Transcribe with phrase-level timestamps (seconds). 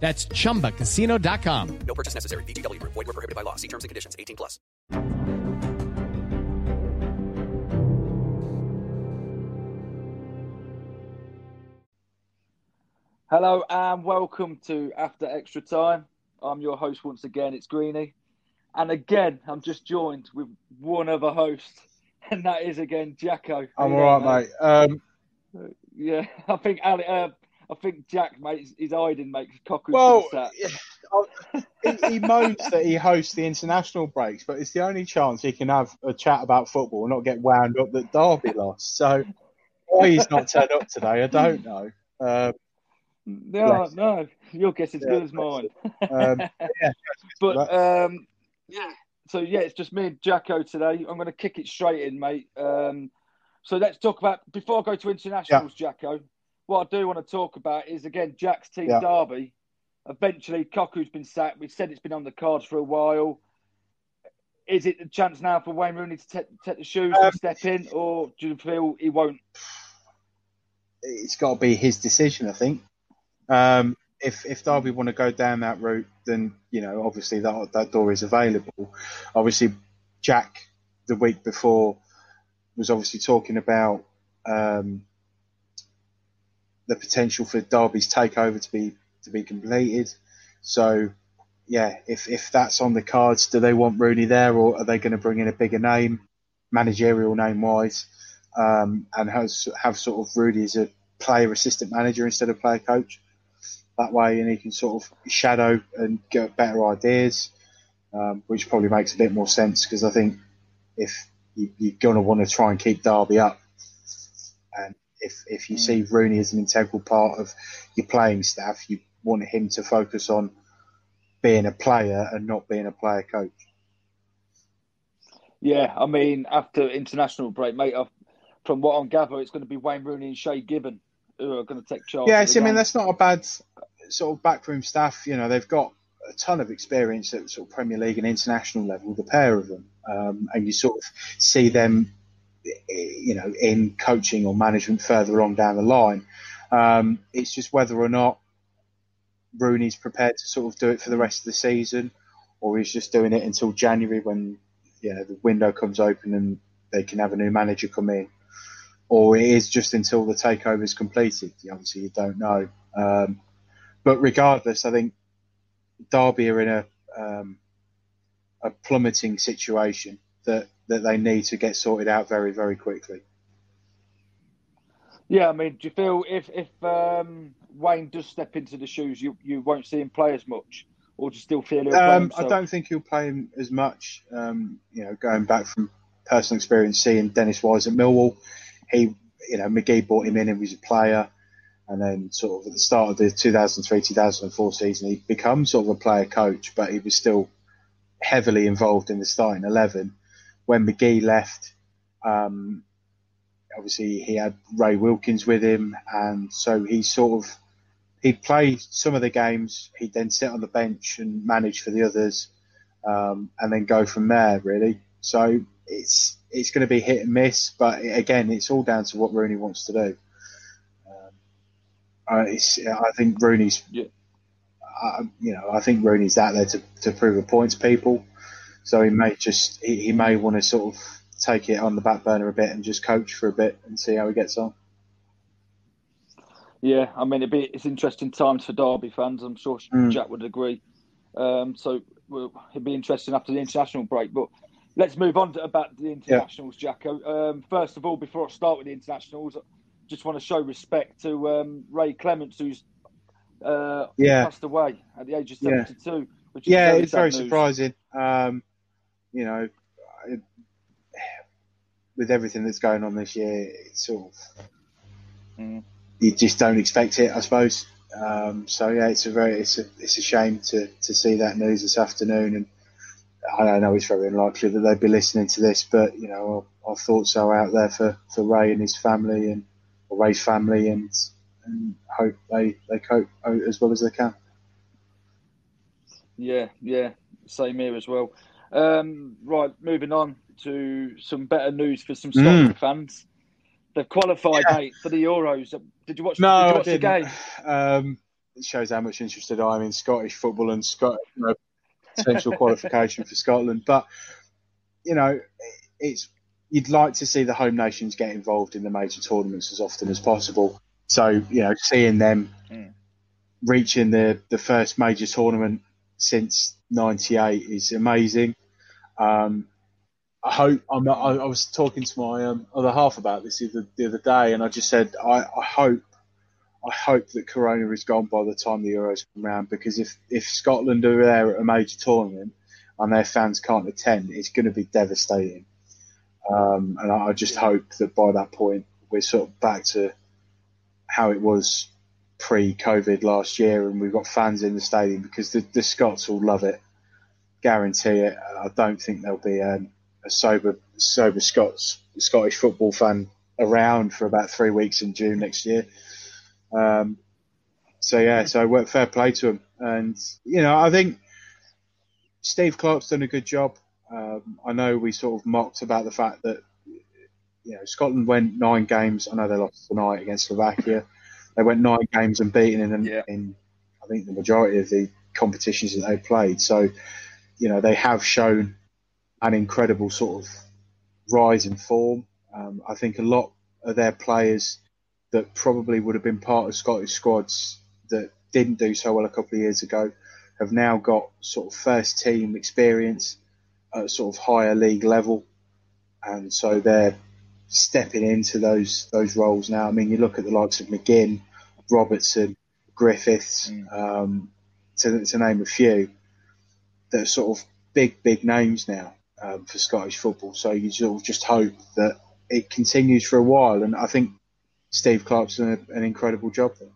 [0.00, 1.78] That's chumbacasino.com.
[1.86, 2.44] No purchase necessary.
[2.44, 2.92] VGW Group.
[2.92, 3.56] Void were prohibited by law.
[3.56, 4.14] See terms and conditions.
[4.18, 4.60] 18 plus.
[13.36, 16.04] Hello and welcome to After Extra Time.
[16.40, 17.52] I'm your host once again.
[17.52, 18.14] It's Greeny,
[18.76, 20.46] and again I'm just joined with
[20.78, 21.80] one other host,
[22.30, 23.66] and that is again Jacko.
[23.76, 24.50] I'm all right, mate.
[24.60, 25.02] Um,
[25.96, 27.30] yeah, I think Ali, uh,
[27.74, 29.48] I think Jack, mate, he's hiding, mate.
[29.66, 30.28] Cockroach well,
[31.82, 35.52] he, he moans that he hosts the international breaks, but it's the only chance he
[35.52, 38.96] can have a chat about football and not get wound up that Derby lost.
[38.96, 39.24] So
[39.86, 41.90] why he's not turned up today, I don't know.
[42.20, 42.52] Um,
[43.26, 45.68] no, no, your guess is yeah, good as mine.
[46.10, 46.40] Um,
[46.80, 46.92] yeah,
[47.40, 48.26] but um,
[48.68, 48.90] yeah,
[49.28, 51.04] so yeah, it's just me and Jacko today.
[51.08, 52.48] I'm going to kick it straight in, mate.
[52.56, 53.10] Um,
[53.62, 55.88] so let's talk about before I go to internationals, yeah.
[55.88, 56.20] Jacko
[56.66, 59.00] what I do want to talk about is again Jack's team yeah.
[59.00, 59.52] derby.
[60.08, 61.58] Eventually, Cocu's been sacked.
[61.58, 63.40] We've said it's been on the cards for a while.
[64.66, 67.34] Is it the chance now for Wayne Rooney to take, take the shoes um, and
[67.34, 69.38] step in, or do you feel he won't?
[71.02, 72.82] It's got to be his decision, I think.
[73.48, 77.72] Um, if if Derby want to go down that route, then you know obviously that
[77.72, 78.94] that door is available.
[79.34, 79.72] Obviously,
[80.22, 80.68] Jack
[81.06, 81.98] the week before
[82.76, 84.04] was obviously talking about
[84.46, 85.04] um,
[86.86, 90.12] the potential for Derby's takeover to be to be completed.
[90.60, 91.10] So,
[91.66, 94.98] yeah, if if that's on the cards, do they want Rooney there, or are they
[94.98, 96.20] going to bring in a bigger name,
[96.70, 98.06] managerial name wise,
[98.56, 102.78] um, and has, have sort of Rooney as a player assistant manager instead of player
[102.78, 103.20] coach?
[103.98, 107.50] That way, and he can sort of shadow and get better ideas,
[108.12, 110.38] um, which probably makes a bit more sense because I think
[110.96, 113.60] if you, you're going to want to try and keep Derby up,
[114.76, 114.94] and
[115.24, 115.80] if if you mm.
[115.80, 117.52] see Rooney as an integral part of
[117.96, 120.50] your playing staff, you want him to focus on
[121.42, 123.52] being a player and not being a player coach.
[125.60, 128.08] Yeah, I mean, after international break, mate, I've,
[128.66, 131.00] from what I'm gathering, it's going to be Wayne Rooney and Shay Given
[131.38, 132.28] who are going to take charge.
[132.28, 133.46] Yeah, I mean, that's not a bad
[134.08, 135.26] sort of backroom staff.
[135.26, 135.92] You know, they've got
[136.28, 139.68] a ton of experience at sort of Premier League and international level, the pair of
[139.68, 141.02] them, um, and you sort of
[141.38, 142.12] see them
[142.88, 146.26] you know, in coaching or management further on down the line.
[146.70, 148.38] Um, it's just whether or not
[149.58, 152.10] Rooney's prepared to sort of do it for the rest of the season,
[152.60, 154.58] or he's just doing it until January when
[155.00, 156.58] you know the window comes open and
[156.92, 158.28] they can have a new manager come in,
[159.08, 161.52] or it is just until the takeover is completed.
[161.70, 162.68] Obviously, you don't know.
[162.96, 163.40] Um,
[164.02, 165.12] but regardless, I think
[166.10, 166.86] Derby are in a
[167.16, 167.58] um,
[168.62, 173.22] a plummeting situation that that they need to get sorted out very, very quickly.
[175.28, 179.20] Yeah, I mean, do you feel if if um, Wayne does step into the shoes,
[179.20, 180.86] you you won't see him play as much,
[181.16, 181.94] or do you still feel?
[181.94, 184.22] Um, I don't think he'll play him as much.
[184.30, 185.90] Um, you know, going back from
[186.26, 188.36] personal experience, seeing Dennis Wise at Millwall,
[188.90, 189.14] he,
[189.48, 191.28] you know, McGhee brought him in and he was a player,
[191.88, 195.90] and then sort of at the start of the 2003-2004 season, he become sort of
[195.90, 197.48] a player coach, but he was still
[198.20, 200.14] heavily involved in the starting eleven
[200.66, 201.72] when McGhee left,
[202.24, 202.84] um,
[203.76, 207.56] obviously he had Ray Wilkins with him, and so he sort of
[208.22, 209.90] he'd play some of the games.
[209.98, 212.48] He'd then sit on the bench and manage for the others,
[213.06, 214.60] um, and then go from there.
[214.60, 217.70] Really, so it's it's going to be hit and miss.
[217.70, 220.16] But again, it's all down to what Rooney wants to do.
[221.08, 221.32] Um,
[222.30, 223.82] uh, I think Rooney's.
[223.90, 224.04] Yeah.
[225.02, 228.24] Uh, you know, I think Rooney's out there to, to prove a point to people.
[228.84, 231.00] So he may just he, he may want to sort of
[231.40, 233.98] take it on the back burner a bit and just coach for a bit and
[233.98, 234.72] see how he gets on.
[236.80, 239.42] Yeah, I mean, it'd be, it's interesting times for Derby fans.
[239.42, 240.10] I'm sure mm.
[240.10, 240.82] Jack would agree.
[241.34, 244.34] Um, so well, it'd be interesting after the international break.
[244.34, 244.48] But
[244.94, 246.90] let's move on to, about the internationals, yeah.
[246.90, 247.50] Jacko.
[247.50, 249.60] Um, first of all, before I start with the internationals, I
[250.08, 252.84] just want to show respect to um, Ray Clemence, who's
[253.64, 254.44] uh, yeah.
[254.44, 256.10] passed away at the age of 72.
[256.10, 257.36] Yeah, which yeah very it's very news.
[257.36, 257.94] surprising.
[258.12, 258.62] Um,
[259.34, 259.68] you know,
[262.16, 264.66] with everything that's going on this year, it's sort of
[265.58, 265.82] mm.
[266.20, 267.86] you just don't expect it, I suppose.
[268.16, 271.58] Um, so yeah, it's a very it's a it's a shame to to see that
[271.58, 272.66] news this afternoon, and
[273.68, 276.90] I know it's very unlikely that they'd be listening to this, but you know our,
[276.90, 279.64] our thoughts are out there for, for Ray and his family and
[280.08, 281.10] or Ray's family, and
[281.64, 283.28] and hope they they cope
[283.66, 284.34] as well as they can.
[286.36, 287.10] Yeah, yeah,
[287.46, 288.32] same here as well.
[288.72, 292.78] Um, right, moving on to some better news for some Scotland mm.
[292.78, 293.26] fans.
[293.94, 294.76] They've qualified, yeah.
[294.76, 295.80] mate, for the Euros.
[296.06, 296.40] Did you watch?
[296.40, 297.28] No, did you watch the game?
[297.64, 298.18] Um,
[298.56, 301.54] it shows how much interested I am in Scottish football and Scott you know,
[302.16, 303.82] potential qualification for Scotland.
[303.86, 304.06] But
[305.04, 305.40] you know,
[306.00, 306.28] it's
[306.70, 310.08] you'd like to see the home nations get involved in the major tournaments as often
[310.08, 310.80] as possible.
[311.06, 312.92] So you know, seeing them mm.
[313.64, 315.82] reaching the the first major tournament
[316.16, 318.54] since '98 is amazing.
[319.18, 319.68] Um,
[320.44, 323.86] I hope I'm I, I, was talking to my um, other half about this the,
[323.96, 326.02] the other day, and I just said I, I, hope
[326.86, 330.18] I hope that Corona is gone by the time the Euros come around because if
[330.28, 332.52] if Scotland are there at a major tournament
[332.98, 335.64] and their fans can't attend, it's going to be devastating.
[336.50, 340.12] Um, and I, I just hope that by that point we're sort of back to
[341.06, 341.88] how it was
[342.38, 346.44] pre-COVID last year, and we've got fans in the stadium because the, the Scots will
[346.44, 346.80] love it.
[347.62, 348.36] Guarantee it.
[348.36, 349.90] I don't think there'll be um,
[350.24, 353.28] a sober sober Scots Scottish football fan
[353.58, 355.86] around for about three weeks in June next year.
[356.72, 357.18] Um,
[358.00, 361.18] so yeah, so fair play to him, and you know I think
[362.42, 363.76] Steve Clarke's done a good job.
[364.10, 366.62] Um, I know we sort of mocked about the fact that
[367.64, 369.28] you know Scotland went nine games.
[369.30, 371.04] I know they lost tonight against Slovakia.
[371.56, 373.22] They went nine games and beaten in, yeah.
[373.28, 373.54] in
[374.02, 376.60] I think the majority of the competitions that they played.
[376.60, 376.88] So
[377.58, 378.76] you know they have shown
[379.42, 380.50] an incredible sort of
[381.30, 382.26] rise in form.
[382.54, 383.52] Um, I think a lot
[383.82, 384.78] of their players
[385.32, 387.78] that probably would have been part of Scottish squads
[388.10, 390.12] that didn't do so well a couple of years ago
[390.60, 393.36] have now got sort of first team experience
[393.92, 395.44] at sort of higher league level,
[396.22, 397.16] and so they're
[397.68, 399.88] stepping into those those roles now.
[399.88, 401.40] I mean, you look at the likes of McGinn,
[401.90, 402.56] Robertson,
[402.94, 403.92] Griffiths, mm.
[403.92, 404.50] um,
[404.98, 406.10] to, to name a few,
[407.10, 410.54] that are sort of big big names now um, for Scottish football.
[410.54, 413.82] So you sort of just hope that it continues for a while.
[413.82, 414.30] And I think
[414.90, 416.88] Steve Clarke's done an incredible job there.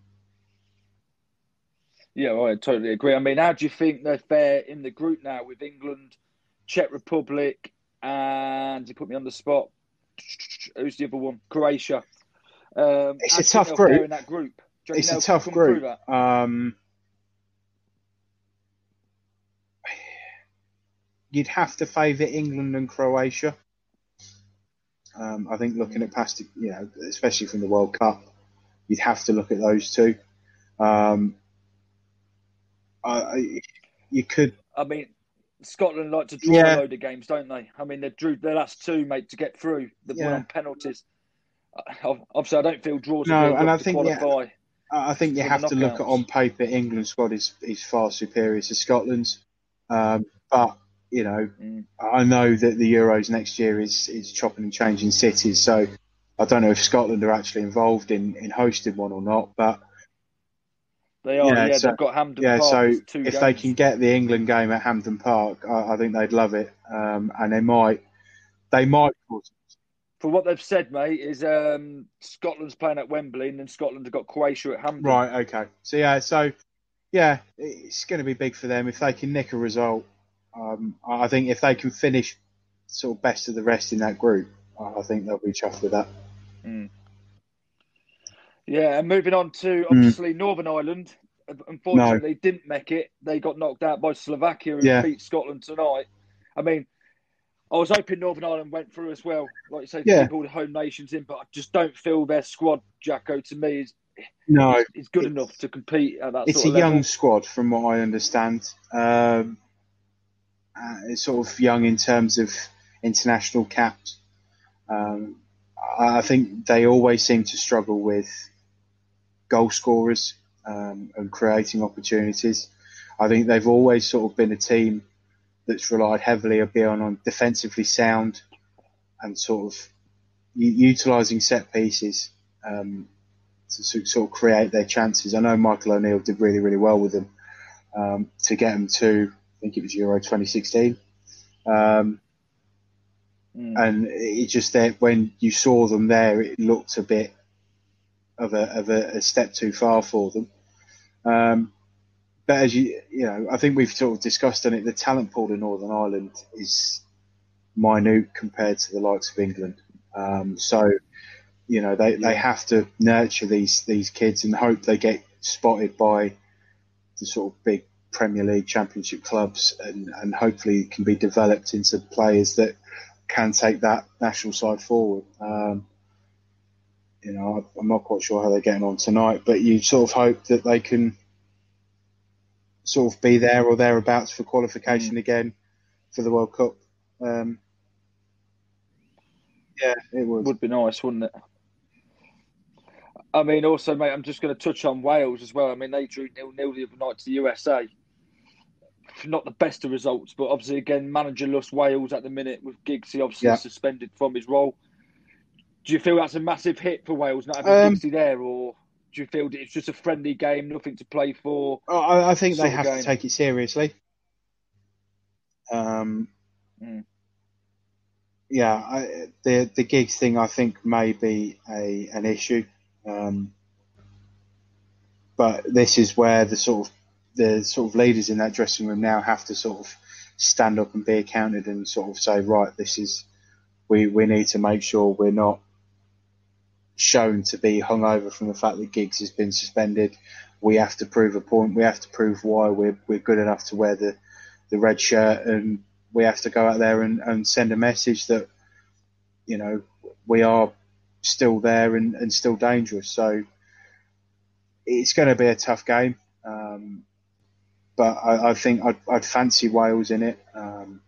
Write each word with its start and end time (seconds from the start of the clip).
Yeah, 2.14 2.32
I 2.32 2.56
totally 2.56 2.90
agree. 2.90 3.14
I 3.14 3.20
mean, 3.20 3.38
how 3.38 3.52
do 3.52 3.64
you 3.64 3.68
think 3.68 4.02
they 4.02 4.18
fare 4.18 4.58
in 4.58 4.82
the 4.82 4.90
group 4.90 5.22
now 5.22 5.44
with 5.44 5.62
England, 5.62 6.16
Czech 6.66 6.90
Republic, 6.90 7.72
and 8.02 8.88
you 8.88 8.94
put 8.94 9.08
me 9.08 9.16
on 9.16 9.24
the 9.24 9.30
spot. 9.30 9.68
Who's 10.76 10.96
the 10.96 11.06
other 11.06 11.16
one? 11.16 11.40
Croatia. 11.48 12.02
Um, 12.76 13.18
it's 13.20 13.38
a 13.38 13.44
tough 13.44 13.74
group. 13.74 14.02
In 14.02 14.10
that 14.10 14.26
group, 14.26 14.52
it's 14.86 15.12
a 15.12 15.20
tough 15.20 15.50
group. 15.50 15.84
Um, 16.08 16.76
you'd 21.30 21.48
have 21.48 21.76
to 21.78 21.86
favour 21.86 22.24
England 22.24 22.76
and 22.76 22.88
Croatia. 22.88 23.56
Um, 25.18 25.48
I 25.50 25.56
think 25.56 25.76
looking 25.76 26.02
at 26.02 26.12
past, 26.12 26.40
you 26.40 26.70
know, 26.70 26.88
especially 27.08 27.48
from 27.48 27.60
the 27.60 27.66
World 27.66 27.98
Cup, 27.98 28.22
you'd 28.86 29.00
have 29.00 29.24
to 29.24 29.32
look 29.32 29.50
at 29.50 29.58
those 29.58 29.92
two. 29.92 30.14
Um, 30.78 31.34
I, 33.02 33.60
you 34.10 34.24
could. 34.24 34.56
I 34.76 34.84
mean, 34.84 35.08
Scotland 35.62 36.10
like 36.10 36.28
to 36.28 36.36
draw 36.36 36.54
yeah. 36.54 36.76
a 36.76 36.78
load 36.78 36.92
of 36.92 37.00
games, 37.00 37.26
don't 37.26 37.48
they? 37.48 37.70
I 37.78 37.84
mean, 37.84 38.00
they 38.00 38.10
drew 38.10 38.36
their 38.36 38.54
last 38.54 38.84
two, 38.84 39.04
mate, 39.04 39.30
to 39.30 39.36
get 39.36 39.60
through. 39.60 39.90
The 40.06 40.14
yeah. 40.14 40.24
one 40.26 40.34
on 40.34 40.44
penalties. 40.44 41.02
Obviously, 42.04 42.58
I 42.58 42.62
don't 42.62 42.82
feel 42.82 42.98
draws. 42.98 43.26
No, 43.26 43.54
and 43.54 43.70
I 43.70 43.78
think 43.78 44.04
yeah, 44.04 44.46
I 44.90 45.14
think 45.14 45.36
you 45.36 45.42
have 45.42 45.66
to 45.66 45.74
look 45.74 45.94
at 45.94 46.00
on 46.00 46.24
paper. 46.24 46.62
England's 46.62 47.10
squad 47.10 47.32
is 47.32 47.54
is 47.60 47.82
far 47.84 48.10
superior 48.10 48.60
to 48.62 48.74
Scotland's, 48.74 49.38
um, 49.90 50.26
but 50.50 50.76
you 51.10 51.24
know, 51.24 51.50
mm. 51.60 51.84
I 52.00 52.24
know 52.24 52.54
that 52.54 52.76
the 52.76 52.94
Euros 52.94 53.30
next 53.30 53.58
year 53.58 53.80
is 53.80 54.08
is 54.08 54.32
chopping 54.32 54.64
and 54.64 54.72
changing 54.72 55.10
cities, 55.10 55.60
so 55.60 55.86
I 56.38 56.44
don't 56.44 56.62
know 56.62 56.70
if 56.70 56.82
Scotland 56.82 57.22
are 57.24 57.32
actually 57.32 57.62
involved 57.62 58.10
in, 58.10 58.36
in 58.36 58.50
hosting 58.50 58.96
one 58.96 59.12
or 59.12 59.22
not, 59.22 59.50
but 59.56 59.80
they 61.28 61.38
are. 61.38 61.54
Yeah, 61.54 61.66
yeah 61.66 61.76
so, 61.76 61.88
they've 61.88 61.96
got 61.96 62.14
Hampden 62.14 62.42
yeah, 62.44 62.58
Park. 62.58 62.70
so 62.70 62.82
if 62.84 63.06
games. 63.12 63.40
they 63.40 63.54
can 63.54 63.74
get 63.74 64.00
the 64.00 64.14
England 64.14 64.46
game 64.46 64.72
at 64.72 64.82
Hampden 64.82 65.18
Park, 65.18 65.64
I, 65.68 65.94
I 65.94 65.96
think 65.96 66.14
they'd 66.14 66.32
love 66.32 66.54
it, 66.54 66.72
um, 66.92 67.32
and 67.38 67.52
they 67.52 67.60
might 67.60 68.02
they 68.70 68.84
might. 68.84 69.12
For 70.20 70.28
what 70.28 70.44
they've 70.44 70.60
said, 70.60 70.90
mate, 70.90 71.20
is 71.20 71.44
um, 71.44 72.06
Scotland's 72.18 72.74
playing 72.74 72.98
at 72.98 73.08
Wembley, 73.08 73.50
and 73.50 73.60
then 73.60 73.68
Scotland 73.68 74.04
have 74.06 74.12
got 74.12 74.26
Croatia 74.26 74.72
at 74.72 74.80
Hampden. 74.80 75.04
Right. 75.04 75.46
Okay. 75.46 75.66
So 75.82 75.96
yeah. 75.96 76.18
So 76.18 76.50
yeah, 77.12 77.38
it's 77.56 78.04
going 78.04 78.18
to 78.18 78.24
be 78.24 78.34
big 78.34 78.56
for 78.56 78.66
them 78.66 78.88
if 78.88 78.98
they 78.98 79.12
can 79.12 79.32
nick 79.32 79.52
a 79.52 79.56
result 79.56 80.04
um, 80.58 80.96
I 81.06 81.28
think 81.28 81.48
if 81.48 81.60
they 81.60 81.74
can 81.74 81.90
finish 81.90 82.36
sort 82.86 83.16
of 83.16 83.22
best 83.22 83.48
of 83.48 83.54
the 83.54 83.62
rest 83.62 83.92
in 83.92 83.98
that 84.00 84.18
group, 84.18 84.48
I 84.80 85.02
think 85.02 85.26
they'll 85.26 85.38
be 85.38 85.52
chuffed 85.52 85.82
with 85.82 85.92
that. 85.92 86.08
Mm. 86.64 86.90
Yeah, 88.68 88.98
and 88.98 89.08
moving 89.08 89.34
on 89.34 89.50
to 89.62 89.84
hmm. 89.84 89.96
obviously 89.96 90.34
mm. 90.34 90.36
Northern 90.36 90.66
Ireland. 90.66 91.14
Unfortunately, 91.66 92.30
no. 92.30 92.38
didn't 92.42 92.66
make 92.66 92.92
it. 92.92 93.10
They 93.22 93.40
got 93.40 93.58
knocked 93.58 93.82
out 93.82 94.02
by 94.02 94.12
Slovakia 94.12 94.74
and 94.74 94.84
yeah. 94.84 95.00
beat 95.00 95.22
Scotland 95.22 95.62
tonight. 95.62 96.04
I 96.54 96.60
mean, 96.60 96.86
I 97.72 97.78
was 97.78 97.88
hoping 97.88 98.20
Northern 98.20 98.44
Ireland 98.44 98.70
went 98.70 98.92
through 98.92 99.12
as 99.12 99.24
well, 99.24 99.48
like 99.70 99.82
you 99.82 99.86
say, 99.86 100.02
yeah. 100.04 100.28
all 100.30 100.42
the 100.42 100.48
home 100.48 100.72
nations 100.72 101.14
in. 101.14 101.22
But 101.22 101.36
I 101.36 101.42
just 101.50 101.72
don't 101.72 101.96
feel 101.96 102.26
their 102.26 102.42
squad, 102.42 102.82
Jacko, 103.00 103.40
to 103.40 103.56
me 103.56 103.80
is 103.80 103.94
no, 104.46 104.84
is 104.94 105.08
good 105.08 105.24
enough 105.24 105.56
to 105.58 105.68
compete 105.68 106.18
at 106.20 106.34
that. 106.34 106.48
It's 106.48 106.66
a 106.66 106.70
young 106.70 107.02
squad, 107.02 107.46
from 107.46 107.70
what 107.70 107.94
I 107.94 108.00
understand. 108.00 108.68
Um, 108.92 109.56
uh, 110.76 111.00
it's 111.08 111.22
sort 111.22 111.46
of 111.46 111.58
young 111.60 111.86
in 111.86 111.96
terms 111.96 112.36
of 112.38 112.52
international 113.02 113.64
caps. 113.64 114.18
Um, 114.88 115.36
I 115.98 116.20
think 116.22 116.66
they 116.66 116.86
always 116.86 117.24
seem 117.24 117.44
to 117.44 117.56
struggle 117.56 118.00
with 118.00 118.28
goal 119.48 119.70
scorers 119.70 120.34
um, 120.66 121.10
and 121.16 121.30
creating 121.30 121.82
opportunities. 121.82 122.68
I 123.18 123.28
think 123.28 123.46
they've 123.46 123.66
always 123.66 124.08
sort 124.08 124.30
of 124.30 124.36
been 124.36 124.52
a 124.52 124.56
team 124.56 125.02
that's 125.66 125.90
relied 125.90 126.20
heavily 126.20 126.60
on 126.60 126.68
being 126.68 126.86
on 126.86 127.18
defensively 127.24 127.84
sound 127.84 128.40
and 129.20 129.38
sort 129.38 129.74
of 129.74 129.88
utilising 130.54 131.40
set 131.40 131.72
pieces 131.72 132.30
um, 132.66 133.08
to 133.70 134.04
sort 134.06 134.28
of 134.28 134.30
create 134.30 134.72
their 134.72 134.84
chances. 134.84 135.34
I 135.34 135.40
know 135.40 135.56
Michael 135.56 135.92
O'Neill 135.92 136.20
did 136.20 136.40
really, 136.40 136.58
really 136.58 136.76
well 136.76 136.98
with 136.98 137.12
them 137.12 137.30
um, 137.96 138.30
to 138.44 138.56
get 138.56 138.72
them 138.72 138.88
to, 138.98 139.32
I 139.32 139.60
think 139.60 139.76
it 139.76 139.82
was 139.82 139.94
Euro 139.94 140.18
2016. 140.18 140.96
Um, 141.66 142.20
mm. 143.56 143.74
And 143.76 144.06
it 144.06 144.46
just 144.46 144.72
that 144.72 145.00
when 145.00 145.32
you 145.38 145.50
saw 145.50 145.86
them 145.86 146.08
there, 146.08 146.40
it 146.40 146.58
looked 146.58 146.96
a 146.96 147.02
bit 147.02 147.34
of 148.38 148.54
a, 148.54 148.78
of 148.78 148.88
a, 148.88 149.16
a 149.16 149.22
step 149.22 149.52
too 149.52 149.72
far 149.72 150.02
for 150.02 150.30
them. 150.30 150.50
Um, 151.24 151.72
but 152.46 152.58
as 152.58 152.74
you, 152.74 153.02
you 153.10 153.26
know, 153.26 153.48
I 153.50 153.58
think 153.58 153.76
we've 153.76 153.92
sort 153.92 154.16
of 154.16 154.22
discussed 154.22 154.64
on 154.64 154.72
it. 154.72 154.84
The 154.84 154.92
talent 154.92 155.32
pool 155.32 155.52
in 155.52 155.60
Northern 155.60 155.90
Ireland 155.90 156.32
is 156.54 157.02
minute 157.76 158.34
compared 158.34 158.78
to 158.78 158.92
the 158.92 159.00
likes 159.00 159.30
of 159.30 159.38
England. 159.38 159.76
Um, 160.14 160.58
so, 160.58 160.92
you 161.66 161.82
know, 161.82 161.94
they, 161.94 162.16
they 162.16 162.34
have 162.34 162.64
to 162.66 162.88
nurture 162.98 163.46
these 163.46 163.82
these 163.82 164.10
kids 164.10 164.44
and 164.44 164.54
hope 164.54 164.82
they 164.82 164.96
get 164.96 165.22
spotted 165.40 165.96
by 165.96 166.34
the 167.20 167.26
sort 167.26 167.52
of 167.52 167.64
big 167.64 167.84
Premier 168.12 168.44
League 168.44 168.66
Championship 168.66 169.22
clubs 169.22 169.76
and, 169.78 170.08
and 170.08 170.34
hopefully 170.34 170.84
can 170.84 171.04
be 171.04 171.16
developed 171.16 171.74
into 171.74 171.98
players 171.98 172.56
that 172.56 172.76
can 173.28 173.52
take 173.52 173.80
that 173.80 174.06
national 174.20 174.54
side 174.54 174.80
forward. 174.80 175.24
Um, 175.40 175.86
you 177.28 177.34
know, 177.34 177.66
I'm 177.78 177.88
not 177.88 178.04
quite 178.04 178.22
sure 178.22 178.42
how 178.42 178.48
they're 178.48 178.60
getting 178.60 178.82
on 178.82 178.96
tonight, 178.96 179.42
but 179.44 179.60
you 179.60 179.82
sort 179.82 180.08
of 180.08 180.14
hope 180.14 180.44
that 180.44 180.64
they 180.64 180.80
can 180.80 181.14
sort 182.84 183.12
of 183.12 183.20
be 183.20 183.36
there 183.36 183.64
or 183.64 183.76
thereabouts 183.76 184.30
for 184.30 184.44
qualification 184.44 185.16
mm. 185.16 185.18
again 185.18 185.52
for 186.10 186.22
the 186.22 186.30
World 186.30 186.54
Cup. 186.54 186.76
Um, 187.20 187.58
yeah, 189.78 189.92
it 190.14 190.26
would. 190.26 190.46
Would 190.46 190.58
be 190.58 190.68
nice, 190.68 191.04
wouldn't 191.04 191.24
it? 191.24 191.32
I 193.34 193.42
mean, 193.42 193.66
also, 193.66 193.94
mate, 193.94 194.10
I'm 194.10 194.22
just 194.22 194.40
going 194.40 194.54
to 194.54 194.58
touch 194.58 194.86
on 194.86 195.02
Wales 195.02 195.42
as 195.42 195.52
well. 195.52 195.70
I 195.70 195.74
mean, 195.74 195.90
they 195.90 196.06
drew 196.06 196.30
nil 196.34 196.52
nil 196.56 196.72
the 196.72 196.84
other 196.84 196.96
night 196.96 197.18
to 197.18 197.24
the 197.26 197.32
USA. 197.32 197.86
Not 199.26 199.44
the 199.44 199.50
best 199.50 199.84
of 199.84 199.90
results, 199.90 200.32
but 200.32 200.48
obviously, 200.48 200.78
again, 200.78 201.12
managerless 201.12 201.74
Wales 201.74 202.14
at 202.14 202.22
the 202.22 202.30
minute 202.30 202.60
with 202.62 202.82
Giggsy 202.84 203.22
obviously 203.22 203.48
yeah. 203.48 203.56
suspended 203.56 204.10
from 204.16 204.34
his 204.34 204.48
role. 204.48 204.76
Do 205.88 205.94
you 205.94 206.00
feel 206.00 206.16
that's 206.16 206.34
a 206.34 206.40
massive 206.40 206.78
hit 206.78 207.06
for 207.06 207.14
Wales 207.14 207.46
not 207.46 207.56
having 207.56 207.72
um, 207.72 207.94
Giggsy 207.94 208.12
there, 208.12 208.38
or 208.38 208.76
do 209.14 209.22
you 209.22 209.26
feel 209.26 209.48
it's 209.50 209.72
just 209.72 209.88
a 209.88 209.94
friendly 209.94 210.34
game, 210.34 210.68
nothing 210.68 210.96
to 210.96 211.04
play 211.06 211.32
for? 211.32 211.80
I, 211.88 212.32
I 212.32 212.34
think 212.34 212.58
they 212.58 212.68
have 212.68 212.84
to 212.84 213.02
take 213.02 213.24
it 213.24 213.30
seriously. 213.30 213.94
Um, 215.72 216.28
mm. 216.82 217.04
Yeah, 218.50 218.74
I, 218.74 219.28
the 219.44 219.70
the 219.74 219.82
Giggs 219.82 220.16
thing 220.16 220.36
I 220.36 220.46
think 220.46 220.84
may 220.84 221.14
be 221.14 221.58
a 221.66 222.10
an 222.12 222.26
issue, 222.26 222.66
um, 223.06 223.54
but 225.38 225.64
this 225.64 225.96
is 225.96 226.18
where 226.18 226.44
the 226.44 226.56
sort 226.56 226.88
of 226.88 226.94
the 227.34 227.64
sort 227.64 227.92
of 227.92 227.94
leaders 227.94 228.28
in 228.28 228.36
that 228.38 228.52
dressing 228.52 228.88
room 228.88 229.00
now 229.00 229.22
have 229.22 229.46
to 229.46 229.54
sort 229.54 229.78
of 229.78 229.96
stand 230.36 230.78
up 230.78 230.94
and 230.94 231.06
be 231.06 231.14
accounted 231.14 231.66
and 231.66 231.88
sort 231.88 232.10
of 232.10 232.18
say, 232.18 232.42
right, 232.42 232.76
this 232.76 232.98
is 232.98 233.24
we 233.88 234.06
we 234.06 234.26
need 234.26 234.48
to 234.48 234.58
make 234.58 234.82
sure 234.82 235.16
we're 235.18 235.30
not 235.30 235.60
shown 236.98 237.44
to 237.44 237.56
be 237.56 237.80
hungover 237.80 238.30
from 238.30 238.48
the 238.48 238.54
fact 238.54 238.76
that 238.76 238.92
Giggs 238.92 239.20
has 239.20 239.30
been 239.30 239.52
suspended. 239.52 240.16
We 240.60 240.76
have 240.76 240.96
to 240.96 241.06
prove 241.06 241.36
a 241.36 241.40
point. 241.40 241.74
We 241.74 241.84
have 241.84 242.00
to 242.00 242.08
prove 242.08 242.44
why 242.44 242.68
we're 242.68 242.98
we're 243.06 243.20
good 243.20 243.38
enough 243.38 243.64
to 243.66 243.76
wear 243.76 243.96
the 243.96 244.16
the 244.70 244.78
red 244.78 245.00
shirt, 245.00 245.46
and 245.46 245.84
we 246.12 246.24
have 246.24 246.40
to 246.42 246.50
go 246.50 246.66
out 246.66 246.78
there 246.78 247.02
and, 247.02 247.20
and 247.20 247.46
send 247.46 247.72
a 247.72 247.76
message 247.76 248.26
that 248.26 248.48
you 249.46 249.56
know 249.56 249.82
we 250.26 250.42
are 250.42 250.72
still 251.22 251.60
there 251.60 251.96
and, 251.96 252.14
and 252.14 252.32
still 252.32 252.56
dangerous. 252.56 253.10
So 253.10 253.44
it's 254.84 255.12
going 255.12 255.28
to 255.28 255.34
be 255.34 255.46
a 255.46 255.56
tough 255.56 255.86
game. 255.86 256.16
Um, 256.44 257.04
but 257.96 258.16
I, 258.16 258.50
I 258.50 258.54
think 258.54 258.84
I'd, 258.84 258.96
I'd, 259.10 259.24
fancy 259.24 259.68
Wales 259.68 260.10
in 260.10 260.22
it. 260.22 260.38
Um, 260.54 261.00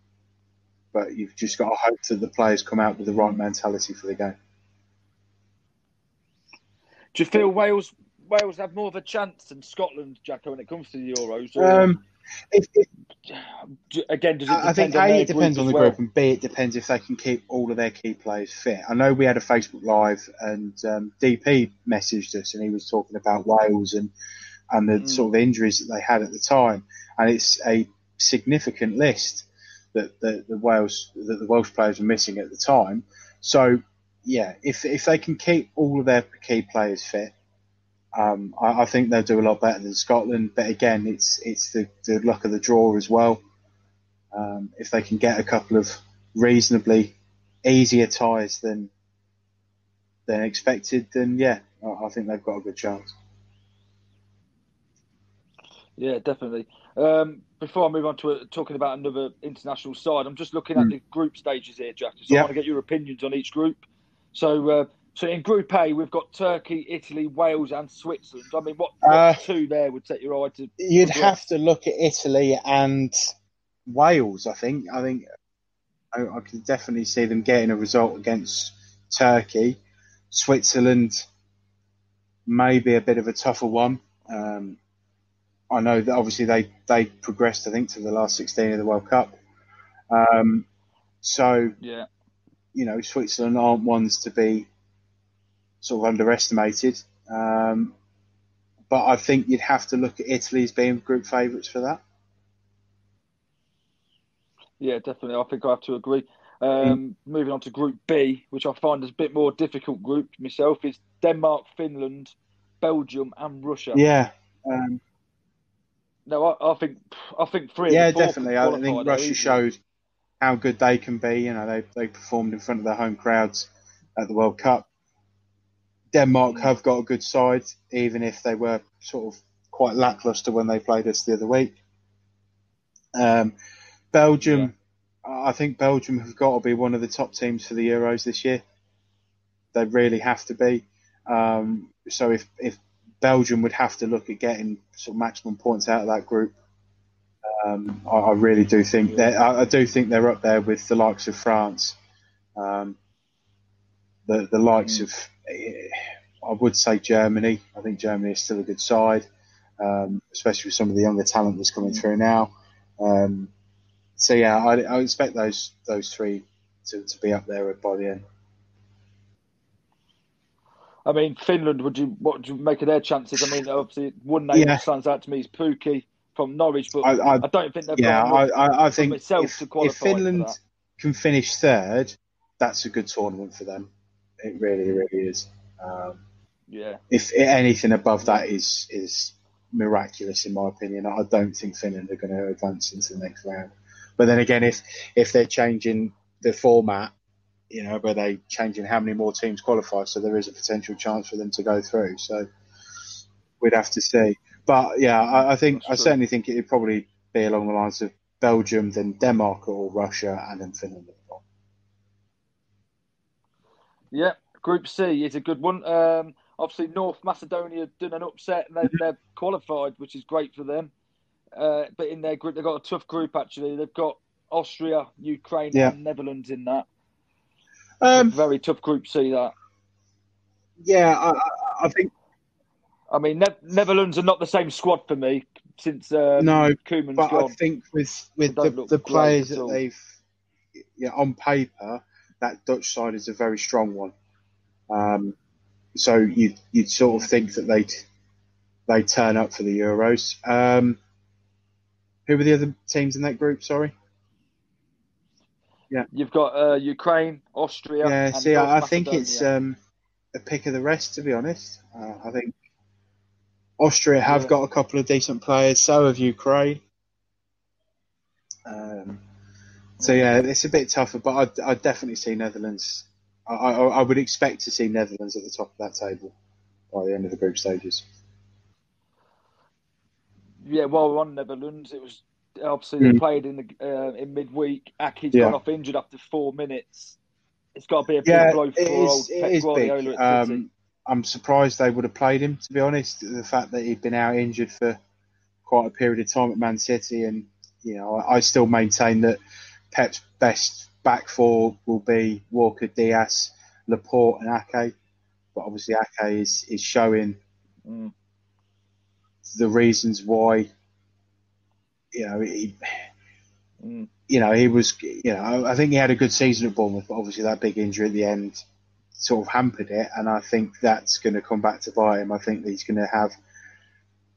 but 0.93 1.15
you've 1.15 1.35
just 1.35 1.57
got 1.57 1.69
to 1.69 1.75
hope 1.75 2.01
that 2.09 2.19
the 2.19 2.27
players 2.27 2.63
come 2.63 2.79
out 2.79 2.97
with 2.97 3.07
the 3.07 3.13
right 3.13 3.35
mentality 3.35 3.93
for 3.93 4.07
the 4.07 4.15
game. 4.15 4.35
Do 7.13 7.23
you 7.23 7.25
feel 7.25 7.49
Wales 7.49 7.93
Wales 8.27 8.57
have 8.57 8.73
more 8.73 8.87
of 8.87 8.95
a 8.95 9.01
chance 9.01 9.45
than 9.45 9.61
Scotland, 9.61 10.19
Jacko, 10.23 10.51
when 10.51 10.59
it 10.59 10.67
comes 10.67 10.89
to 10.91 10.97
the 10.97 11.13
Euros? 11.13 11.57
Um, 11.57 12.03
if, 12.51 12.65
if, 12.73 12.87
again, 14.09 14.37
does 14.37 14.49
it 14.49 14.53
I 14.53 14.73
think 14.73 14.95
A, 14.95 15.21
it 15.21 15.27
depends 15.27 15.57
on 15.57 15.65
the 15.65 15.73
well? 15.73 15.83
group, 15.83 15.99
and 15.99 16.13
B, 16.13 16.31
it 16.31 16.41
depends 16.41 16.75
if 16.75 16.87
they 16.87 16.99
can 16.99 17.17
keep 17.17 17.43
all 17.49 17.69
of 17.69 17.77
their 17.77 17.91
key 17.91 18.13
players 18.13 18.53
fit. 18.53 18.79
I 18.87 18.93
know 18.93 19.13
we 19.13 19.25
had 19.25 19.37
a 19.37 19.41
Facebook 19.41 19.83
Live, 19.83 20.29
and 20.39 20.73
um, 20.85 21.11
DP 21.21 21.71
messaged 21.87 22.35
us, 22.35 22.53
and 22.53 22.63
he 22.63 22.69
was 22.69 22.89
talking 22.89 23.17
about 23.17 23.45
Wales 23.45 23.93
and 23.93 24.09
and 24.71 24.87
the 24.87 24.93
mm. 24.93 25.09
sort 25.09 25.35
of 25.35 25.41
injuries 25.41 25.79
that 25.79 25.93
they 25.93 26.01
had 26.01 26.21
at 26.21 26.31
the 26.31 26.39
time, 26.39 26.85
and 27.17 27.29
it's 27.29 27.59
a 27.67 27.87
significant 28.17 28.95
list 28.95 29.43
that 29.93 30.19
the, 30.21 30.45
the 30.47 30.57
Wales 30.57 31.11
that 31.15 31.37
the 31.37 31.45
Welsh 31.45 31.73
players 31.73 31.99
were 31.99 32.05
missing 32.05 32.37
at 32.37 32.49
the 32.49 32.57
time. 32.57 33.03
So 33.41 33.81
yeah, 34.23 34.55
if 34.63 34.85
if 34.85 35.05
they 35.05 35.17
can 35.17 35.35
keep 35.35 35.71
all 35.75 35.99
of 35.99 36.05
their 36.05 36.21
key 36.21 36.61
players 36.61 37.03
fit, 37.03 37.33
um, 38.17 38.53
I, 38.61 38.81
I, 38.81 38.85
think 38.85 39.09
they'll 39.09 39.23
do 39.23 39.39
a 39.39 39.41
lot 39.41 39.61
better 39.61 39.79
than 39.79 39.93
Scotland. 39.93 40.51
But 40.55 40.67
again, 40.67 41.07
it's 41.07 41.39
it's 41.39 41.71
the, 41.71 41.87
the 42.05 42.19
luck 42.23 42.45
of 42.45 42.51
the 42.51 42.59
draw 42.59 42.95
as 42.97 43.09
well. 43.09 43.41
Um, 44.35 44.71
if 44.77 44.91
they 44.91 45.01
can 45.01 45.17
get 45.17 45.39
a 45.39 45.43
couple 45.43 45.77
of 45.77 45.91
reasonably 46.35 47.15
easier 47.65 48.07
ties 48.07 48.59
than 48.59 48.89
than 50.27 50.43
expected, 50.43 51.07
then 51.13 51.39
yeah, 51.39 51.59
I, 51.83 52.05
I 52.05 52.09
think 52.09 52.27
they've 52.27 52.43
got 52.43 52.57
a 52.57 52.61
good 52.61 52.77
chance. 52.77 53.13
Yeah, 55.97 56.19
definitely. 56.19 56.67
Um, 56.97 57.41
before 57.59 57.85
I 57.85 57.89
move 57.89 58.05
on 58.05 58.17
to 58.17 58.45
talking 58.49 58.75
about 58.75 58.97
another 58.97 59.29
international 59.41 59.93
side, 59.93 60.25
I'm 60.25 60.35
just 60.35 60.53
looking 60.53 60.77
at 60.77 60.87
mm. 60.87 60.91
the 60.91 61.01
group 61.11 61.37
stages 61.37 61.77
here, 61.77 61.93
Jack. 61.93 62.13
So 62.21 62.35
I 62.35 62.41
want 62.41 62.49
to 62.49 62.55
get 62.55 62.65
your 62.65 62.79
opinions 62.79 63.23
on 63.23 63.33
each 63.33 63.51
group. 63.51 63.77
So, 64.33 64.69
uh, 64.69 64.85
so 65.13 65.27
in 65.27 65.41
Group 65.41 65.73
A, 65.73 65.93
we've 65.93 66.11
got 66.11 66.33
Turkey, 66.33 66.85
Italy, 66.89 67.27
Wales, 67.27 67.71
and 67.71 67.89
Switzerland. 67.89 68.49
I 68.55 68.59
mean, 68.61 68.75
what, 68.75 68.91
what 68.99 69.13
uh, 69.13 69.33
two 69.33 69.67
there 69.67 69.91
would 69.91 70.07
set 70.07 70.21
your 70.21 70.45
eye 70.45 70.49
to? 70.49 70.69
You'd 70.77 71.09
have 71.09 71.45
to 71.47 71.57
look 71.57 71.87
at 71.87 71.93
Italy 71.99 72.57
and 72.63 73.13
Wales. 73.85 74.47
I 74.47 74.53
think. 74.53 74.85
I 74.93 75.01
think 75.01 75.25
I, 76.13 76.21
I 76.21 76.39
can 76.41 76.61
definitely 76.61 77.05
see 77.05 77.25
them 77.25 77.41
getting 77.41 77.71
a 77.71 77.75
result 77.75 78.17
against 78.17 78.71
Turkey. 79.15 79.77
Switzerland 80.29 81.11
may 82.47 82.79
be 82.79 82.95
a 82.95 83.01
bit 83.01 83.17
of 83.17 83.27
a 83.27 83.33
tougher 83.33 83.67
one. 83.67 83.99
Um, 84.29 84.77
I 85.69 85.79
know 85.79 86.01
that 86.01 86.11
obviously 86.11 86.45
they, 86.45 86.71
they 86.87 87.05
progressed, 87.05 87.67
I 87.67 87.71
think, 87.71 87.89
to 87.91 88.01
the 88.01 88.11
last 88.11 88.35
16 88.35 88.71
of 88.71 88.77
the 88.77 88.85
World 88.85 89.09
Cup. 89.09 89.37
Um, 90.09 90.65
so 91.21 91.71
yeah, 91.79 92.05
you 92.73 92.85
know, 92.85 93.01
Switzerland 93.01 93.57
aren't 93.57 93.83
ones 93.83 94.21
to 94.21 94.31
be 94.31 94.67
sort 95.79 96.05
of 96.05 96.09
underestimated. 96.09 97.01
Um, 97.29 97.93
but 98.89 99.05
I 99.05 99.15
think 99.15 99.47
you'd 99.47 99.61
have 99.61 99.87
to 99.87 99.97
look 99.97 100.19
at 100.19 100.27
Italy 100.27 100.63
as 100.63 100.71
being 100.71 100.99
group 100.99 101.25
favourites 101.25 101.67
for 101.67 101.81
that. 101.81 102.01
Yeah, 104.79 104.95
definitely. 104.97 105.35
I 105.35 105.43
think 105.49 105.63
I 105.65 105.69
have 105.69 105.81
to 105.81 105.95
agree. 105.95 106.25
Um, 106.59 106.69
mm. 106.69 107.15
Moving 107.25 107.53
on 107.53 107.59
to 107.61 107.69
Group 107.69 107.97
B, 108.07 108.45
which 108.49 108.65
I 108.65 108.73
find 108.73 109.03
is 109.03 109.09
a 109.09 109.13
bit 109.13 109.33
more 109.33 109.51
difficult 109.51 110.01
group 110.03 110.29
myself, 110.39 110.79
is 110.83 110.99
Denmark, 111.21 111.65
Finland, 111.77 112.33
Belgium, 112.81 113.33
and 113.37 113.63
Russia. 113.63 113.93
Yeah. 113.95 114.31
Um, 114.69 114.99
no, 116.25 116.45
I, 116.45 116.71
I, 116.71 116.75
think 116.75 116.97
I 117.39 117.45
think 117.45 117.73
three. 117.73 117.93
Yeah, 117.93 118.11
definitely. 118.11 118.57
I 118.57 118.79
think 118.79 119.07
Russia 119.07 119.33
showed 119.33 119.77
how 120.41 120.55
good 120.55 120.79
they 120.79 120.97
can 120.97 121.19
be. 121.19 121.41
You 121.41 121.53
know, 121.53 121.67
they 121.67 121.83
they 121.95 122.07
performed 122.07 122.53
in 122.53 122.59
front 122.59 122.81
of 122.81 122.85
their 122.85 122.95
home 122.95 123.15
crowds 123.15 123.69
at 124.17 124.27
the 124.27 124.33
World 124.33 124.57
Cup. 124.57 124.89
Denmark 126.11 126.59
have 126.59 126.83
got 126.83 126.97
a 126.97 127.03
good 127.03 127.23
side, 127.23 127.63
even 127.91 128.23
if 128.23 128.43
they 128.43 128.55
were 128.55 128.81
sort 128.99 129.33
of 129.33 129.41
quite 129.69 129.95
lackluster 129.95 130.51
when 130.51 130.67
they 130.67 130.79
played 130.79 131.07
us 131.07 131.23
the 131.23 131.33
other 131.33 131.47
week. 131.47 131.73
Um, 133.13 133.53
Belgium, 134.11 134.75
yeah. 135.25 135.43
I 135.47 135.51
think 135.53 135.77
Belgium 135.77 136.19
have 136.19 136.35
got 136.35 136.55
to 136.55 136.59
be 136.59 136.73
one 136.73 136.95
of 136.95 137.01
the 137.01 137.07
top 137.07 137.33
teams 137.33 137.65
for 137.65 137.75
the 137.75 137.87
Euros 137.87 138.25
this 138.25 138.43
year. 138.43 138.61
They 139.73 139.85
really 139.85 140.19
have 140.19 140.43
to 140.45 140.53
be. 140.53 140.85
Um, 141.25 141.91
so 142.09 142.31
if, 142.31 142.45
if 142.57 142.77
Belgium 143.21 143.61
would 143.61 143.71
have 143.71 143.95
to 143.97 144.07
look 144.07 144.29
at 144.29 144.39
getting 144.39 144.79
sort 144.93 145.15
of 145.15 145.19
maximum 145.19 145.55
points 145.55 145.87
out 145.87 146.01
of 146.01 146.07
that 146.07 146.25
group, 146.25 146.53
um, 147.65 148.01
I, 148.11 148.15
I, 148.15 148.31
really 148.33 148.65
do 148.65 148.83
think 148.83 149.17
that 149.17 149.35
I, 149.35 149.61
I, 149.61 149.65
do 149.65 149.85
think 149.85 150.09
they're 150.09 150.29
up 150.29 150.41
there 150.41 150.61
with 150.61 150.87
the 150.87 150.95
likes 150.95 151.27
of 151.27 151.35
France, 151.35 151.95
um, 152.57 152.97
the 154.27 154.47
the 154.51 154.59
likes 154.59 154.97
mm. 154.97 155.03
of 155.03 155.29
I 156.43 156.53
would 156.53 156.75
say 156.75 156.99
Germany. 156.99 157.59
I 157.77 157.81
think 157.81 157.99
Germany 157.99 158.31
is 158.33 158.41
still 158.41 158.59
a 158.59 158.63
good 158.63 158.81
side, 158.81 159.25
um, 159.79 160.21
especially 160.31 160.69
with 160.69 160.75
some 160.75 160.89
of 160.89 160.95
the 160.95 161.01
younger 161.01 161.23
talent 161.23 161.57
that's 161.57 161.71
coming 161.71 161.91
mm. 161.91 161.99
through 161.99 162.17
now. 162.17 162.51
Um, 162.99 163.49
so 164.15 164.33
yeah, 164.33 164.57
I, 164.57 164.81
I, 164.81 164.99
expect 164.99 165.35
those 165.35 165.71
those 165.87 166.13
three 166.13 166.43
to, 166.87 167.03
to 167.03 167.21
be 167.21 167.33
up 167.33 167.45
there 167.45 167.73
by 167.73 167.95
the 167.97 168.07
end. 168.07 168.23
I 171.05 171.11
mean, 171.13 171.35
Finland. 171.35 171.81
Would 171.81 171.97
you 171.97 172.15
what 172.19 172.37
would 172.37 172.47
you 172.47 172.55
make 172.55 172.81
of 172.81 172.87
their 172.87 173.01
chances? 173.01 173.43
I 173.43 173.55
mean, 173.55 173.67
obviously, 173.67 174.13
one 174.23 174.47
name 174.47 174.67
yeah. 174.67 174.77
stands 174.77 175.07
out 175.07 175.23
to 175.23 175.29
me 175.29 175.39
is 175.39 175.47
Pukki 175.47 176.05
from 176.35 176.57
Norwich, 176.57 176.89
but 176.93 177.01
I, 177.01 177.15
I, 177.15 177.33
I 177.35 177.47
don't 177.47 177.73
think 177.73 177.85
they've 177.85 177.99
yeah, 177.99 178.23
I, 178.23 178.85
I 178.85 178.89
think 178.89 179.15
if, 179.15 179.61
if 179.61 179.95
Finland 179.95 180.47
can 180.99 181.13
finish 181.13 181.55
third, 181.55 182.13
that's 182.59 182.85
a 182.85 182.89
good 182.89 183.07
tournament 183.07 183.53
for 183.53 183.63
them. 183.63 183.89
It 184.39 184.59
really, 184.59 184.89
really 184.91 185.27
is. 185.27 185.47
Um, 185.83 186.19
yeah. 186.67 186.97
If 187.09 187.31
anything 187.35 187.91
above 187.91 188.25
that 188.25 188.47
is 188.47 188.87
is 188.89 189.33
miraculous, 189.73 190.45
in 190.45 190.53
my 190.53 190.69
opinion, 190.69 191.05
I 191.05 191.23
don't 191.29 191.53
think 191.53 191.75
Finland 191.75 192.09
are 192.11 192.15
going 192.15 192.35
to 192.35 192.47
advance 192.47 192.93
into 192.93 193.13
the 193.13 193.19
next 193.19 193.45
round. 193.45 193.71
But 194.17 194.25
then 194.25 194.39
again, 194.39 194.63
if 194.63 194.81
if 195.15 195.31
they're 195.33 195.45
changing 195.45 196.13
the 196.41 196.53
format, 196.53 197.11
you 197.69 197.83
know, 197.83 197.97
where 197.99 198.13
they 198.13 198.39
changing 198.47 198.85
how 198.85 198.99
many 198.99 199.13
more 199.13 199.33
teams 199.33 199.61
qualify, 199.61 200.05
so 200.05 200.19
there 200.19 200.37
is 200.37 200.47
a 200.47 200.53
potential 200.53 200.95
chance 200.95 201.27
for 201.27 201.35
them 201.35 201.51
to 201.51 201.63
go 201.63 201.81
through. 201.81 202.17
So 202.17 202.47
we'd 203.61 203.73
have 203.73 203.91
to 203.91 204.01
see. 204.01 204.37
But 204.65 204.99
yeah, 204.99 205.21
I, 205.21 205.53
I 205.53 205.55
think 205.55 205.83
I 205.89 205.95
certainly 205.95 206.27
think 206.27 206.47
it'd 206.47 206.67
probably 206.67 207.07
be 207.33 207.43
along 207.43 207.67
the 207.67 207.73
lines 207.73 208.01
of 208.01 208.11
Belgium, 208.39 208.91
then 208.91 209.13
Denmark 209.13 209.67
or 209.67 209.91
Russia, 209.91 210.45
and 210.49 210.61
then 210.61 210.73
Finland. 210.73 211.07
Yeah, 214.11 214.33
Group 214.61 214.87
C 214.87 215.23
is 215.23 215.35
a 215.35 215.39
good 215.39 215.61
one. 215.61 215.85
Um, 215.85 216.33
obviously, 216.59 216.87
North 216.87 217.19
Macedonia 217.23 217.87
done 217.99 218.13
an 218.13 218.23
upset 218.23 218.67
and 218.67 218.75
they're, 218.75 218.83
mm-hmm. 218.83 218.97
they're 218.99 219.17
qualified, 219.35 219.93
which 219.97 220.15
is 220.15 220.23
great 220.25 220.53
for 220.53 220.63
them. 220.63 220.91
Uh, 221.55 221.85
but 221.97 222.07
in 222.07 222.21
their 222.21 222.35
group, 222.35 222.55
they've 222.55 222.63
got 222.63 222.85
a 222.85 222.89
tough 222.89 223.07
group 223.07 223.35
actually. 223.35 223.75
They've 223.75 223.93
got 223.93 224.17
Austria, 224.49 225.07
Ukraine, 225.19 225.71
yeah. 225.73 225.91
and 225.91 226.03
Netherlands 226.03 226.49
in 226.49 226.65
that. 226.65 226.85
Um, 228.01 228.31
very 228.31 228.59
tough 228.59 228.81
group 228.81 229.07
C 229.07 229.31
that. 229.31 229.53
Yeah, 230.83 231.15
I, 231.17 231.85
I 231.85 231.89
think 231.89 232.11
I 233.11 233.19
mean, 233.19 233.39
ne- 233.39 233.55
Netherlands 233.61 234.17
are 234.17 234.23
not 234.23 234.39
the 234.39 234.47
same 234.47 234.71
squad 234.71 235.07
for 235.07 235.15
me 235.15 235.45
since 235.77 236.11
um, 236.11 236.45
no, 236.45 236.73
Koeman's 236.85 237.17
but 237.17 237.31
gone. 237.31 237.51
I 237.51 237.53
think 237.55 237.83
with 237.93 238.29
with 238.37 238.55
the, 238.55 238.85
the 238.89 238.99
players 238.99 239.49
that 239.49 239.67
they've 239.67 239.97
yeah 240.95 241.09
on 241.09 241.33
paper, 241.33 242.03
that 242.39 242.65
Dutch 242.65 242.93
side 242.93 243.15
is 243.15 243.27
a 243.27 243.33
very 243.33 243.57
strong 243.57 243.93
one. 243.93 244.13
Um, 244.89 245.35
so 245.95 246.17
you 246.17 246.55
you'd 246.71 246.89
sort 246.89 247.21
of 247.21 247.29
think 247.29 247.53
that 247.55 247.67
they 247.67 247.85
they 248.87 249.03
turn 249.03 249.35
up 249.37 249.53
for 249.53 249.63
the 249.63 249.79
Euros. 249.79 250.35
Um, 250.47 250.97
who 252.27 252.37
were 252.37 252.43
the 252.43 252.53
other 252.53 252.73
teams 252.87 253.15
in 253.15 253.23
that 253.23 253.37
group? 253.37 253.63
Sorry. 253.63 253.93
Yeah, 255.89 256.05
you've 256.13 256.31
got 256.31 256.55
uh, 256.55 256.75
Ukraine, 256.75 257.41
Austria. 257.53 258.07
Yeah, 258.07 258.31
see, 258.31 258.55
I, 258.55 258.77
I 258.77 258.79
think 258.79 259.11
it's 259.11 259.41
um, 259.41 259.75
a 260.33 260.39
pick 260.39 260.65
of 260.65 260.71
the 260.71 260.81
rest. 260.81 261.15
To 261.15 261.21
be 261.21 261.33
honest, 261.33 261.81
uh, 261.93 262.13
I 262.23 262.31
think 262.31 262.53
Austria 263.81 264.21
have 264.21 264.43
yeah. 264.43 264.47
got 264.47 264.63
a 264.63 264.67
couple 264.67 264.99
of 264.99 265.07
decent 265.07 265.41
players. 265.41 265.81
So 265.81 266.05
have 266.05 266.19
Ukraine. 266.19 266.81
Um, 268.63 269.19
so 269.97 270.13
yeah, 270.13 270.37
it's 270.37 270.65
a 270.65 270.69
bit 270.69 270.89
tougher, 270.89 271.17
but 271.17 271.59
I 271.59 271.69
would 271.69 271.81
definitely 271.81 272.15
see 272.15 272.35
Netherlands. 272.35 273.05
I, 273.47 273.55
I, 273.55 273.71
I, 273.71 274.01
would 274.03 274.19
expect 274.19 274.61
to 274.61 274.71
see 274.71 274.87
Netherlands 274.87 275.35
at 275.35 275.43
the 275.43 275.49
top 275.49 275.71
of 275.71 275.77
that 275.79 275.95
table 275.95 276.31
by 276.93 277.05
the 277.05 277.15
end 277.15 277.25
of 277.25 277.31
the 277.31 277.37
group 277.37 277.57
stages. 277.57 278.03
Yeah, 280.67 280.85
while 280.85 281.09
we're 281.09 281.19
on 281.19 281.33
Netherlands, 281.33 281.91
it 281.91 282.03
was 282.03 282.21
obviously 282.63 282.99
mm. 282.99 283.13
they 283.13 283.19
played 283.19 283.45
in 283.47 283.55
the 283.55 283.65
uh, 283.83 284.13
in 284.13 284.35
midweek. 284.35 284.93
Ake's 284.99 285.33
yeah. 285.33 285.45
gone 285.45 285.55
off 285.55 285.67
injured 285.67 285.95
after 285.95 286.19
four 286.29 286.53
minutes. 286.53 287.17
It's 287.73 287.87
got 287.87 288.01
to 288.01 288.07
be 288.07 288.17
a 288.17 288.21
big 288.21 288.27
yeah, 288.27 288.51
blow 288.51 288.69
for 288.69 288.89
old 288.89 289.27
Pep 289.27 289.61
Guardiola 289.61 290.13
at 290.13 290.47
City. 290.47 290.53
Um, 290.53 290.69
I'm 291.05 291.23
surprised 291.23 291.79
they 291.79 291.89
would 291.89 292.05
have 292.05 292.13
played 292.13 292.41
him. 292.41 292.57
To 292.57 292.73
be 292.73 292.79
honest, 292.79 293.21
the 293.21 293.43
fact 293.43 293.71
that 293.71 293.83
he'd 293.83 294.01
been 294.01 294.13
out 294.13 294.35
injured 294.35 294.71
for 294.71 294.99
quite 295.65 295.87
a 295.87 295.91
period 295.91 296.19
of 296.19 296.31
time 296.31 296.51
at 296.51 296.57
Man 296.57 296.77
City, 296.77 297.23
and 297.23 297.47
you 297.81 297.95
know, 297.95 298.15
I, 298.15 298.35
I 298.35 298.39
still 298.41 298.67
maintain 298.67 299.21
that 299.21 299.39
Pep's 299.91 300.21
best 300.39 300.89
back 301.03 301.29
four 301.29 301.77
will 301.85 301.99
be 301.99 302.43
Walker, 302.51 302.87
Dias, 302.87 303.51
Laporte, 303.87 304.41
and 304.41 304.49
Ake. 304.49 304.93
But 305.55 305.61
obviously, 305.61 305.95
Ake 305.95 306.33
is 306.33 306.65
is 306.69 306.81
showing 306.81 307.37
mm. 307.87 308.13
the 309.57 309.67
reasons 309.67 310.23
why. 310.23 310.69
You 312.13 312.27
know, 312.27 312.39
he, 312.41 312.75
mm. 313.83 314.07
you 314.27 314.39
know, 314.39 314.51
he 314.51 314.67
was. 314.67 315.01
You 315.01 315.33
know, 315.33 315.65
I 315.65 315.75
think 315.75 315.91
he 315.91 315.97
had 315.97 316.11
a 316.11 316.15
good 316.15 316.31
season 316.31 316.67
at 316.67 316.75
Bournemouth, 316.75 317.05
but 317.07 317.15
obviously 317.15 317.43
that 317.43 317.59
big 317.59 317.77
injury 317.77 318.07
at 318.07 318.13
the 318.13 318.25
end 318.25 318.63
sort 319.21 319.47
of 319.47 319.53
hampered 319.53 319.91
it, 319.91 320.09
and 320.17 320.27
I 320.27 320.39
think 320.39 320.79
that's 320.81 321.19
going 321.19 321.35
to 321.35 321.41
come 321.41 321.61
back 321.61 321.81
to 321.81 321.91
bite 321.91 322.21
him. 322.21 322.31
I 322.31 322.39
think 322.39 322.63
that 322.63 322.71
he's 322.71 322.83
going 322.83 322.97
to 322.97 323.07
have 323.07 323.31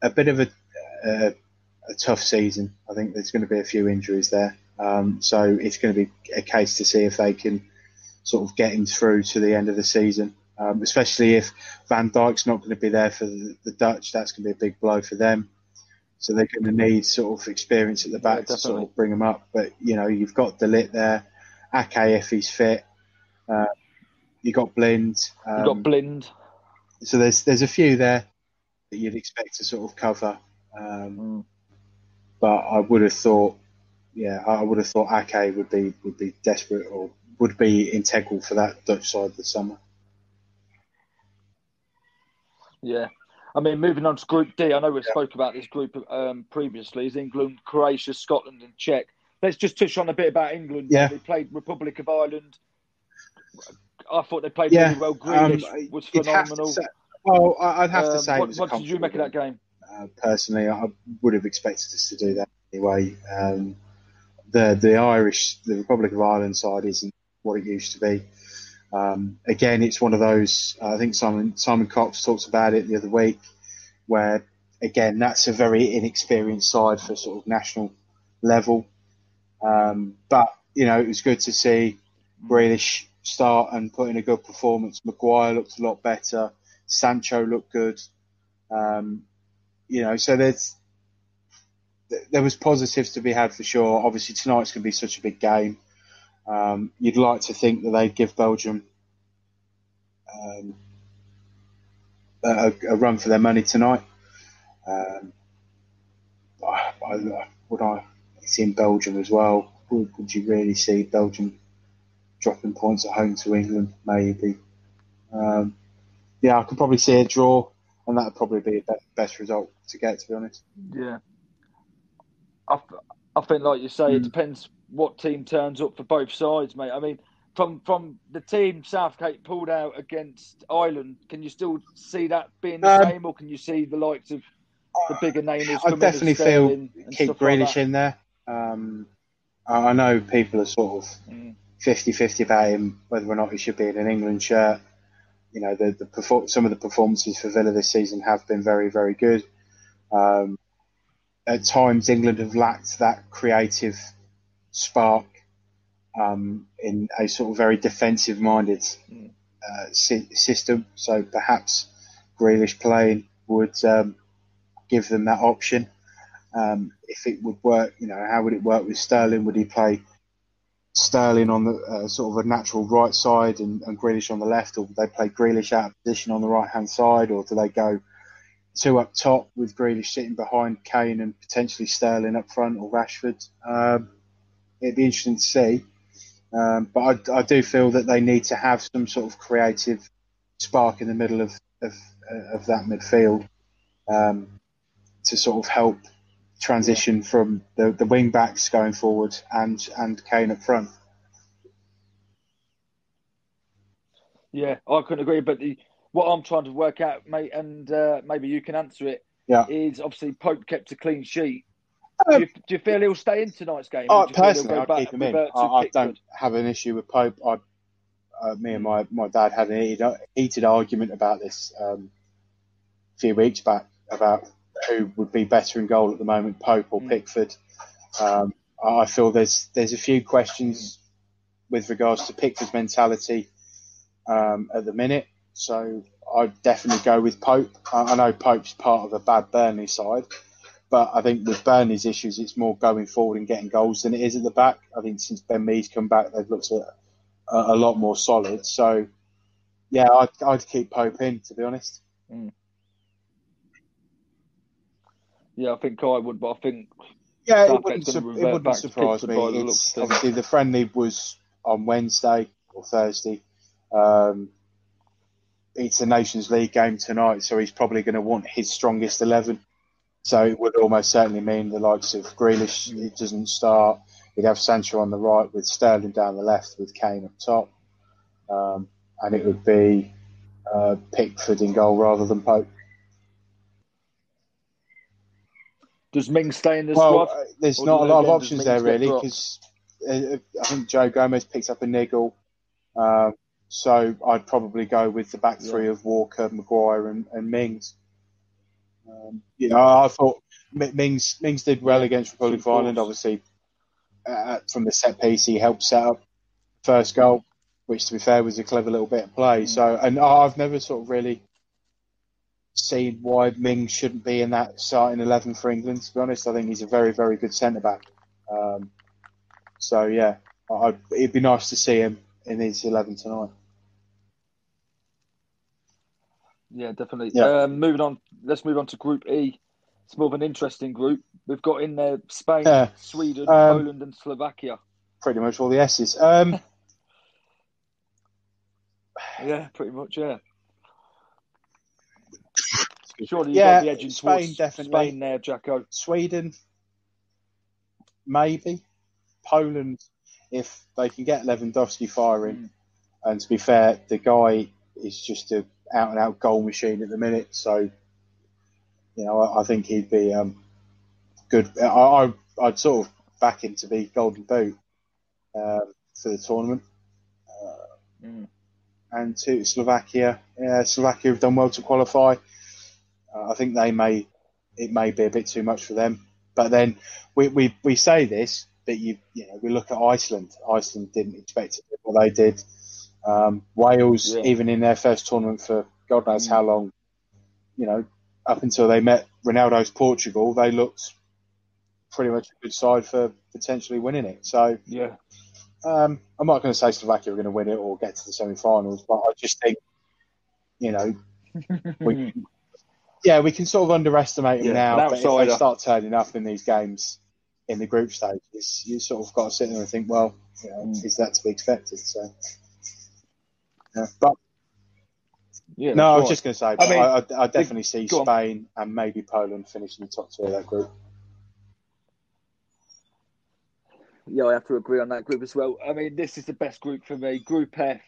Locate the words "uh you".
23.48-24.52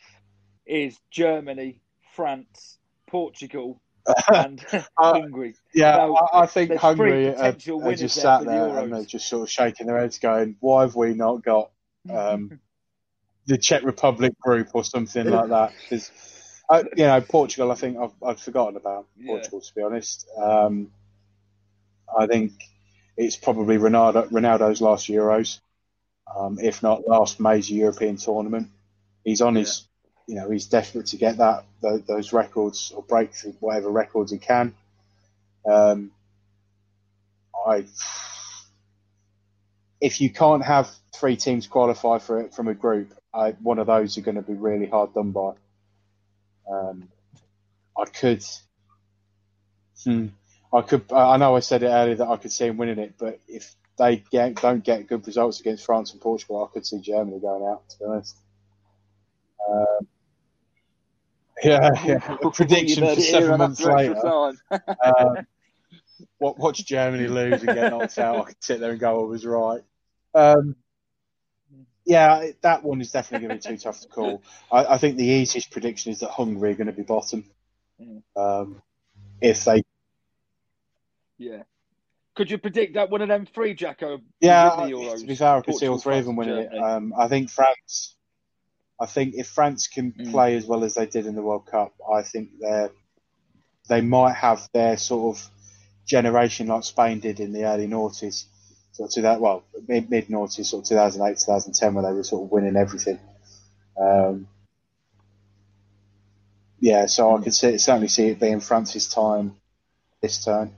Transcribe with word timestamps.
is 0.64 0.98
Germany, 1.10 1.80
France, 2.14 2.78
Portugal, 3.06 3.80
and 4.32 4.64
uh, 4.72 4.82
Hungary. 4.98 5.54
Yeah, 5.74 5.96
now, 5.96 6.14
I, 6.14 6.42
I, 6.42 6.46
think 6.46 6.74
Hungary 6.74 7.34
are, 7.34 7.46
are 7.46 7.94
just 7.94 8.14
sat 8.14 8.44
there 8.44 8.66
the 8.66 8.82
and 8.82 8.92
they're 8.92 9.04
just 9.04 9.28
sort 9.28 9.42
of 9.42 9.50
shaking 9.50 9.86
their 9.86 9.98
heads, 9.98 10.18
going, 10.18 10.56
"Why 10.60 10.82
have 10.82 10.94
we 10.94 11.14
not 11.14 11.44
got 11.44 11.70
um, 12.08 12.60
the 13.46 13.58
Czech 13.58 13.82
Republic 13.82 14.38
group 14.40 14.68
or 14.74 14.84
something 14.84 15.28
like 15.28 15.48
that?" 15.48 15.72
Because 15.82 16.10
uh, 16.68 16.84
you 16.96 17.04
know, 17.04 17.20
Portugal, 17.20 17.70
I 17.70 17.74
think 17.74 17.98
I've, 17.98 18.14
I've 18.24 18.40
forgotten 18.40 18.76
about 18.76 19.06
yeah. 19.18 19.32
Portugal 19.32 19.60
to 19.60 19.74
be 19.74 19.82
honest. 19.82 20.26
Um, 20.36 20.90
I 22.16 22.26
think 22.26 22.52
it's 23.16 23.36
probably 23.36 23.76
Ronaldo, 23.76 24.30
Ronaldo's 24.30 24.80
last 24.80 25.08
Euros, 25.08 25.60
um, 26.34 26.58
if 26.60 26.82
not 26.82 27.06
last 27.06 27.40
major 27.40 27.74
European 27.74 28.16
tournament. 28.16 28.68
He's 29.24 29.40
on 29.40 29.54
yeah. 29.54 29.60
his 29.60 29.86
you 30.26 30.34
know 30.34 30.50
he's 30.50 30.66
desperate 30.66 31.06
to 31.06 31.16
get 31.16 31.38
that 31.38 31.64
those 31.80 32.32
records 32.32 32.92
or 32.94 33.02
break 33.02 33.34
through 33.34 33.56
whatever 33.60 33.90
records 33.90 34.32
he 34.32 34.38
can. 34.38 34.74
Um, 35.64 36.10
I 37.66 37.84
if 40.00 40.20
you 40.20 40.30
can't 40.30 40.64
have 40.64 40.90
three 41.14 41.36
teams 41.36 41.66
qualify 41.66 42.18
for 42.18 42.40
it 42.40 42.54
from 42.54 42.68
a 42.68 42.74
group, 42.74 43.12
I, 43.32 43.52
one 43.52 43.78
of 43.78 43.86
those 43.86 44.18
are 44.18 44.22
going 44.22 44.36
to 44.36 44.42
be 44.42 44.54
really 44.54 44.86
hard 44.86 45.14
done 45.14 45.32
by. 45.32 45.52
Um, 46.70 47.08
I 47.96 48.04
could, 48.04 48.44
hmm, 50.04 50.26
I 50.72 50.82
could. 50.82 51.10
I 51.12 51.36
know 51.38 51.56
I 51.56 51.60
said 51.60 51.82
it 51.82 51.88
earlier 51.88 52.16
that 52.16 52.28
I 52.28 52.36
could 52.36 52.52
see 52.52 52.66
him 52.66 52.76
winning 52.76 52.98
it, 52.98 53.14
but 53.18 53.40
if 53.48 53.74
they 53.98 54.24
get, 54.30 54.56
don't 54.56 54.84
get 54.84 55.06
good 55.06 55.26
results 55.26 55.60
against 55.60 55.84
France 55.84 56.12
and 56.12 56.20
Portugal, 56.20 56.64
I 56.64 56.72
could 56.72 56.86
see 56.86 57.00
Germany 57.00 57.40
going 57.40 57.64
out. 57.64 57.88
To 57.90 57.98
be 57.98 58.04
honest. 58.04 58.36
Um, 59.68 60.06
yeah, 61.62 61.88
yeah. 62.04 62.36
A 62.42 62.50
prediction 62.50 63.06
for 63.14 63.20
seven 63.20 63.58
months 63.58 63.82
later. 63.82 64.52
uh, 64.70 65.34
watch 66.38 66.84
Germany 66.84 67.28
lose 67.28 67.62
and 67.62 67.74
get 67.74 67.90
knocked 67.90 68.18
out. 68.18 68.36
I 68.36 68.44
could 68.44 68.62
sit 68.62 68.80
there 68.80 68.90
and 68.90 69.00
go, 69.00 69.20
I 69.20 69.26
was 69.26 69.46
right. 69.46 69.80
Um, 70.34 70.76
yeah, 72.04 72.50
that 72.60 72.84
one 72.84 73.00
is 73.00 73.10
definitely 73.10 73.48
going 73.48 73.60
to 73.60 73.68
be 73.68 73.76
too 73.76 73.82
tough 73.82 74.00
to 74.02 74.08
call. 74.08 74.42
I, 74.70 74.84
I, 74.94 74.98
think 74.98 75.16
the 75.16 75.24
easiest 75.24 75.72
prediction 75.72 76.12
is 76.12 76.20
that 76.20 76.30
Hungary 76.30 76.70
are 76.70 76.74
going 76.74 76.86
to 76.86 76.92
be 76.92 77.02
bottom. 77.02 77.44
Mm. 78.00 78.22
Um, 78.36 78.82
if 79.40 79.64
they. 79.64 79.82
Yeah. 81.38 81.62
Could 82.36 82.50
you 82.50 82.58
predict 82.58 82.94
that 82.94 83.10
one 83.10 83.22
of 83.22 83.28
them 83.28 83.46
three, 83.46 83.74
Jacko? 83.74 84.20
Yeah, 84.40 84.70
to 84.70 85.26
be 85.26 85.34
fair, 85.34 85.56
I 85.56 85.60
could 85.62 85.74
see 85.74 85.88
all 85.88 85.98
three 85.98 86.18
of 86.18 86.26
them 86.26 86.36
winning 86.36 86.58
it. 86.58 86.76
Um, 86.76 87.14
I 87.18 87.28
think 87.28 87.50
France 87.50 88.16
I 88.98 89.06
think 89.06 89.34
if 89.34 89.48
France 89.48 89.88
can 89.88 90.12
mm. 90.12 90.30
play 90.30 90.56
as 90.56 90.66
well 90.66 90.84
as 90.84 90.94
they 90.94 91.06
did 91.06 91.26
in 91.26 91.34
the 91.34 91.42
World 91.42 91.66
Cup, 91.66 91.94
I 92.10 92.22
think 92.22 92.50
they 92.60 92.88
they 93.88 94.00
might 94.00 94.34
have 94.34 94.68
their 94.72 94.96
sort 94.96 95.36
of 95.36 95.50
generation 96.06 96.68
like 96.68 96.84
Spain 96.84 97.20
did 97.20 97.40
in 97.40 97.52
the 97.52 97.64
early 97.64 97.86
noughties, 97.86 98.44
sort 98.92 99.10
of 99.10 99.14
to 99.14 99.22
that 99.22 99.40
well 99.40 99.64
mid 99.86 100.10
mid 100.10 100.28
noughties, 100.28 100.66
sort 100.66 100.84
of 100.84 100.88
2008 100.88 101.38
2010, 101.38 101.94
where 101.94 102.04
they 102.04 102.12
were 102.12 102.24
sort 102.24 102.44
of 102.44 102.50
winning 102.50 102.76
everything. 102.76 103.18
Um, 104.00 104.48
yeah, 106.80 107.06
so 107.06 107.36
I 107.36 107.42
could 107.42 107.54
see, 107.54 107.78
certainly 107.78 108.08
see 108.08 108.28
it 108.28 108.40
being 108.40 108.60
France's 108.60 109.08
time 109.08 109.56
this 110.22 110.44
turn. 110.44 110.74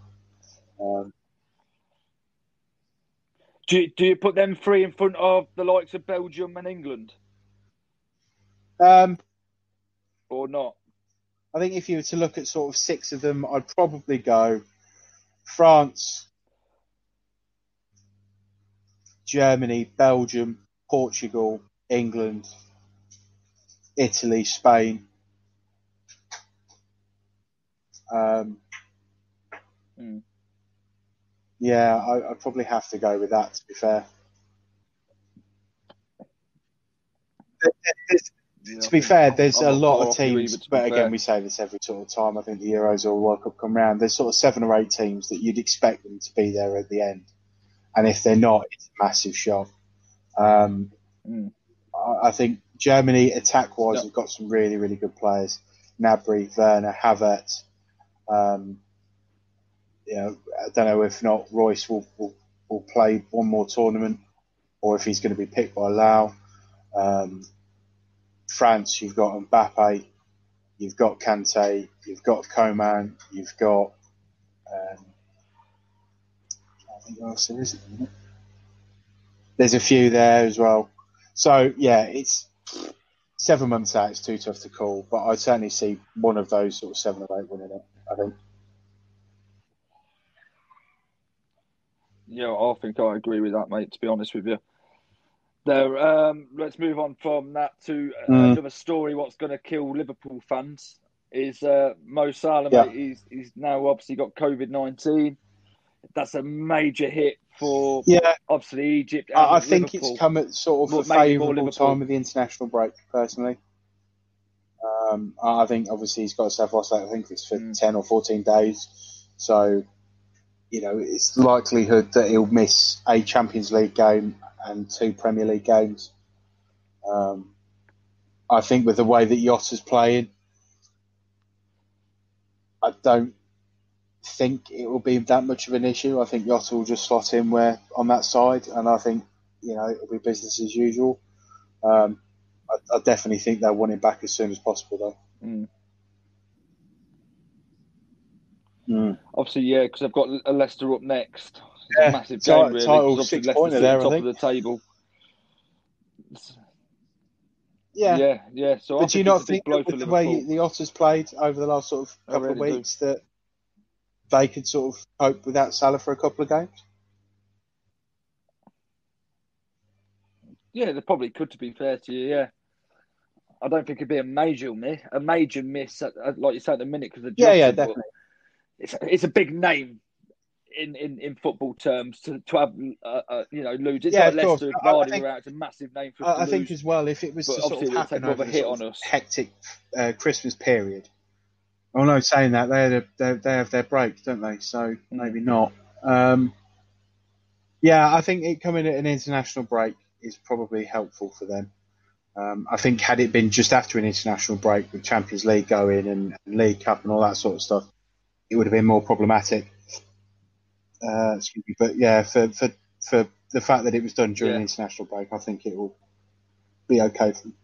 Um, 0.80 1.12
do 3.68 3.81
you, 3.81 3.90
do 3.96 4.07
you 4.07 4.16
put 4.16 4.35
them 4.35 4.57
three 4.57 4.83
in 4.83 4.92
front 4.92 5.14
of 5.16 5.46
the 5.54 5.64
likes 5.64 5.92
of 5.94 6.07
Belgium 6.07 6.57
and 6.57 6.66
England? 6.66 7.12
Um, 8.81 9.18
or 10.31 10.48
not? 10.48 10.74
I 11.54 11.59
think 11.59 11.74
if 11.74 11.88
you 11.88 11.96
were 11.96 12.02
to 12.02 12.16
look 12.16 12.38
at 12.38 12.46
sort 12.46 12.70
of 12.70 12.76
six 12.76 13.12
of 13.12 13.20
them, 13.20 13.44
I'd 13.44 13.68
probably 13.68 14.18
go 14.18 14.62
France, 15.44 16.26
Germany, 19.26 19.90
Belgium, 19.96 20.59
Portugal, 20.90 21.61
England, 21.90 22.46
Italy, 23.96 24.44
Spain. 24.44 25.07
Um, 28.11 28.57
mm. 30.00 30.22
Yeah, 31.60 31.96
I, 31.96 32.28
would 32.28 32.40
probably 32.40 32.64
have 32.64 32.88
to 32.90 32.98
go 32.98 33.18
with 33.18 33.30
that. 33.30 33.54
To 33.54 33.62
be 33.66 33.74
fair, 33.74 34.06
there's, 38.08 38.30
yeah, 38.64 38.80
to 38.80 38.90
be 38.90 39.00
fair, 39.00 39.30
there's 39.30 39.60
a 39.60 39.72
lot 39.72 40.06
of 40.06 40.16
teams, 40.16 40.56
but 40.68 40.86
again, 40.86 40.98
fair. 40.98 41.10
we 41.10 41.18
say 41.18 41.40
this 41.40 41.58
every 41.58 41.78
sort 41.82 42.06
of 42.06 42.14
time. 42.14 42.38
I 42.38 42.42
think 42.42 42.60
the 42.60 42.72
Euros 42.72 43.04
or 43.04 43.14
World 43.18 43.42
Cup 43.42 43.56
come 43.58 43.74
round. 43.74 44.00
There's 44.00 44.14
sort 44.14 44.28
of 44.28 44.34
seven 44.34 44.62
or 44.62 44.76
eight 44.76 44.90
teams 44.90 45.28
that 45.30 45.42
you'd 45.42 45.58
expect 45.58 46.04
them 46.04 46.18
to 46.18 46.34
be 46.34 46.52
there 46.52 46.76
at 46.76 46.88
the 46.88 47.02
end, 47.02 47.24
and 47.96 48.06
if 48.06 48.22
they're 48.22 48.36
not, 48.36 48.66
it's 48.70 48.86
a 48.86 49.04
massive 49.04 49.36
shock. 49.36 49.68
Um, 50.36 50.92
mm. 51.28 51.50
I, 51.94 52.28
I, 52.28 52.30
think 52.30 52.60
Germany, 52.76 53.32
attack-wise, 53.32 53.96
yep. 53.96 54.04
have 54.04 54.12
got 54.12 54.30
some 54.30 54.48
really, 54.48 54.76
really 54.76 54.96
good 54.96 55.16
players. 55.16 55.58
Gnabry, 56.00 56.56
Werner, 56.56 56.94
Havertz. 57.02 57.62
Um, 58.28 58.78
you 60.08 60.16
know, 60.16 60.36
I 60.58 60.70
don't 60.70 60.86
know 60.86 61.02
if 61.02 61.22
not 61.22 61.48
Reus 61.52 61.88
will, 61.88 62.06
will, 62.16 62.34
will 62.68 62.80
play 62.80 63.24
one 63.30 63.46
more 63.46 63.66
tournament, 63.66 64.20
or 64.80 64.96
if 64.96 65.04
he's 65.04 65.20
going 65.20 65.34
to 65.34 65.38
be 65.38 65.46
picked 65.46 65.74
by 65.74 65.82
Löw. 65.82 66.34
Um, 66.96 67.44
France, 68.50 69.02
you've 69.02 69.14
got 69.14 69.38
Mbappe, 69.38 70.04
you've 70.78 70.96
got 70.96 71.20
Kante, 71.20 71.88
you've 72.06 72.22
got 72.22 72.48
Coman, 72.48 73.16
you've 73.30 73.52
got. 73.60 73.92
Um. 74.72 75.04
There's 79.58 79.74
a 79.74 79.80
few 79.80 80.10
there 80.10 80.46
as 80.46 80.58
well. 80.58 80.88
So 81.34 81.72
yeah, 81.76 82.04
it's 82.04 82.46
seven 83.36 83.68
months 83.68 83.94
out. 83.94 84.10
It's 84.10 84.20
too 84.20 84.38
tough 84.38 84.60
to 84.60 84.68
call, 84.70 85.06
but 85.10 85.24
I 85.26 85.34
certainly 85.34 85.70
see 85.70 85.98
one 86.14 86.38
of 86.38 86.48
those 86.48 86.78
sort 86.78 86.92
of 86.92 86.96
seven 86.96 87.26
or 87.28 87.40
eight 87.40 87.50
winning 87.50 87.70
it. 87.70 87.84
I 88.10 88.14
think. 88.14 88.34
Yeah, 92.28 92.52
I 92.52 92.74
think 92.80 93.00
I 93.00 93.16
agree 93.16 93.40
with 93.40 93.52
that, 93.52 93.70
mate. 93.70 93.92
To 93.92 94.00
be 94.00 94.06
honest 94.06 94.34
with 94.34 94.46
you. 94.46 94.58
There. 95.64 95.98
Um, 95.98 96.46
let's 96.56 96.78
move 96.78 96.98
on 96.98 97.16
from 97.20 97.54
that 97.54 97.72
to 97.86 98.12
uh, 98.22 98.30
mm. 98.30 98.52
another 98.52 98.70
story. 98.70 99.14
What's 99.14 99.36
going 99.36 99.50
to 99.50 99.58
kill 99.58 99.96
Liverpool 99.96 100.42
fans 100.48 100.96
is 101.30 101.62
uh, 101.62 101.94
Mo 102.04 102.30
Salah. 102.30 102.70
Yeah. 102.72 102.88
He's 102.90 103.22
he's 103.30 103.52
now 103.56 103.86
obviously 103.88 104.16
got 104.16 104.34
COVID 104.34 104.68
nineteen. 104.68 105.36
That's 106.14 106.34
a 106.34 106.42
major 106.42 107.08
hit 107.08 107.38
for 107.58 108.02
yeah. 108.06 108.34
obviously 108.48 109.00
Egypt. 109.00 109.30
I, 109.34 109.56
I 109.56 109.60
think 109.60 109.94
it's 109.94 110.18
come 110.18 110.36
at 110.36 110.54
sort 110.54 110.90
of 110.90 110.98
a 110.98 111.04
favourable 111.04 111.70
time 111.70 112.02
of 112.02 112.08
the 112.08 112.14
international 112.14 112.68
break. 112.68 112.92
Personally, 113.12 113.58
um, 115.10 115.34
I 115.42 115.66
think 115.66 115.88
obviously 115.90 116.22
he's 116.24 116.34
got 116.34 116.44
to 116.44 116.50
self 116.50 116.74
isolate. 116.74 117.08
I 117.08 117.10
think 117.10 117.30
it's 117.30 117.46
for 117.46 117.58
mm. 117.58 117.78
ten 117.78 117.94
or 117.94 118.04
fourteen 118.04 118.42
days. 118.42 118.88
So, 119.36 119.84
you 120.70 120.83
know, 120.83 120.98
it's 120.98 121.37
likelihood 121.37 122.12
that 122.12 122.28
he'll 122.28 122.46
miss 122.46 123.00
a 123.07 123.22
Champions 123.22 123.72
League 123.72 123.94
game 123.94 124.37
and 124.64 124.90
two 124.90 125.12
Premier 125.12 125.44
League 125.44 125.64
games. 125.64 126.11
Um, 127.09 127.50
I 128.50 128.61
think 128.61 128.87
with 128.87 128.96
the 128.96 129.04
way 129.04 129.24
that 129.24 129.37
Jota's 129.37 129.81
playing, 129.81 130.31
I 132.83 132.92
don't 133.02 133.35
think 134.24 134.70
it 134.70 134.87
will 134.87 135.00
be 135.00 135.18
that 135.18 135.44
much 135.44 135.68
of 135.68 135.74
an 135.74 135.85
issue. 135.85 136.20
I 136.20 136.24
think 136.24 136.46
Jota 136.46 136.76
will 136.76 136.85
just 136.85 137.04
slot 137.04 137.33
in 137.33 137.50
where 137.50 137.81
on 137.96 138.09
that 138.09 138.24
side, 138.24 138.68
and 138.68 138.88
I 138.88 138.98
think 138.98 139.24
you 139.62 139.74
know 139.74 139.88
it'll 139.88 140.07
be 140.07 140.18
business 140.18 140.61
as 140.61 140.74
usual. 140.74 141.20
Um, 141.83 142.20
I, 142.70 142.96
I, 142.96 143.00
definitely 143.00 143.38
think 143.38 143.61
they'll 143.61 143.74
want 143.74 143.92
him 143.92 144.00
back 144.00 144.24
as 144.24 144.33
soon 144.33 144.50
as 144.50 144.59
possible, 144.59 144.98
though. 144.98 145.46
Mm. 145.46 145.68
Mm. 148.88 149.18
Obviously, 149.35 149.62
yeah, 149.62 149.83
because 149.83 150.01
they've 150.01 150.12
got 150.12 150.29
Leicester 150.53 150.94
up 150.94 151.03
next 151.03 151.61
yeah, 151.96 152.11
massive 152.11 152.42
game, 152.42 152.66
really. 152.68 152.87
Title 152.87 153.24
six 153.24 153.46
there, 153.46 154.01
top 154.01 154.12
of 154.12 154.24
the 154.24 154.35
table. 154.35 154.81
Yeah, 157.94 158.16
yeah, 158.16 158.38
yeah. 158.53 158.79
So, 158.81 159.01
but 159.01 159.11
do 159.11 159.18
you 159.18 159.24
not 159.24 159.46
think 159.46 159.66
with 159.66 159.87
the 159.87 159.92
Liverpool. 159.92 160.12
way 160.12 160.44
the 160.44 160.59
Otters 160.61 160.90
played 160.90 161.31
over 161.37 161.59
the 161.59 161.66
last 161.66 161.88
sort 161.88 162.09
of 162.09 162.16
couple 162.27 162.48
really 162.48 162.70
of 162.70 162.77
weeks 162.77 162.96
do. 162.96 163.07
that 163.07 163.22
they 164.31 164.48
could 164.48 164.66
sort 164.66 164.94
of 164.94 165.07
cope 165.18 165.46
without 165.46 165.74
Salah 165.74 165.98
for 165.98 166.12
a 166.12 166.16
couple 166.16 166.42
of 166.42 166.48
games? 166.48 166.85
Yeah, 170.72 170.92
they 170.92 171.01
probably 171.01 171.31
could. 171.31 171.51
To 171.51 171.59
be 171.59 171.72
fair 171.72 171.98
to 171.98 172.12
you, 172.12 172.29
yeah. 172.29 172.46
I 173.61 173.66
don't 173.66 173.85
think 173.85 173.98
it'd 173.98 174.09
be 174.09 174.18
a 174.18 174.22
major 174.22 174.72
miss, 174.72 175.01
a 175.11 175.18
major 175.18 175.64
miss, 175.64 176.01
at, 176.01 176.38
like 176.38 176.55
you 176.55 176.61
said 176.61 176.74
at 176.74 176.79
the 176.79 176.85
minute, 176.85 177.12
because 177.12 177.33
yeah, 177.37 177.55
yeah, 177.55 177.72
definitely. 177.72 178.05
It's 178.78 178.94
it's 179.02 179.24
a 179.24 179.28
big 179.28 179.52
name 179.52 180.00
in, 180.76 180.94
in, 180.96 181.18
in 181.18 181.34
football 181.34 181.74
terms 181.74 182.20
to, 182.20 182.40
to 182.40 182.58
have 182.58 182.72
uh, 183.04 183.20
uh, 183.28 183.44
you 183.50 183.62
know 183.62 183.72
lose. 183.72 184.04
It's 184.04 184.14
yeah, 184.14 184.26
like 184.26 184.46
Leicester 184.46 184.70
Vardy 184.84 185.10
think, 185.10 185.24
out. 185.24 185.38
It's 185.38 185.46
a 185.46 185.52
massive 185.52 185.94
name 185.94 186.12
for. 186.16 186.26
I, 186.26 186.42
I 186.42 186.46
think 186.46 186.70
as 186.70 186.84
well 186.84 187.08
if 187.08 187.24
it 187.24 187.34
was 187.34 187.46
to 187.46 187.60
sort 187.60 187.82
of 187.82 187.92
happen 187.92 188.24
over 188.24 188.44
a 188.44 188.46
hit 188.46 188.64
on 188.64 188.82
us. 188.82 189.00
hectic 189.02 189.52
uh, 189.96 190.12
Christmas 190.18 190.54
period. 190.54 191.08
Oh 191.94 192.04
no, 192.04 192.20
saying 192.20 192.52
that 192.52 192.68
they 192.68 192.96
a, 192.96 193.04
they, 193.18 193.32
they 193.40 193.52
have 193.52 193.70
their 193.70 193.82
break, 193.82 194.22
don't 194.22 194.40
they? 194.40 194.58
So 194.58 194.78
mm. 194.78 194.98
maybe 195.10 195.40
not. 195.40 195.72
Um, 196.04 196.52
yeah, 197.80 198.14
I 198.14 198.20
think 198.20 198.44
it 198.44 198.60
coming 198.60 198.86
at 198.86 198.94
an 198.94 199.06
international 199.06 199.64
break 199.64 199.94
is 200.20 200.36
probably 200.36 200.84
helpful 200.84 201.30
for 201.30 201.46
them. 201.46 201.72
Um, 202.36 202.68
I 202.70 202.76
think 202.76 203.00
had 203.00 203.18
it 203.18 203.32
been 203.32 203.50
just 203.50 203.72
after 203.72 203.98
an 203.98 204.04
international 204.04 204.58
break 204.58 204.92
with 204.92 205.02
Champions 205.02 205.44
League 205.44 205.66
going 205.66 206.06
and, 206.06 206.36
and 206.46 206.56
League 206.56 206.84
Cup 206.84 207.02
and 207.02 207.12
all 207.12 207.22
that 207.22 207.36
sort 207.36 207.56
of 207.56 207.62
stuff, 207.62 207.84
it 208.50 208.56
would 208.56 208.66
have 208.66 208.72
been 208.72 208.87
more 208.87 209.02
problematic. 209.02 209.72
Uh, 211.02 211.37
excuse 211.37 211.64
me, 211.68 211.74
but 211.78 211.96
yeah, 211.96 212.22
for, 212.22 212.48
for 212.48 212.70
for 213.00 213.28
the 213.52 213.61
fact 213.61 213.84
that 213.84 213.94
it 213.94 214.02
was 214.02 214.14
done 214.14 214.34
during 214.34 214.52
yeah. 214.52 214.58
the 214.58 214.62
international 214.62 215.06
break, 215.06 215.28
I 215.32 215.38
think 215.38 215.64
it 215.64 215.76
will 215.76 215.96
be 216.88 217.00
okay 217.00 217.32
for 217.32 217.42
them. 217.42 217.54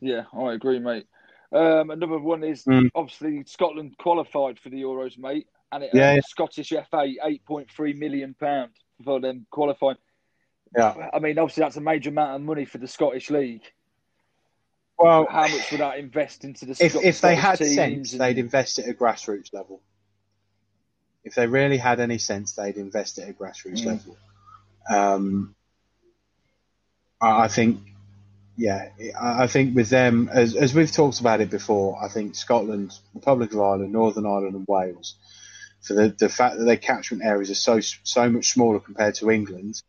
Yeah, 0.00 0.22
I 0.32 0.52
agree, 0.54 0.78
mate. 0.78 1.06
Um, 1.52 1.90
another 1.90 2.18
one 2.18 2.44
is 2.44 2.64
mm. 2.64 2.88
obviously 2.94 3.42
Scotland 3.46 3.96
qualified 3.98 4.58
for 4.58 4.70
the 4.70 4.82
Euros, 4.82 5.18
mate, 5.18 5.46
and 5.72 5.84
it 5.84 5.90
yeah, 5.92 6.14
yeah. 6.14 6.20
Scottish 6.26 6.72
FA 6.90 7.12
eight 7.24 7.44
point 7.44 7.70
three 7.70 7.92
million 7.92 8.34
pound 8.38 8.70
for 9.04 9.20
them 9.20 9.46
qualifying. 9.50 9.96
Yeah, 10.76 10.94
I 11.12 11.18
mean, 11.18 11.38
obviously 11.38 11.62
that's 11.62 11.76
a 11.76 11.80
major 11.80 12.10
amount 12.10 12.36
of 12.36 12.42
money 12.42 12.64
for 12.64 12.78
the 12.78 12.86
Scottish 12.86 13.28
league. 13.30 13.64
Well, 15.00 15.26
how 15.30 15.48
much 15.48 15.70
would 15.70 15.80
that 15.80 15.98
invest 15.98 16.44
into 16.44 16.66
the? 16.66 16.76
If, 16.78 16.94
if 16.94 17.22
they 17.22 17.34
had 17.34 17.56
sense, 17.56 18.12
and... 18.12 18.20
they'd 18.20 18.36
invest 18.36 18.78
at 18.78 18.86
a 18.86 18.92
grassroots 18.92 19.52
level. 19.54 19.80
If 21.24 21.34
they 21.34 21.46
really 21.46 21.78
had 21.78 22.00
any 22.00 22.18
sense, 22.18 22.52
they'd 22.52 22.76
invest 22.76 23.18
at 23.18 23.28
a 23.28 23.32
grassroots 23.32 23.80
mm. 23.80 23.86
level. 23.86 24.16
Um, 24.90 25.54
I 27.18 27.48
think, 27.48 27.80
yeah, 28.56 28.90
I 29.18 29.46
think 29.46 29.74
with 29.74 29.88
them, 29.88 30.30
as, 30.32 30.54
as 30.54 30.74
we've 30.74 30.90
talked 30.90 31.20
about 31.20 31.40
it 31.40 31.50
before, 31.50 32.02
I 32.02 32.08
think 32.08 32.34
Scotland, 32.34 32.98
Republic 33.14 33.52
of 33.52 33.60
Ireland, 33.60 33.92
Northern 33.92 34.26
Ireland, 34.26 34.54
and 34.54 34.66
Wales, 34.66 35.16
for 35.82 35.94
the, 35.94 36.14
the 36.18 36.28
fact 36.28 36.58
that 36.58 36.64
their 36.64 36.76
catchment 36.76 37.24
areas 37.24 37.50
are 37.50 37.54
so 37.54 37.80
so 37.80 38.28
much 38.28 38.50
smaller 38.50 38.80
compared 38.80 39.14
to 39.16 39.30
England, 39.30 39.82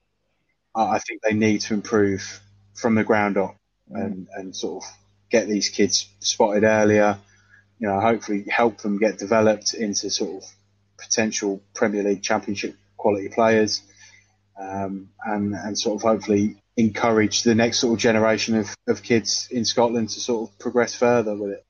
I 0.74 1.00
think 1.00 1.22
they 1.22 1.34
need 1.34 1.62
to 1.62 1.74
improve 1.74 2.42
from 2.76 2.96
the 2.96 3.04
ground 3.04 3.38
up 3.38 3.58
mm. 3.92 4.02
and, 4.02 4.28
and 4.34 4.56
sort 4.56 4.86
of 4.86 4.90
get 5.32 5.48
these 5.48 5.70
kids 5.70 6.08
spotted 6.20 6.64
earlier. 6.64 7.18
You 7.80 7.88
know, 7.88 8.00
hopefully 8.00 8.46
help 8.48 8.80
them 8.80 9.00
get 9.00 9.18
developed 9.18 9.74
into 9.74 10.10
sort 10.10 10.44
of 10.44 10.50
potential 11.00 11.62
Premier 11.74 12.04
League 12.04 12.22
Championship 12.22 12.76
quality 12.98 13.30
players, 13.30 13.82
um, 14.60 15.10
and 15.26 15.56
and 15.56 15.78
sort 15.78 15.96
of 15.96 16.04
hopefully 16.04 16.58
encourage 16.78 17.44
the 17.44 17.56
next 17.56 17.80
sort 17.80 17.94
of 17.94 18.00
generation 18.00 18.56
of, 18.56 18.74
of 18.88 19.04
kids 19.04 19.48
in 19.52 19.66
Scotland 19.66 20.10
to 20.10 20.20
sort 20.20 20.50
of 20.50 20.60
progress 20.60 20.94
further 20.96 21.36
with 21.36 21.52
it. 21.52 21.66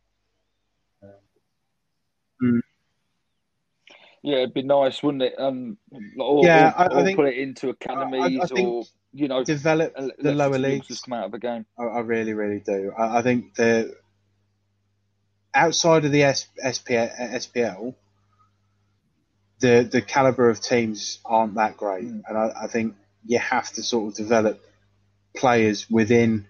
Yeah, 4.24 4.38
it'd 4.38 4.54
be 4.54 4.62
nice, 4.62 5.02
wouldn't 5.02 5.24
it? 5.24 5.34
Um, 5.38 5.78
or, 6.20 6.46
yeah, 6.46 6.74
or, 6.78 6.94
I, 6.94 7.00
I 7.00 7.04
think, 7.04 7.18
put 7.18 7.28
it 7.28 7.38
into 7.38 7.70
academies 7.70 8.52
I, 8.52 8.62
or 8.62 8.84
you 9.14 9.28
know, 9.28 9.44
develop 9.44 9.96
the 10.20 10.32
lower 10.32 10.60
leagues. 10.60 10.88
Just 10.88 11.06
come 11.06 11.14
out 11.14 11.26
of 11.26 11.32
the 11.32 11.40
game. 11.40 11.66
I, 11.78 11.84
I 11.84 12.00
really, 12.00 12.34
really 12.34 12.60
do. 12.60 12.94
I, 12.98 13.22
think 13.24 13.56
the 13.56 13.96
outside 15.54 16.06
of 16.06 16.12
the 16.12 16.24
S, 16.24 16.48
SPL, 16.64 17.96
the 19.60 19.90
the 19.92 20.02
caliber 20.02 20.50
of 20.50 20.62
teams 20.62 21.20
aren't 21.26 21.56
that 21.56 21.78
great, 21.78 22.06
mm. 22.06 22.22
and 22.28 22.38
I, 22.38 22.52
I 22.64 22.68
think 22.68 22.96
you 23.26 23.40
have 23.40 23.72
to 23.74 23.84
sort 23.84 24.12
of 24.12 24.18
develop 24.18 24.64
players 25.36 25.90
within 25.90 26.48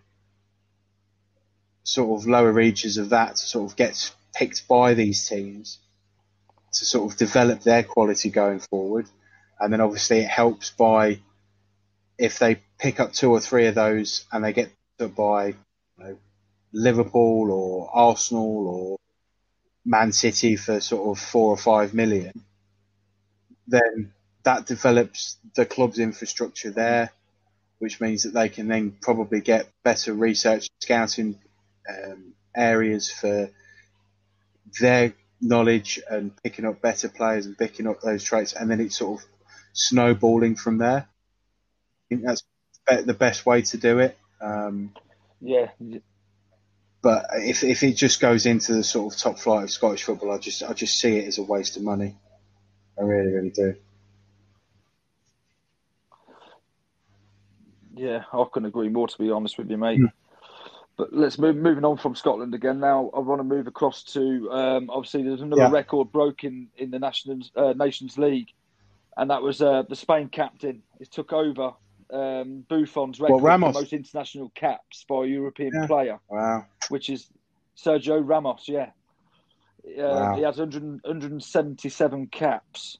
sort 1.83 2.19
of 2.19 2.27
lower 2.27 2.51
reaches 2.51 2.97
of 2.97 3.09
that 3.09 3.37
to 3.37 3.41
sort 3.41 3.71
of 3.71 3.77
get 3.77 4.13
picked 4.33 4.67
by 4.67 4.93
these 4.93 5.27
teams 5.27 5.79
to 6.73 6.85
sort 6.85 7.11
of 7.11 7.17
develop 7.17 7.61
their 7.61 7.83
quality 7.83 8.29
going 8.29 8.59
forward. 8.59 9.07
And 9.59 9.71
then 9.71 9.81
obviously 9.81 10.19
it 10.19 10.29
helps 10.29 10.71
by 10.71 11.19
if 12.17 12.39
they 12.39 12.61
pick 12.79 12.99
up 12.99 13.13
two 13.13 13.31
or 13.31 13.39
three 13.39 13.67
of 13.67 13.75
those 13.75 14.25
and 14.31 14.43
they 14.43 14.53
get 14.53 14.71
to 14.99 15.07
by 15.07 15.47
you 15.47 15.55
know, 15.97 16.17
Liverpool 16.71 17.51
or 17.51 17.89
Arsenal 17.93 18.67
or 18.67 18.97
Man 19.85 20.11
City 20.11 20.55
for 20.55 20.79
sort 20.79 21.17
of 21.17 21.23
four 21.23 21.49
or 21.49 21.57
five 21.57 21.93
million, 21.93 22.43
then 23.67 24.13
that 24.43 24.65
develops 24.65 25.37
the 25.55 25.65
club's 25.65 25.99
infrastructure 25.99 26.71
there, 26.71 27.11
which 27.79 27.99
means 27.99 28.23
that 28.23 28.33
they 28.33 28.49
can 28.49 28.67
then 28.67 28.95
probably 29.01 29.41
get 29.41 29.67
better 29.83 30.13
research 30.13 30.69
scouting 30.79 31.39
um, 31.89 32.33
areas 32.55 33.11
for 33.11 33.49
their 34.79 35.13
knowledge 35.41 35.99
and 36.09 36.31
picking 36.43 36.65
up 36.65 36.81
better 36.81 37.09
players 37.09 37.45
and 37.45 37.57
picking 37.57 37.87
up 37.87 38.01
those 38.01 38.23
traits, 38.23 38.53
and 38.53 38.69
then 38.69 38.79
it's 38.79 38.97
sort 38.97 39.21
of 39.21 39.27
snowballing 39.73 40.55
from 40.55 40.77
there 40.77 41.07
I 42.11 42.15
think 42.15 42.25
that's 42.25 42.43
the 43.05 43.13
best 43.13 43.45
way 43.45 43.61
to 43.61 43.77
do 43.77 43.99
it. 43.99 44.17
Um, 44.41 44.93
yeah. 45.39 45.67
But 47.01 47.25
if 47.35 47.63
if 47.63 47.83
it 47.83 47.93
just 47.93 48.19
goes 48.19 48.45
into 48.45 48.73
the 48.73 48.83
sort 48.83 49.13
of 49.13 49.19
top 49.19 49.39
flight 49.39 49.63
of 49.63 49.71
Scottish 49.71 50.03
football, 50.03 50.31
I 50.31 50.37
just 50.37 50.61
I 50.61 50.73
just 50.73 50.99
see 50.99 51.17
it 51.17 51.27
as 51.27 51.37
a 51.37 51.43
waste 51.43 51.77
of 51.77 51.83
money. 51.83 52.17
I 52.99 53.03
really, 53.03 53.31
really 53.31 53.49
do. 53.49 53.75
Yeah, 57.95 58.23
I 58.33 58.45
couldn't 58.51 58.67
agree 58.67 58.89
more. 58.89 59.07
To 59.07 59.17
be 59.17 59.31
honest 59.31 59.57
with 59.57 59.69
you, 59.69 59.77
mate. 59.77 59.99
Mm. 59.99 60.11
But 60.97 61.13
let's 61.13 61.39
move 61.39 61.55
moving 61.55 61.85
on 61.85 61.97
from 61.97 62.15
Scotland 62.15 62.53
again. 62.53 62.79
Now 62.79 63.09
I 63.15 63.19
want 63.19 63.39
to 63.39 63.43
move 63.43 63.67
across 63.67 64.03
to 64.13 64.51
um, 64.51 64.89
obviously 64.89 65.23
there's 65.23 65.41
another 65.41 65.63
yeah. 65.63 65.71
record 65.71 66.11
broken 66.11 66.67
in 66.77 66.91
the 66.91 66.99
Nations 66.99 67.51
uh, 67.55 67.73
Nations 67.75 68.17
League, 68.17 68.49
and 69.17 69.29
that 69.31 69.41
was 69.41 69.61
uh, 69.61 69.83
the 69.89 69.95
Spain 69.95 70.29
captain. 70.29 70.83
He 70.99 71.05
took 71.05 71.33
over 71.33 71.73
um, 72.11 72.65
Buffon's 72.67 73.19
record 73.19 73.41
well, 73.41 73.53
for 73.53 73.71
most 73.71 73.93
international 73.93 74.51
caps 74.53 75.05
by 75.07 75.23
a 75.23 75.27
European 75.27 75.71
yeah. 75.73 75.87
player. 75.87 76.19
Wow. 76.29 76.65
Which 76.89 77.09
is 77.09 77.27
Sergio 77.77 78.21
Ramos, 78.23 78.65
yeah. 78.67 78.89
Uh, 79.85 80.03
wow. 80.03 80.35
He 80.35 80.43
has 80.43 80.57
100, 80.57 81.01
177 81.03 82.27
caps. 82.27 82.97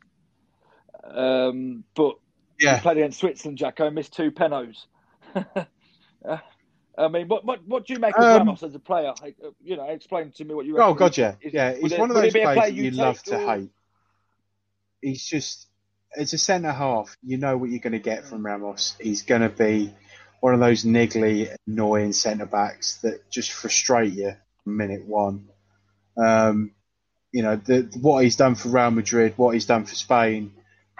Um, 1.04 1.84
but 1.95 2.15
yeah. 2.60 2.77
he 2.77 2.82
played 2.82 2.97
against 2.97 3.19
Switzerland, 3.19 3.58
Jacko, 3.58 3.89
missed 3.89 4.13
two 4.13 4.32
penos. 4.32 4.88
I 7.02 7.08
mean, 7.08 7.28
what, 7.28 7.46
what 7.46 7.68
what 7.68 7.86
do 7.86 7.94
you 7.94 8.00
make 8.00 8.18
of 8.18 8.24
um, 8.24 8.38
Ramos 8.38 8.64
as 8.64 8.76
a 8.76 8.80
player? 8.80 9.14
You 9.64 9.78
know, 9.78 9.86
explain 9.86 10.32
to 10.32 10.46
me 10.46 10.54
what 10.54 10.66
you. 10.66 10.80
Oh 10.80 10.94
God, 10.94 11.18
yeah, 11.18 11.36
is, 11.42 11.54
yeah. 11.54 11.74
He's 11.74 11.98
one 11.98 12.10
of 12.10 12.16
those 12.16 12.32
players 12.32 12.58
player 12.58 12.72
you, 12.72 12.84
you 12.84 12.92
love 12.92 13.22
to 13.24 13.38
or... 13.38 13.56
hate. 13.56 13.70
He's 15.02 15.26
just 15.26 15.68
as 16.16 16.34
a 16.34 16.38
centre 16.38 16.72
half, 16.72 17.16
you 17.24 17.38
know 17.38 17.58
what 17.58 17.70
you're 17.70 17.80
going 17.80 17.94
to 17.94 18.00
get 18.00 18.26
from 18.26 18.46
Ramos. 18.46 18.96
He's 19.00 19.22
going 19.24 19.42
to 19.42 19.50
be 19.50 19.94
one 20.40 20.54
of 20.54 20.60
those 20.60 20.84
niggly, 20.84 21.56
annoying 21.68 22.14
centre 22.14 22.46
backs 22.46 22.98
that 22.98 23.30
just 23.30 23.52
frustrate 23.52 24.14
you 24.14 24.36
from 24.64 24.78
minute 24.78 25.06
one. 25.06 25.47
Um, 26.18 26.72
you 27.32 27.43
know, 27.43 27.56
the, 27.56 27.89
what 28.02 28.24
he's 28.24 28.36
done 28.36 28.56
for 28.56 28.70
Real 28.70 28.91
Madrid, 28.91 29.34
what 29.38 29.54
he's 29.54 29.66
done 29.66 29.86
for 29.86 29.95
Spain 29.95 30.54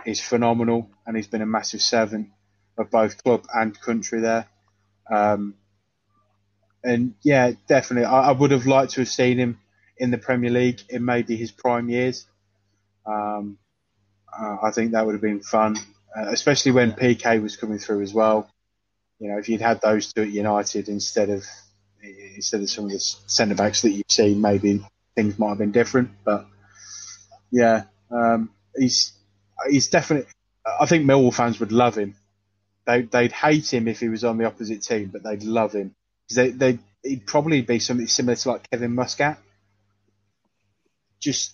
is 0.06 0.22
phenomenal, 0.22 0.90
and 1.06 1.16
he's 1.16 1.28
been 1.28 1.42
a 1.42 1.48
massive 1.48 1.82
servant 1.82 2.30
of 2.78 2.90
both 2.90 3.22
club 3.24 3.46
and 3.54 3.80
country 3.80 4.22
there. 4.22 4.48
Um, 5.12 5.56
and 6.84 7.14
yeah, 7.22 7.52
definitely, 7.68 8.06
I, 8.06 8.30
I, 8.30 8.32
would 8.32 8.52
have 8.52 8.66
liked 8.66 8.94
to 8.94 9.02
have 9.02 9.10
seen 9.10 9.38
him 9.38 9.60
in 9.98 10.12
the 10.12 10.18
Premier 10.18 10.50
League 10.50 10.82
in 10.90 11.06
maybe 11.06 11.36
his 11.36 11.52
prime 11.52 11.90
years. 11.90 12.26
Um, 13.06 13.58
uh, 14.32 14.58
I 14.64 14.72
think 14.72 14.92
that 14.92 15.06
would 15.06 15.14
have 15.14 15.22
been 15.22 15.42
fun, 15.42 15.78
uh, 16.16 16.30
especially 16.30 16.72
when 16.72 16.94
PK 16.94 17.42
was 17.42 17.58
coming 17.58 17.78
through 17.78 18.02
as 18.02 18.14
well. 18.14 18.50
You 19.20 19.30
know, 19.30 19.38
if 19.38 19.50
you'd 19.50 19.62
had 19.62 19.82
those 19.82 20.12
two 20.12 20.24
at 20.24 20.32
United 20.32 20.90
instead 20.90 21.30
of 21.30 21.46
instead 22.36 22.62
of 22.62 22.70
some 22.70 22.86
of 22.86 22.92
the 22.92 23.00
centre 23.00 23.54
backs 23.54 23.84
that 23.84 23.92
you've 23.92 24.06
seen, 24.10 24.42
maybe 24.42 24.84
things 25.16 25.38
might 25.38 25.50
have 25.50 25.58
been 25.60 25.72
different. 25.72 26.10
But 26.24 26.48
yeah, 27.52 27.84
um, 28.10 28.50
he's 28.76 29.14
he's 29.70 29.88
definitely. 29.90 30.32
I 30.80 30.88
think 30.88 31.06
Millwall 31.06 31.34
fans 31.34 31.60
would 31.60 31.72
love 31.72 31.96
him. 31.96 32.16
they 32.88 33.04
they'd 33.04 33.32
hate 33.32 33.72
him 33.72 33.88
if 33.88 34.00
he 34.00 34.10
was 34.10 34.24
on 34.24 34.38
the 34.38 34.46
opposite 34.46 34.82
team, 34.82 35.10
but 35.14 35.24
they'd 35.24 35.44
love 35.44 35.74
him 35.74 35.96
because 36.32 36.36
they 36.36 36.50
they 36.74 36.80
he'd 37.04 37.26
probably 37.26 37.62
be 37.62 37.80
something 37.80 38.08
similar 38.08 38.36
to 38.36 38.50
like 38.52 38.70
Kevin 38.70 38.96
Muscat, 38.96 39.38
just 41.20 41.54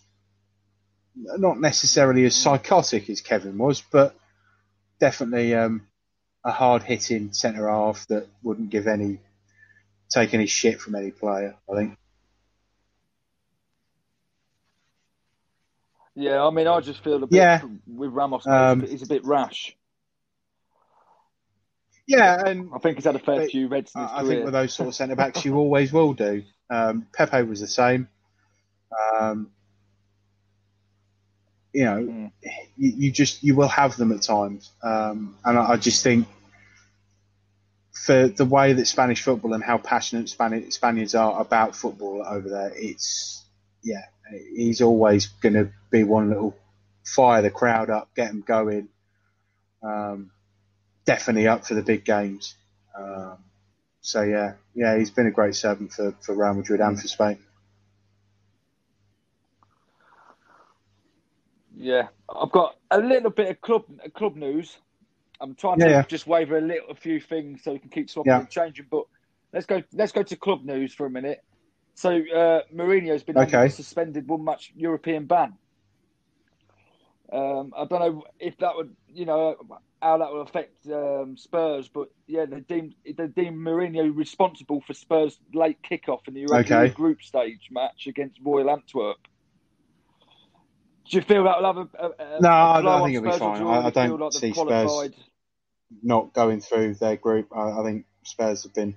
not 1.15 1.59
necessarily 1.59 2.25
as 2.25 2.35
psychotic 2.35 3.09
as 3.09 3.21
Kevin 3.21 3.57
was, 3.57 3.81
but 3.81 4.15
definitely 4.99 5.55
um, 5.55 5.87
a 6.43 6.51
hard 6.51 6.83
hitting 6.83 7.33
centre 7.33 7.69
half 7.69 8.07
that 8.07 8.27
wouldn't 8.43 8.69
give 8.69 8.87
any 8.87 9.19
take 10.09 10.33
any 10.33 10.45
shit 10.47 10.79
from 10.79 10.95
any 10.95 11.11
player. 11.11 11.55
I 11.71 11.75
think. 11.75 11.97
Yeah, 16.15 16.43
I 16.43 16.49
mean, 16.49 16.65
I 16.65 16.79
just 16.79 17.03
feel 17.03 17.17
a 17.23 17.27
bit 17.27 17.31
Yeah. 17.37 17.61
with 17.85 18.11
Ramos. 18.11 18.47
Um, 18.47 18.81
he's 18.81 19.03
a 19.03 19.07
bit 19.07 19.23
rash. 19.23 19.76
Yeah, 22.07 22.41
and 22.45 22.69
I 22.73 22.79
think 22.79 22.95
he's 22.97 23.05
had 23.05 23.15
a 23.15 23.19
fair 23.19 23.45
few 23.47 23.67
reds 23.67 23.91
in 23.93 24.01
his 24.01 24.11
I 24.11 24.19
career. 24.21 24.29
think 24.31 24.45
with 24.45 24.53
those 24.53 24.73
sort 24.73 24.87
of 24.87 24.95
centre 24.95 25.15
backs, 25.15 25.43
you 25.43 25.55
always 25.57 25.91
will 25.91 26.13
do. 26.13 26.43
Um, 26.69 27.05
Pepe 27.13 27.43
was 27.43 27.59
the 27.59 27.67
same. 27.67 28.07
Um, 29.19 29.51
you 31.73 31.83
know, 31.85 31.97
Mm. 31.99 32.31
you, 32.77 32.93
you 32.97 33.11
just 33.11 33.43
you 33.43 33.55
will 33.55 33.67
have 33.67 33.97
them 33.97 34.11
at 34.13 34.21
times, 34.21 34.71
um, 34.81 35.35
and 35.43 35.57
I, 35.59 35.71
I 35.71 35.75
just 35.77 36.01
think 36.01 36.27
for 37.91 38.27
the 38.29 38.45
way 38.45 38.73
that 38.73 38.85
Spanish 38.85 39.21
football 39.21 39.53
and 39.53 39.63
how 39.63 39.77
passionate 39.77 40.27
Spani- 40.27 40.71
Spaniards 40.71 41.13
are 41.13 41.39
about 41.41 41.75
football 41.75 42.23
over 42.25 42.47
there, 42.47 42.71
it's 42.73 43.43
yeah, 43.83 44.05
he's 44.55 44.81
always 44.81 45.27
going 45.27 45.53
to 45.55 45.69
be 45.91 46.03
one 46.03 46.29
that'll 46.29 46.55
fire 47.05 47.41
the 47.41 47.51
crowd 47.51 47.89
up, 47.89 48.09
get 48.15 48.29
them 48.29 48.43
going. 48.47 48.87
Um, 49.83 50.31
definitely 51.07 51.49
up 51.49 51.67
for 51.67 51.75
the 51.75 51.83
big 51.83 52.05
games. 52.05 52.55
Um, 52.99 53.39
so 54.01 54.23
yeah, 54.23 54.55
yeah, 54.75 54.97
he's 54.99 55.11
been 55.11 55.27
a 55.27 55.31
great 55.31 55.55
servant 55.55 55.93
for, 55.93 56.13
for 56.21 56.35
Real 56.35 56.55
Madrid 56.55 56.81
and 56.81 57.01
for 57.01 57.09
Spain. 57.09 57.39
Yeah, 61.75 62.09
I've 62.29 62.51
got 62.51 62.75
a 62.91 62.99
little 62.99 63.31
bit 63.31 63.49
of 63.49 63.61
club 63.61 63.83
club 64.15 64.35
news. 64.35 64.77
I'm 65.41 65.55
trying 65.55 65.79
Yeah, 65.79 65.85
to 65.85 65.89
yeah. 65.89 66.05
just 66.07 66.27
waver 66.27 66.57
a 66.57 66.61
little, 66.61 66.89
a 66.89 66.95
few 66.95 67.19
things 67.21 67.63
so 67.63 67.73
we 67.73 67.79
can 67.79 67.89
keep 67.91 68.09
swapping 68.09 68.39
Yeah. 68.39 68.41
and 68.41 68.49
changing. 68.49 68.87
But 68.91 69.05
let's 69.53 69.65
go. 69.67 69.83
Let's 69.93 70.13
go 70.13 70.23
to 70.23 70.35
club 70.37 70.65
news 70.65 70.93
for 70.93 71.05
a 71.05 71.11
minute. 71.11 71.39
So 71.95 72.11
uh, 72.11 72.61
Mourinho's 72.75 73.23
been 73.23 73.37
Okay. 73.37 73.67
suspended 73.67 74.27
one 74.27 74.45
match 74.45 74.71
European 74.75 75.25
ban. 75.27 75.55
Um, 77.31 77.73
I 77.77 77.85
don't 77.85 77.99
know 78.01 78.23
if 78.39 78.57
that 78.59 78.75
would, 78.75 78.95
you 79.07 79.25
know, 79.25 79.55
how 80.01 80.17
that 80.19 80.31
will 80.31 80.41
affect 80.41 80.85
um, 80.87 81.35
Spurs, 81.37 81.87
but 81.87 82.09
yeah, 82.27 82.45
they 82.45 82.59
deemed 82.59 82.93
they 83.05 83.27
deemed 83.27 83.57
Mourinho 83.57 84.15
responsible 84.15 84.81
for 84.85 84.93
Spurs' 84.93 85.39
late 85.53 85.77
kickoff 85.81 86.27
in 86.27 86.33
the 86.35 86.41
Europa 86.41 86.59
Okay. 86.59 86.89
Group 86.93 87.21
stage 87.21 87.69
match 87.71 88.07
against 88.07 88.39
Royal 88.43 88.69
Antwerp. 88.69 89.17
Do 91.09 91.17
you 91.17 91.21
feel 91.23 91.45
that 91.45 91.61
will 91.61 91.73
have 91.73 91.77
a, 91.77 92.05
a, 92.37 92.41
No, 92.41 92.49
I- 92.49 92.81
on 92.81 93.03
think 93.03 93.15
it'll 93.17 93.25
be 93.25 93.31
Spurs, 93.31 93.41
or 93.41 93.53
fine. 93.55 93.61
do 93.61 93.69
I- 93.69 93.85
I 93.85 93.89
don't 93.89 94.19
like 94.19 94.33
see 94.33 94.53
Spurs- 94.53 95.11
Not 96.03 96.33
going 96.33 96.59
through 96.59 96.95
their 96.95 97.15
group, 97.15 97.47
I, 97.55 97.79
I 97.79 97.83
think 97.83 98.05
Spurs 98.23 98.63
have 98.63 98.73
been 98.73 98.95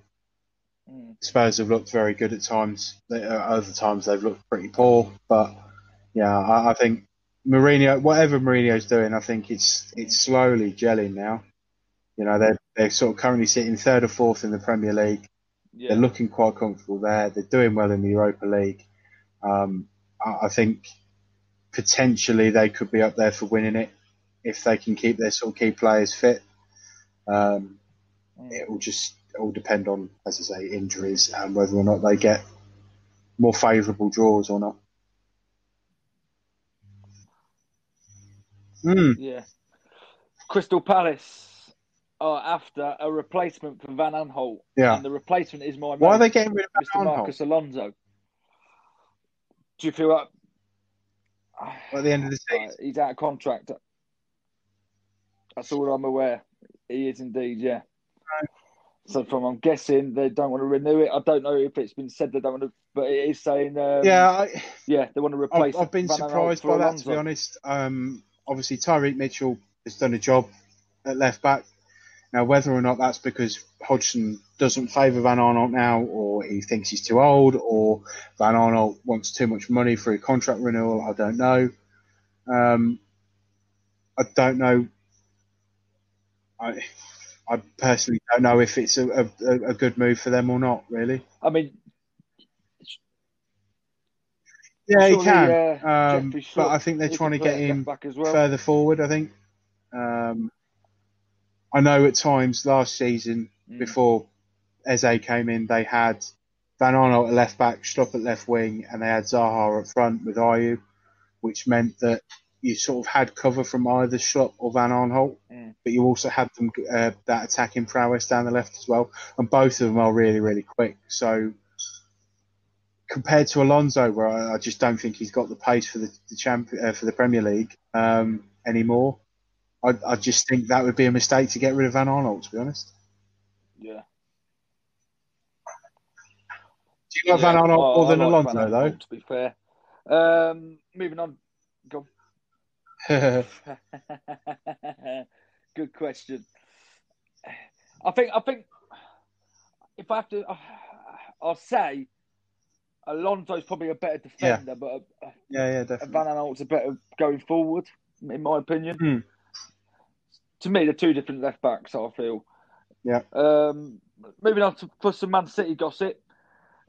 Mm. 0.91 1.15
Spurs 1.23 1.59
have 1.59 1.69
looked 1.69 1.93
very 1.93 2.15
good 2.15 2.33
at 2.33 2.43
times. 2.43 2.97
They, 3.11 3.23
uh, 3.23 3.33
other 3.39 3.73
times 3.73 4.07
they've 4.07 4.21
looked 4.23 4.49
pretty 4.51 4.69
poor. 4.71 5.13
But 5.29 5.55
yeah, 6.15 6.37
I, 6.37 6.71
I 6.71 6.75
think 6.75 7.05
Mourinho, 7.47 8.01
whatever 8.03 8.39
Mourinho's 8.39 8.87
doing, 8.87 9.15
I 9.15 9.21
think 9.21 9.51
it's 9.51 9.93
it's 9.97 10.19
slowly 10.19 10.73
gelling 10.73 11.15
now. 11.15 11.43
You 12.17 12.25
know, 12.25 12.39
they're 12.39 12.59
they're 12.77 12.91
sort 12.91 13.15
of 13.15 13.21
currently 13.21 13.47
sitting 13.47 13.77
third 13.77 14.05
or 14.05 14.09
fourth 14.09 14.45
in 14.45 14.51
the 14.51 14.59
Premier 14.59 14.93
League. 14.93 15.27
Yeah. 15.73 15.91
They're 15.91 15.99
looking 16.03 16.29
quite 16.29 16.57
comfortable 16.57 16.99
there. 16.99 17.31
They're 17.31 17.45
doing 17.45 17.75
well 17.75 17.91
in 17.91 18.03
the 18.03 18.11
Europa 18.11 18.47
League. 18.47 18.85
Um, 19.43 19.89
I, 20.25 20.47
I 20.47 20.49
think 20.49 20.87
potentially 21.73 22.51
they 22.51 22.69
could 22.69 22.91
be 22.91 23.03
up 23.03 23.17
there 23.17 23.33
for 23.33 23.47
winning 23.47 23.77
it 23.77 23.91
if 24.43 24.65
they 24.65 24.77
can 24.77 24.97
keep 24.97 25.17
their 25.17 25.31
sort 25.31 25.55
of 25.55 25.59
key 25.59 25.71
players 25.71 26.15
fit. 26.15 26.43
Um, 27.27 27.79
it 28.51 28.69
will 28.69 28.79
just 28.79 29.15
all 29.39 29.53
depend 29.53 29.89
on, 29.89 30.11
as 30.27 30.41
I 30.41 30.59
say, 30.59 30.67
injuries 30.69 31.33
and 31.35 31.55
whether 31.55 31.77
or 31.77 31.85
not 31.85 32.03
they 32.03 32.17
get 32.17 32.43
more 33.39 33.55
favourable 33.55 34.11
draws 34.11 34.51
or 34.51 34.59
not. 34.61 34.77
Mm. 38.85 39.17
Yeah. 39.19 39.45
Crystal 40.49 40.81
Palace 40.81 41.73
are 42.21 42.43
after 42.45 42.97
a 43.01 43.11
replacement 43.11 43.81
for 43.81 43.93
Van 43.93 44.13
Aanholt. 44.13 44.59
Yeah. 44.77 44.97
And 44.97 45.05
the 45.05 45.11
replacement 45.11 45.65
is 45.65 45.79
my 45.79 45.97
Why 45.97 46.17
are 46.17 46.19
they 46.19 46.31
getting 46.31 46.53
rid 46.53 46.67
of 46.67 46.71
Mr. 46.83 46.87
Van 46.95 47.07
Aanholt? 47.07 47.17
Marcos 47.17 47.41
Alonso. 47.41 47.93
Do 49.79 49.87
you 49.87 49.93
feel 49.93 50.09
like 50.09 50.29
At 51.93 52.05
the 52.05 52.13
end 52.13 52.25
of 52.25 52.31
the 52.31 52.39
season, 52.51 52.71
he's 52.81 52.99
out 52.99 53.11
of 53.11 53.17
contract? 53.17 53.71
That's 55.57 55.73
all 55.73 55.93
I'm 55.93 56.05
aware. 56.05 56.45
He 56.89 57.09
is 57.09 57.21
indeed, 57.21 57.59
yeah. 57.59 57.81
So 59.07 59.25
from 59.25 59.45
I'm 59.45 59.59
guessing 59.59 60.15
they 60.15 60.29
don't 60.29 60.51
want 60.51 60.61
to 60.61 60.67
renew 60.67 61.01
it. 61.01 61.11
I 61.13 61.21
don't 61.25 61.43
know 61.43 61.57
if 61.57 61.77
it's 61.79 61.95
been 61.95 62.09
said 62.09 62.33
they 62.33 62.41
don't 62.41 62.61
want 62.61 62.63
to, 62.63 62.73
but 62.95 63.11
it 63.11 63.31
is 63.31 63.41
saying 63.41 63.77
um, 63.77 64.05
yeah, 64.05 64.31
I, 64.31 64.63
yeah 64.87 65.09
they 65.13 65.21
want 65.21 65.33
to 65.33 65.41
replace. 65.41 65.75
I've, 65.75 65.83
I've 65.83 65.91
been 65.91 66.07
Van 66.07 66.17
surprised 66.17 66.63
by 66.63 66.77
that. 66.79 66.85
Alonso. 66.85 67.05
To 67.05 67.11
be 67.11 67.17
honest, 67.17 67.59
um, 67.65 68.23
obviously 68.51 68.77
Tyrick 68.77 69.17
Mitchell 69.17 69.59
has 69.85 69.97
done 69.97 70.13
a 70.13 70.19
job 70.19 70.49
at 71.07 71.17
left 71.17 71.41
back. 71.41 71.65
Now, 72.33 72.45
whether 72.45 72.73
or 72.73 72.83
not 72.83 72.99
that's 72.99 73.19
because 73.19 73.65
Hodgson 73.83 74.41
doesn't 74.59 74.89
favour 74.89 75.21
Van 75.21 75.39
Aanholt 75.39 75.71
now, 75.73 76.03
or 76.03 76.45
he 76.45 76.61
thinks 76.61 76.91
he's 76.91 77.07
too 77.07 77.21
old, 77.21 77.57
or 77.57 78.03
Van 78.39 78.55
Aanholt 78.55 78.99
wants 79.05 79.33
too 79.33 79.47
much 79.47 79.71
money 79.71 79.97
for 79.97 80.13
a 80.13 80.19
contract 80.19 80.61
renewal, 80.61 81.03
I 81.03 81.13
don't 81.13 81.37
know. 81.37 81.71
Um, 82.47 83.01
I 84.19 84.25
don't 84.35 84.59
know. 84.59 84.87
I, 86.61 86.85
I 87.49 87.63
personally 87.79 88.21
don't 88.31 88.43
know 88.43 88.61
if 88.61 88.79
it's 88.79 88.97
a, 88.99 89.09
a, 89.09 89.53
a 89.71 89.75
good 89.75 89.99
move 89.99 90.21
for 90.21 90.31
them 90.31 90.51
or 90.51 90.61
not. 90.61 90.85
Really. 90.89 91.25
I 91.43 91.51
mean, 91.51 91.73
Yeah, 94.91 95.07
he 95.07 95.13
Surely, 95.15 95.25
can. 95.25 95.51
uh, 95.51 95.89
um, 96.19 96.33
Jeffrey 96.33 96.47
but 96.57 96.63
Schlupp 96.65 96.69
I 96.71 96.79
think 96.79 96.99
they're 96.99 97.09
trying 97.09 97.31
to 97.33 97.39
get 97.39 97.59
him 97.59 97.85
back 97.85 98.05
as 98.05 98.17
well. 98.17 98.33
further 98.33 98.59
forward. 98.59 99.01
I 99.01 99.09
think. 99.09 99.31
Um, 99.93 100.51
I 101.73 101.81
know 101.81 102.05
at 102.07 102.15
times 102.17 102.67
last 102.67 102.97
season 102.97 103.51
Mm. 103.71 103.79
before 103.79 104.27
Eze 104.85 105.21
came 105.23 105.49
in, 105.49 105.67
they 105.69 105.85
had 105.85 106.25
Van 106.81 106.95
Aanholt 106.95 107.29
at 107.29 107.35
left 107.35 107.57
back, 107.59 107.85
Schlupp 107.85 108.15
at 108.17 108.21
left 108.21 108.49
wing, 108.49 108.85
and 108.91 109.01
they 109.03 109.07
had 109.07 109.25
Zaha 109.25 109.81
up 109.83 109.87
front 109.89 110.25
with 110.25 110.37
Ayew, 110.37 110.81
which 111.41 111.69
meant 111.69 111.99
that 112.01 112.23
you 112.63 112.75
sort 112.75 113.07
of 113.07 113.13
had 113.13 113.35
cover 113.37 113.63
from 113.63 113.87
either 113.87 114.19
Schlupp 114.19 114.55
or 114.59 114.73
Van 114.73 114.91
Aanholt, 114.91 115.37
Mm. 115.53 115.75
but 115.85 115.93
you 115.93 116.03
also 116.05 116.29
had 116.29 116.51
them 116.57 116.73
uh, 116.93 117.13
that 117.27 117.45
attacking 117.45 117.87
prowess 117.87 118.27
down 118.27 118.45
the 118.45 118.51
left 118.51 118.77
as 118.77 118.89
well, 118.89 119.11
and 119.39 119.49
both 119.49 119.81
of 119.81 119.87
them 119.87 119.99
are 119.99 120.13
really 120.13 120.41
really 120.41 120.63
quick. 120.63 120.97
So 121.07 121.53
compared 123.11 123.47
to 123.49 123.63
Alonso, 123.63 124.11
where 124.11 124.29
I, 124.29 124.55
I 124.55 124.59
just 124.59 124.79
don't 124.81 124.97
think 124.97 125.17
he's 125.17 125.31
got 125.33 125.49
the 125.49 125.57
pace 125.57 125.89
for 125.91 125.99
the, 125.99 126.11
the 126.29 126.37
champ 126.37 126.71
uh, 126.83 126.93
for 126.93 127.07
the 127.07 127.13
Premier 127.13 127.43
League 127.43 127.75
um, 127.95 128.45
anymore. 128.67 129.19
I, 129.85 129.95
I 130.07 130.17
just 130.17 130.47
think 130.49 130.69
that 130.69 130.85
would 130.85 130.97
be 130.97 131.07
a 131.07 131.11
mistake 131.13 131.51
to 131.51 131.59
get 131.59 131.75
rid 131.75 131.87
of 131.87 131.95
Van 131.95 132.07
Aanholt. 132.07 132.43
To 132.45 132.51
be 132.51 132.59
honest, 132.59 132.93
Yeah. 133.81 134.03
do 137.11 137.21
you 137.25 137.33
like 137.33 137.41
Van 137.41 137.55
Yeah, 137.55 137.61
Arnold 137.61 137.81
I- 137.81 137.97
more 137.97 138.07
than 138.09 138.19
like 138.21 138.29
Alonso 138.29 138.53
Van 138.53 138.71
though? 138.71 138.91
To 138.91 139.09
be 139.11 139.21
fair, 139.21 139.55
um, 140.09 140.79
moving 140.95 141.19
on. 141.19 141.37
Go. 141.89 142.07
Good 145.75 145.93
question. 145.95 146.45
I 148.05 148.11
think. 148.13 148.31
I 148.35 148.41
think 148.41 148.67
if 149.97 150.11
I 150.11 150.17
have 150.17 150.29
to, 150.29 150.45
I'll 151.43 151.55
say 151.57 152.07
Alonso's 153.11 153.65
probably 153.65 153.89
a 153.91 153.95
better 153.95 154.19
defender, 154.19 154.75
but 154.75 155.03
uh, 155.23 155.31
yeah, 155.49 155.67
yeah, 155.73 155.81
definitely. 155.85 156.13
Van 156.13 156.27
Aanholt's 156.27 156.61
a 156.61 156.65
better 156.65 156.97
going 157.19 157.41
forward, 157.41 157.89
in 158.29 158.43
my 158.43 158.59
opinion. 158.59 158.97
Hmm. 158.99 159.19
To 160.61 160.71
me, 160.71 160.85
they're 160.85 160.93
two 160.93 161.13
different 161.13 161.41
left 161.41 161.63
backs. 161.63 161.95
I 161.95 162.09
feel. 162.17 162.45
Yeah. 163.05 163.23
Um, 163.33 164.01
moving 164.43 164.63
on 164.63 164.75
to 164.77 164.91
for 165.01 165.13
some 165.13 165.31
Man 165.31 165.47
City 165.47 165.75
gossip. 165.75 166.21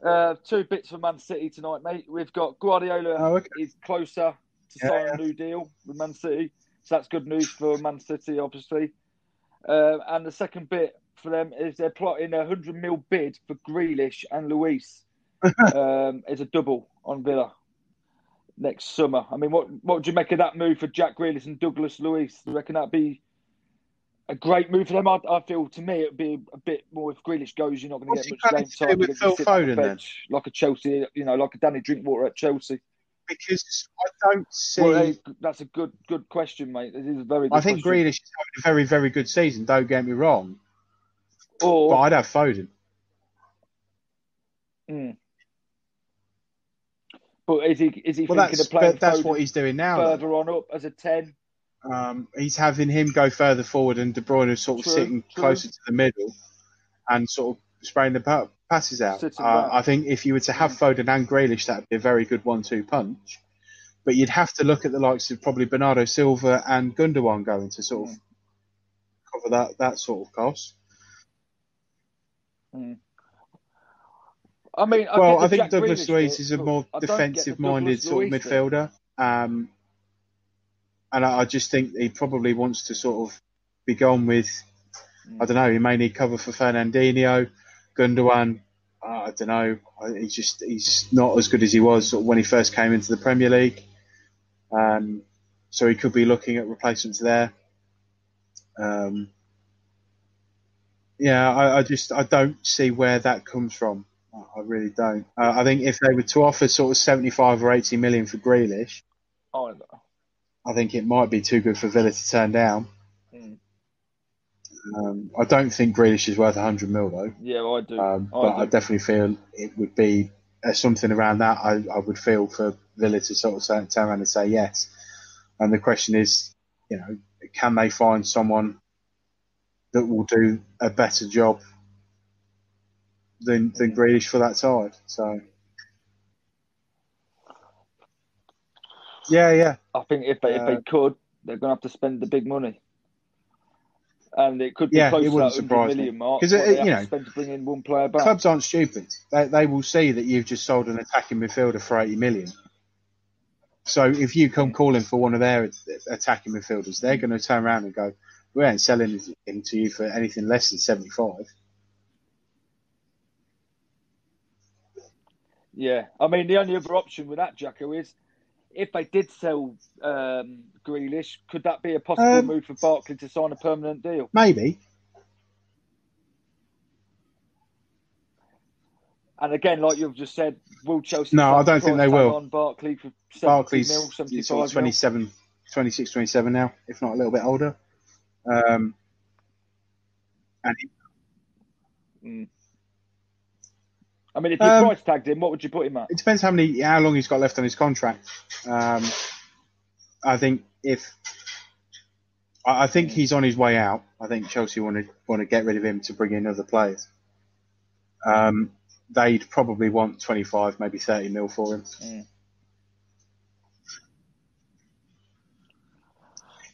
Uh, 0.04 0.36
two 0.44 0.64
bits 0.64 0.90
for 0.90 0.98
Man 0.98 1.20
City 1.20 1.50
tonight, 1.50 1.82
mate. 1.84 2.06
We've 2.10 2.34
got 2.34 2.60
Guardiola 2.60 3.16
Oh, 3.20 3.36
okay. 3.38 3.48
is 3.60 3.76
closer 3.86 4.34
to 4.34 4.80
Yeah, 4.82 4.88
sign 4.90 5.06
yeah. 5.06 5.14
a 5.14 5.18
new 5.18 5.34
deal 5.34 5.70
with 5.86 5.98
Man 5.98 6.14
City, 6.14 6.52
so 6.84 6.96
that's 6.96 7.08
good 7.08 7.28
news 7.28 7.50
for 7.50 7.78
Man 7.78 8.00
City, 8.00 8.40
obviously. 8.40 8.92
Uh, 9.68 10.00
and 10.08 10.26
the 10.26 10.32
second 10.32 10.70
bit 10.70 11.00
for 11.16 11.30
them 11.30 11.54
is 11.58 11.76
they're 11.78 11.92
plotting 11.92 12.34
a 12.34 12.46
hundred 12.46 12.76
mil 12.76 12.98
bid 13.12 13.38
for 13.48 13.56
Grealish 13.70 14.26
and 14.32 14.50
Luiz. 14.50 15.04
Um, 15.44 16.24
it's 16.28 16.42
a 16.42 16.46
double 16.46 16.88
on 17.04 17.24
Villa 17.24 17.54
next 18.58 18.96
summer. 18.96 19.26
I 19.32 19.38
mean, 19.38 19.52
what 19.52 19.68
what 19.84 20.04
do 20.04 20.12
you 20.12 20.16
make 20.16 20.32
of 20.32 20.38
that 20.38 20.56
move 20.56 20.80
for 20.80 20.88
Jack 20.88 21.18
Grealish 21.18 21.46
and 21.46 21.60
Douglas 21.60 22.00
Luiz? 22.00 22.40
Do 22.44 22.52
you 22.52 22.58
reckon 22.58 22.76
that'd 22.76 22.92
be 22.92 23.22
a 24.32 24.36
great 24.36 24.72
move 24.72 24.88
for 24.88 24.94
them. 24.94 25.08
I, 25.08 25.20
I 25.30 25.42
feel 25.42 25.68
to 25.70 25.82
me 25.82 26.02
it 26.02 26.12
would 26.12 26.18
be 26.18 26.40
a 26.54 26.58
bit 26.58 26.86
more 26.92 27.12
if 27.12 27.22
Grealish 27.24 27.56
goes, 27.56 27.84
you're 27.84 27.90
not 27.90 28.02
going 28.02 28.18
to 28.18 28.30
get 28.30 28.32
much 28.32 28.80
game 28.80 28.88
time. 28.88 29.00
With 29.00 29.18
Phil 29.18 29.36
Foden, 29.36 29.76
bench, 29.76 30.26
like 30.30 30.48
a 30.48 30.52
Chelsea, 30.52 31.06
you 31.14 31.26
know, 31.26 31.36
like 31.36 31.54
a 31.54 31.58
Danny 31.58 31.82
Drinkwater 31.82 32.26
at 32.26 32.36
Chelsea. 32.36 32.80
Because 33.28 33.88
I 34.00 34.34
don't 34.34 34.48
see. 34.52 34.82
Well, 34.82 35.14
that's 35.40 35.62
a 35.62 35.66
good 35.66 35.92
good 36.08 36.28
question, 36.30 36.72
mate. 36.72 36.94
It 36.96 37.06
is 37.06 37.22
a 37.22 37.24
very. 37.24 37.50
I 37.52 37.62
think 37.62 37.84
question. 37.84 38.06
Grealish 38.06 38.22
is 38.22 38.32
having 38.38 38.54
a 38.58 38.62
very 38.62 38.84
very 38.86 39.10
good 39.10 39.30
season. 39.30 39.66
Don't 39.66 39.88
get 39.88 40.06
me 40.06 40.14
wrong. 40.14 40.60
Or, 41.62 41.90
but 41.92 41.98
I'd 41.98 42.12
have 42.14 42.26
Foden. 42.26 42.68
Mm. 44.90 45.18
But 47.52 47.70
is 47.70 47.80
he 47.80 47.88
is 47.88 48.16
he 48.16 48.26
well, 48.28 48.48
thinking 48.48 48.62
of 48.62 48.70
playing? 48.70 48.98
That's 48.98 49.24
what 49.24 49.38
he's 49.38 49.52
doing 49.52 49.76
now. 49.76 49.98
Further 49.98 50.28
though. 50.28 50.40
on 50.40 50.50
up 50.50 50.66
as 50.74 50.86
a 50.86 50.90
ten. 50.90 51.36
Um, 51.84 52.30
he's 52.38 52.56
having 52.56 52.88
him 52.88 53.12
go 53.12 53.30
further 53.30 53.64
forward 53.64 53.98
and 53.98 54.14
De 54.14 54.22
Bruyne 54.22 54.50
is 54.50 54.62
sort 54.62 54.80
of 54.80 54.84
True, 54.86 54.94
sitting 54.94 55.24
true. 55.24 55.42
closer 55.42 55.68
to 55.68 55.80
the 55.88 55.92
middle 55.92 56.34
and 57.10 57.30
sort 57.30 57.58
of 57.58 57.86
spraying 57.86 58.14
the 58.14 58.50
passes 58.70 59.02
out. 59.02 59.22
Uh. 59.38 59.70
I 59.70 59.82
think 59.82 60.06
if 60.06 60.26
you 60.26 60.34
were 60.34 60.40
to 60.42 60.54
have 60.54 60.72
Foden 60.72 61.10
and 61.10 61.28
Grealish, 61.28 61.66
that 61.66 61.78
would 61.78 61.90
be 61.90 61.96
a 61.98 62.00
very 62.00 62.24
good 62.24 62.46
one-two 62.46 62.84
punch. 62.84 63.40
But 64.06 64.16
you'd 64.16 64.30
have 64.30 64.54
to 64.54 64.64
look 64.64 64.86
at 64.86 64.92
the 64.92 65.00
likes 65.00 65.32
of 65.32 65.42
probably 65.42 65.66
Bernardo 65.66 66.06
Silva 66.06 66.64
and 66.66 66.96
Gundogan 66.96 67.44
going 67.44 67.70
to 67.72 67.84
sort 67.84 68.12
of 68.12 68.16
cover 69.34 69.50
that, 69.50 69.78
that 69.80 70.00
sort 70.00 70.28
of 70.28 70.34
cost. 70.34 70.76
Mm. 72.74 73.00
I 74.78 74.86
mean, 74.86 75.08
I 75.08 75.20
well, 75.20 75.40
I 75.40 75.48
think 75.48 75.64
Jack 75.64 75.72
Douglas 75.72 76.08
Luiz 76.08 76.40
is 76.40 76.52
a 76.52 76.58
more 76.58 76.86
I 76.94 77.00
don't 77.00 77.02
get 77.02 77.08
the 77.08 77.28
defensive-minded 77.28 78.02
sort 78.02 78.26
of 78.26 78.32
midfielder. 78.32 78.92
Um, 79.18 79.70
and 81.12 81.26
I, 81.26 81.40
I 81.40 81.46
just 81.46 81.72
think 81.72 81.96
he 81.96 82.10
probably 82.10 82.54
wants 82.54 82.88
to 82.88 82.96
sort 82.96 83.30
of 83.30 83.42
be 83.86 83.96
gone 83.96 84.26
with. 84.28 84.50
I 85.40 85.46
don't 85.46 85.56
know. 85.56 85.72
He 85.72 85.80
may 85.80 85.98
need 85.98 86.16
cover 86.16 86.38
for 86.38 86.52
Fernandinho, 86.52 87.50
Gundogan. 87.98 88.62
Uh, 89.06 89.08
I 89.08 89.32
don't 89.32 89.48
know. 89.48 89.78
He's 90.18 90.34
just 90.34 90.64
he's 90.64 91.08
not 91.12 91.38
as 91.38 91.48
good 91.48 91.64
as 91.64 91.74
he 91.74 91.80
was 91.80 92.10
sort 92.10 92.22
of 92.22 92.28
when 92.28 92.38
he 92.38 92.44
first 92.44 92.74
came 92.74 92.94
into 92.94 93.14
the 93.14 93.22
Premier 93.22 93.50
League. 93.50 93.84
Um, 94.72 95.24
so 95.70 95.88
he 95.88 95.96
could 95.96 96.14
be 96.14 96.26
looking 96.26 96.58
at 96.58 96.68
replacements 96.68 97.20
there. 97.20 97.52
Um, 98.78 99.30
yeah, 101.20 101.54
I, 101.54 101.80
I 101.80 101.84
just 101.84 102.12
I 102.12 102.24
don't 102.24 102.66
see 102.66 102.90
where 102.90 103.20
that 103.20 103.46
comes 103.46 103.74
from. 103.74 104.06
I 104.34 104.60
I 104.60 104.62
really 104.64 104.90
don't. 104.90 105.26
Uh, 105.38 105.54
I 105.56 105.64
think 105.64 105.82
if 105.82 106.00
they 106.00 106.14
were 106.14 106.22
to 106.24 106.44
offer 106.44 106.68
sort 106.68 106.92
of 106.92 106.98
seventy-five 106.98 107.64
or 107.64 107.72
eighty 107.72 107.98
million 107.98 108.26
for 108.26 108.38
Grealish, 108.38 109.02
Oh, 109.54 109.74
I 110.66 110.74
think 110.74 110.94
it 110.96 111.06
might 111.06 111.30
be 111.30 111.42
too 111.42 111.60
good 111.62 111.78
for 111.78 111.88
Villa 111.88 112.12
to 112.12 112.30
turn 112.30 112.52
down. 112.52 112.88
Mm. 113.34 113.58
Um, 114.96 115.32
I 115.40 115.46
don't 115.46 115.70
think 115.70 115.96
Grealish 115.96 116.28
is 116.30 116.38
worth 116.38 116.56
100 116.56 116.90
mil 116.90 117.10
though, 117.10 117.34
yeah, 117.42 117.64
I 117.64 117.82
do. 117.82 118.00
um, 118.00 118.30
I 118.34 118.42
but 118.42 118.56
do. 118.56 118.62
I 118.62 118.66
definitely 118.66 119.00
feel 119.00 119.38
it 119.54 119.78
would 119.78 119.96
be 119.96 120.32
uh, 120.64 120.74
something 120.74 121.12
around 121.12 121.40
that. 121.40 121.58
I, 121.64 121.84
I 121.94 122.00
would 122.00 122.18
feel 122.18 122.48
for 122.48 122.76
Villa 122.98 123.20
to 123.20 123.36
sort 123.36 123.56
of 123.56 123.64
say, 123.64 123.86
turn 123.86 124.08
around 124.08 124.20
and 124.20 124.30
say 124.30 124.48
yes. 124.48 124.88
And 125.60 125.72
the 125.72 125.80
question 125.80 126.16
is, 126.16 126.56
you 126.90 126.98
know, 126.98 127.18
can 127.54 127.76
they 127.76 127.90
find 127.90 128.26
someone 128.26 128.80
that 129.94 130.06
will 130.06 130.24
do 130.24 130.62
a 130.80 130.90
better 130.90 131.28
job 131.28 131.62
than 133.42 133.74
than 133.76 133.96
Grealish 133.96 134.28
for 134.28 134.40
that 134.40 134.58
side? 134.58 134.94
So. 135.08 135.42
Yeah, 139.30 139.52
yeah. 139.54 139.76
I 139.94 140.04
think 140.10 140.26
if 140.28 140.42
they 140.42 140.56
if 140.56 140.62
Uh, 140.62 140.66
they 140.68 140.78
could, 140.78 141.16
they're 141.46 141.58
going 141.58 141.70
to 141.72 141.76
have 141.76 141.82
to 141.82 141.90
spend 141.90 142.22
the 142.22 142.28
big 142.28 142.48
money, 142.48 142.82
and 144.38 144.62
it 144.62 144.76
could 144.76 144.92
be 144.92 144.98
Yeah, 144.98 145.10
close 145.10 145.26
it 145.26 145.30
to 145.32 145.38
that 145.38 145.44
hundred 145.44 145.54
surprise 145.54 145.98
me. 145.98 146.06
million 146.06 146.18
mark. 146.18 146.42
'Cause, 146.42 146.54
what 146.54 146.68
uh, 146.68 146.72
they 146.72 146.78
have 146.78 146.86
you 146.86 146.92
know, 146.92 147.02
spend 147.06 147.26
to 147.26 147.32
bring 147.32 147.50
in 147.50 147.66
one 147.66 147.84
player 147.84 148.08
back. 148.10 148.24
Clubs 148.24 148.46
aren't 148.46 148.64
stupid. 148.64 149.08
They, 149.32 149.48
they 149.48 149.68
will 149.68 149.84
see 149.84 150.14
that 150.14 150.26
you've 150.26 150.46
just 150.46 150.66
sold 150.66 150.88
an 150.88 151.00
attacking 151.00 151.40
midfielder 151.40 151.82
for 151.82 152.00
80 152.00 152.16
million. 152.18 152.48
So 153.86 154.06
if 154.06 154.36
you 154.36 154.50
come 154.50 154.74
calling 154.74 155.02
for 155.04 155.20
one 155.20 155.34
of 155.34 155.40
their 155.42 155.72
attacking 156.10 156.54
midfielders, 156.54 157.02
they're 157.02 157.18
going 157.18 157.32
to 157.32 157.40
turn 157.40 157.66
around 157.66 157.86
and 157.86 157.94
go, 157.96 158.14
"We 158.54 158.66
ain't 158.66 158.82
selling 158.82 159.20
him 159.46 159.64
to 159.64 159.78
you 159.78 159.90
for 159.90 160.06
anything 160.06 160.48
less 160.48 160.70
than 160.72 160.80
75." 160.80 161.48
Yeah, 165.74 166.06
I 166.20 166.28
mean 166.28 166.48
the 166.48 166.58
only 166.58 166.76
other 166.76 166.96
option 166.96 167.28
with 167.28 167.38
that 167.38 167.56
Jacko 167.56 167.94
is 167.94 168.14
if 168.74 168.92
they 168.92 169.04
did 169.04 169.32
sell 169.32 169.76
um, 170.02 170.64
Grealish, 170.86 171.38
could 171.50 171.64
that 171.64 171.82
be 171.82 171.96
a 171.96 172.00
possible 172.00 172.40
Um, 172.40 172.46
move 172.46 172.66
for 172.66 172.74
Barkley 172.76 173.16
to 173.18 173.30
sign 173.30 173.52
a 173.52 173.56
permanent 173.56 174.02
deal? 174.02 174.30
Maybe. 174.34 174.80
And 179.40 179.54
again, 179.54 179.82
like 179.82 179.98
you've 179.98 180.14
just 180.14 180.36
said, 180.36 180.58
will 180.86 181.02
Chelsea? 181.02 181.36
No, 181.36 181.56
I 181.56 181.64
don't 181.64 181.82
think 181.82 181.98
they 181.98 182.08
will. 182.08 182.36
On 182.36 182.48
Barkley 182.48 182.96
for 182.96 183.12
70 183.32 183.46
Barkley's 183.48 183.90
mil, 183.90 184.02
he's 184.30 184.48
sort 184.48 184.60
75 184.60 184.66
of 184.66 184.72
27, 184.72 185.32
26, 185.74 186.12
27 186.12 186.54
now, 186.54 186.74
if 186.88 187.02
not 187.02 187.14
a 187.14 187.16
little 187.16 187.32
bit 187.32 187.44
older. 187.44 187.76
Um, 188.46 188.94
and 190.64 190.76
he. 190.80 190.90
Mm. 192.28 192.48
I 194.34 194.40
mean, 194.40 194.54
if 194.54 194.60
you 194.62 194.66
Um, 194.66 194.86
price 194.86 195.02
tagged 195.02 195.28
him, 195.28 195.40
what 195.42 195.52
would 195.52 195.64
you 195.64 195.70
put 195.70 195.86
him 195.88 195.98
at? 195.98 196.08
it 196.10 196.18
depends 196.18 196.42
how 196.42 196.52
many, 196.52 196.80
how 196.80 197.00
long 197.00 197.16
he's 197.16 197.28
got 197.28 197.40
left 197.40 197.58
on 197.58 197.64
his 197.64 197.76
contract. 197.76 198.28
Um, 198.66 199.04
I 200.24 200.38
think 200.38 200.64
if 200.84 201.14
I 202.66 202.84
I 202.84 202.88
think 202.88 203.10
he's 203.12 203.34
on 203.34 203.44
his 203.44 203.58
way 203.58 203.78
out. 203.78 204.04
I 204.20 204.28
think 204.28 204.48
Chelsea 204.50 204.80
want 204.80 204.98
to 204.98 205.12
want 205.28 205.42
to 205.42 205.46
get 205.46 205.66
rid 205.66 205.78
of 205.78 205.84
him 205.84 206.00
to 206.02 206.14
bring 206.14 206.34
in 206.34 206.48
other 206.48 206.64
players. 206.64 207.08
Um, 208.26 208.72
they'd 209.10 209.50
probably 209.50 209.90
want 209.90 210.22
twenty 210.22 210.44
five, 210.44 210.80
maybe 210.80 211.00
thirty 211.00 211.30
mil 211.30 211.48
for 211.48 211.74
him. 211.76 211.84
Mm. 212.04 212.26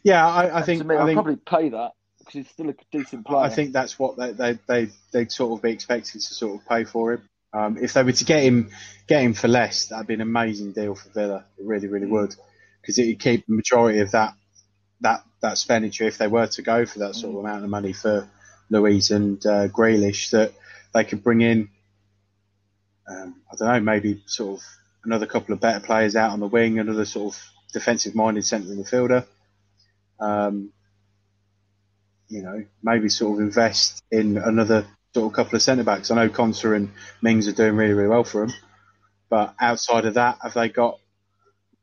Yeah, 0.04 0.26
I, 0.26 0.60
I 0.60 0.62
think 0.62 0.82
to 0.82 0.88
me, 0.88 0.96
I 0.96 1.04
I'd 1.04 1.06
think 1.08 1.16
probably 1.16 1.36
pay 1.38 1.70
that 1.70 1.92
because 2.20 2.34
he's 2.34 2.50
still 2.50 2.70
a 2.70 2.76
decent 2.92 3.26
player. 3.26 3.40
I 3.42 3.50
think 3.50 3.74
that's 3.74 3.98
what 3.98 4.18
they 4.18 4.32
they 4.32 4.60
they 4.68 4.90
they'd 5.12 5.32
sort 5.32 5.58
of 5.58 5.62
be 5.64 5.72
expected 5.72 6.22
to 6.22 6.34
sort 6.34 6.60
of 6.62 6.68
pay 6.68 6.84
for 6.84 7.14
him. 7.14 7.30
Um, 7.54 7.78
if 7.82 7.94
they 7.94 8.04
were 8.04 8.12
to 8.12 8.26
get 8.26 8.44
him 8.44 8.70
get 9.08 9.22
him 9.22 9.34
for 9.34 9.48
less, 9.48 9.88
that'd 9.88 10.08
be 10.08 10.14
an 10.14 10.22
amazing 10.22 10.74
deal 10.74 10.96
for 10.96 11.10
Villa. 11.10 11.46
It 11.58 11.66
really, 11.66 11.88
really 11.88 12.08
would, 12.08 12.36
because 12.82 13.00
it'd 13.00 13.20
keep 13.20 13.46
the 13.48 13.56
majority 13.56 14.00
of 14.00 14.12
that 14.12 14.34
that 15.02 15.24
that 15.42 15.54
expenditure 15.54 16.06
if 16.06 16.18
they 16.18 16.28
were 16.28 16.48
to 16.48 16.62
go 16.62 16.86
for 16.86 17.00
that 17.00 17.16
sort 17.16 17.34
of 17.34 17.40
amount 17.40 17.64
of 17.64 17.70
money 17.70 17.94
for 17.94 18.30
Luiz 18.70 19.12
and 19.12 19.44
uh, 19.46 19.68
Grealish 19.68 20.32
that 20.32 20.54
they 20.94 21.04
could 21.04 21.24
bring 21.24 21.42
in. 21.42 21.70
Um, 23.10 23.42
I 23.52 23.56
don't 23.56 23.68
know, 23.70 23.80
maybe 23.80 24.22
sort 24.26 24.60
of 24.60 24.66
another 25.06 25.26
couple 25.26 25.54
of 25.54 25.62
better 25.62 25.80
players 25.80 26.16
out 26.16 26.32
on 26.32 26.42
the 26.42 26.48
wing, 26.48 26.80
another 26.80 27.06
sort 27.06 27.34
of 27.34 27.42
defensive-minded 27.72 28.46
centre 28.46 28.74
midfielder. 28.74 29.26
Um, 30.20 30.74
you 32.28 32.42
know, 32.42 32.66
maybe 32.84 33.08
sort 33.08 33.36
of 33.38 33.46
invest 33.46 34.04
in 34.12 34.38
another 34.38 34.86
sort 35.18 35.32
of 35.32 35.36
couple 35.36 35.56
of 35.56 35.64
centre 35.64 35.84
backs. 35.84 36.12
I 36.12 36.16
know 36.16 36.30
Konsa 36.30 36.76
and 36.76 36.92
Mings 37.24 37.48
are 37.48 37.52
doing 37.52 37.76
really, 37.76 37.94
really 37.94 38.08
well 38.08 38.24
for 38.24 38.46
them, 38.46 38.56
but 39.30 39.56
outside 39.60 40.06
of 40.06 40.14
that, 40.14 40.38
have 40.44 40.54
they 40.54 40.70
got 40.70 41.00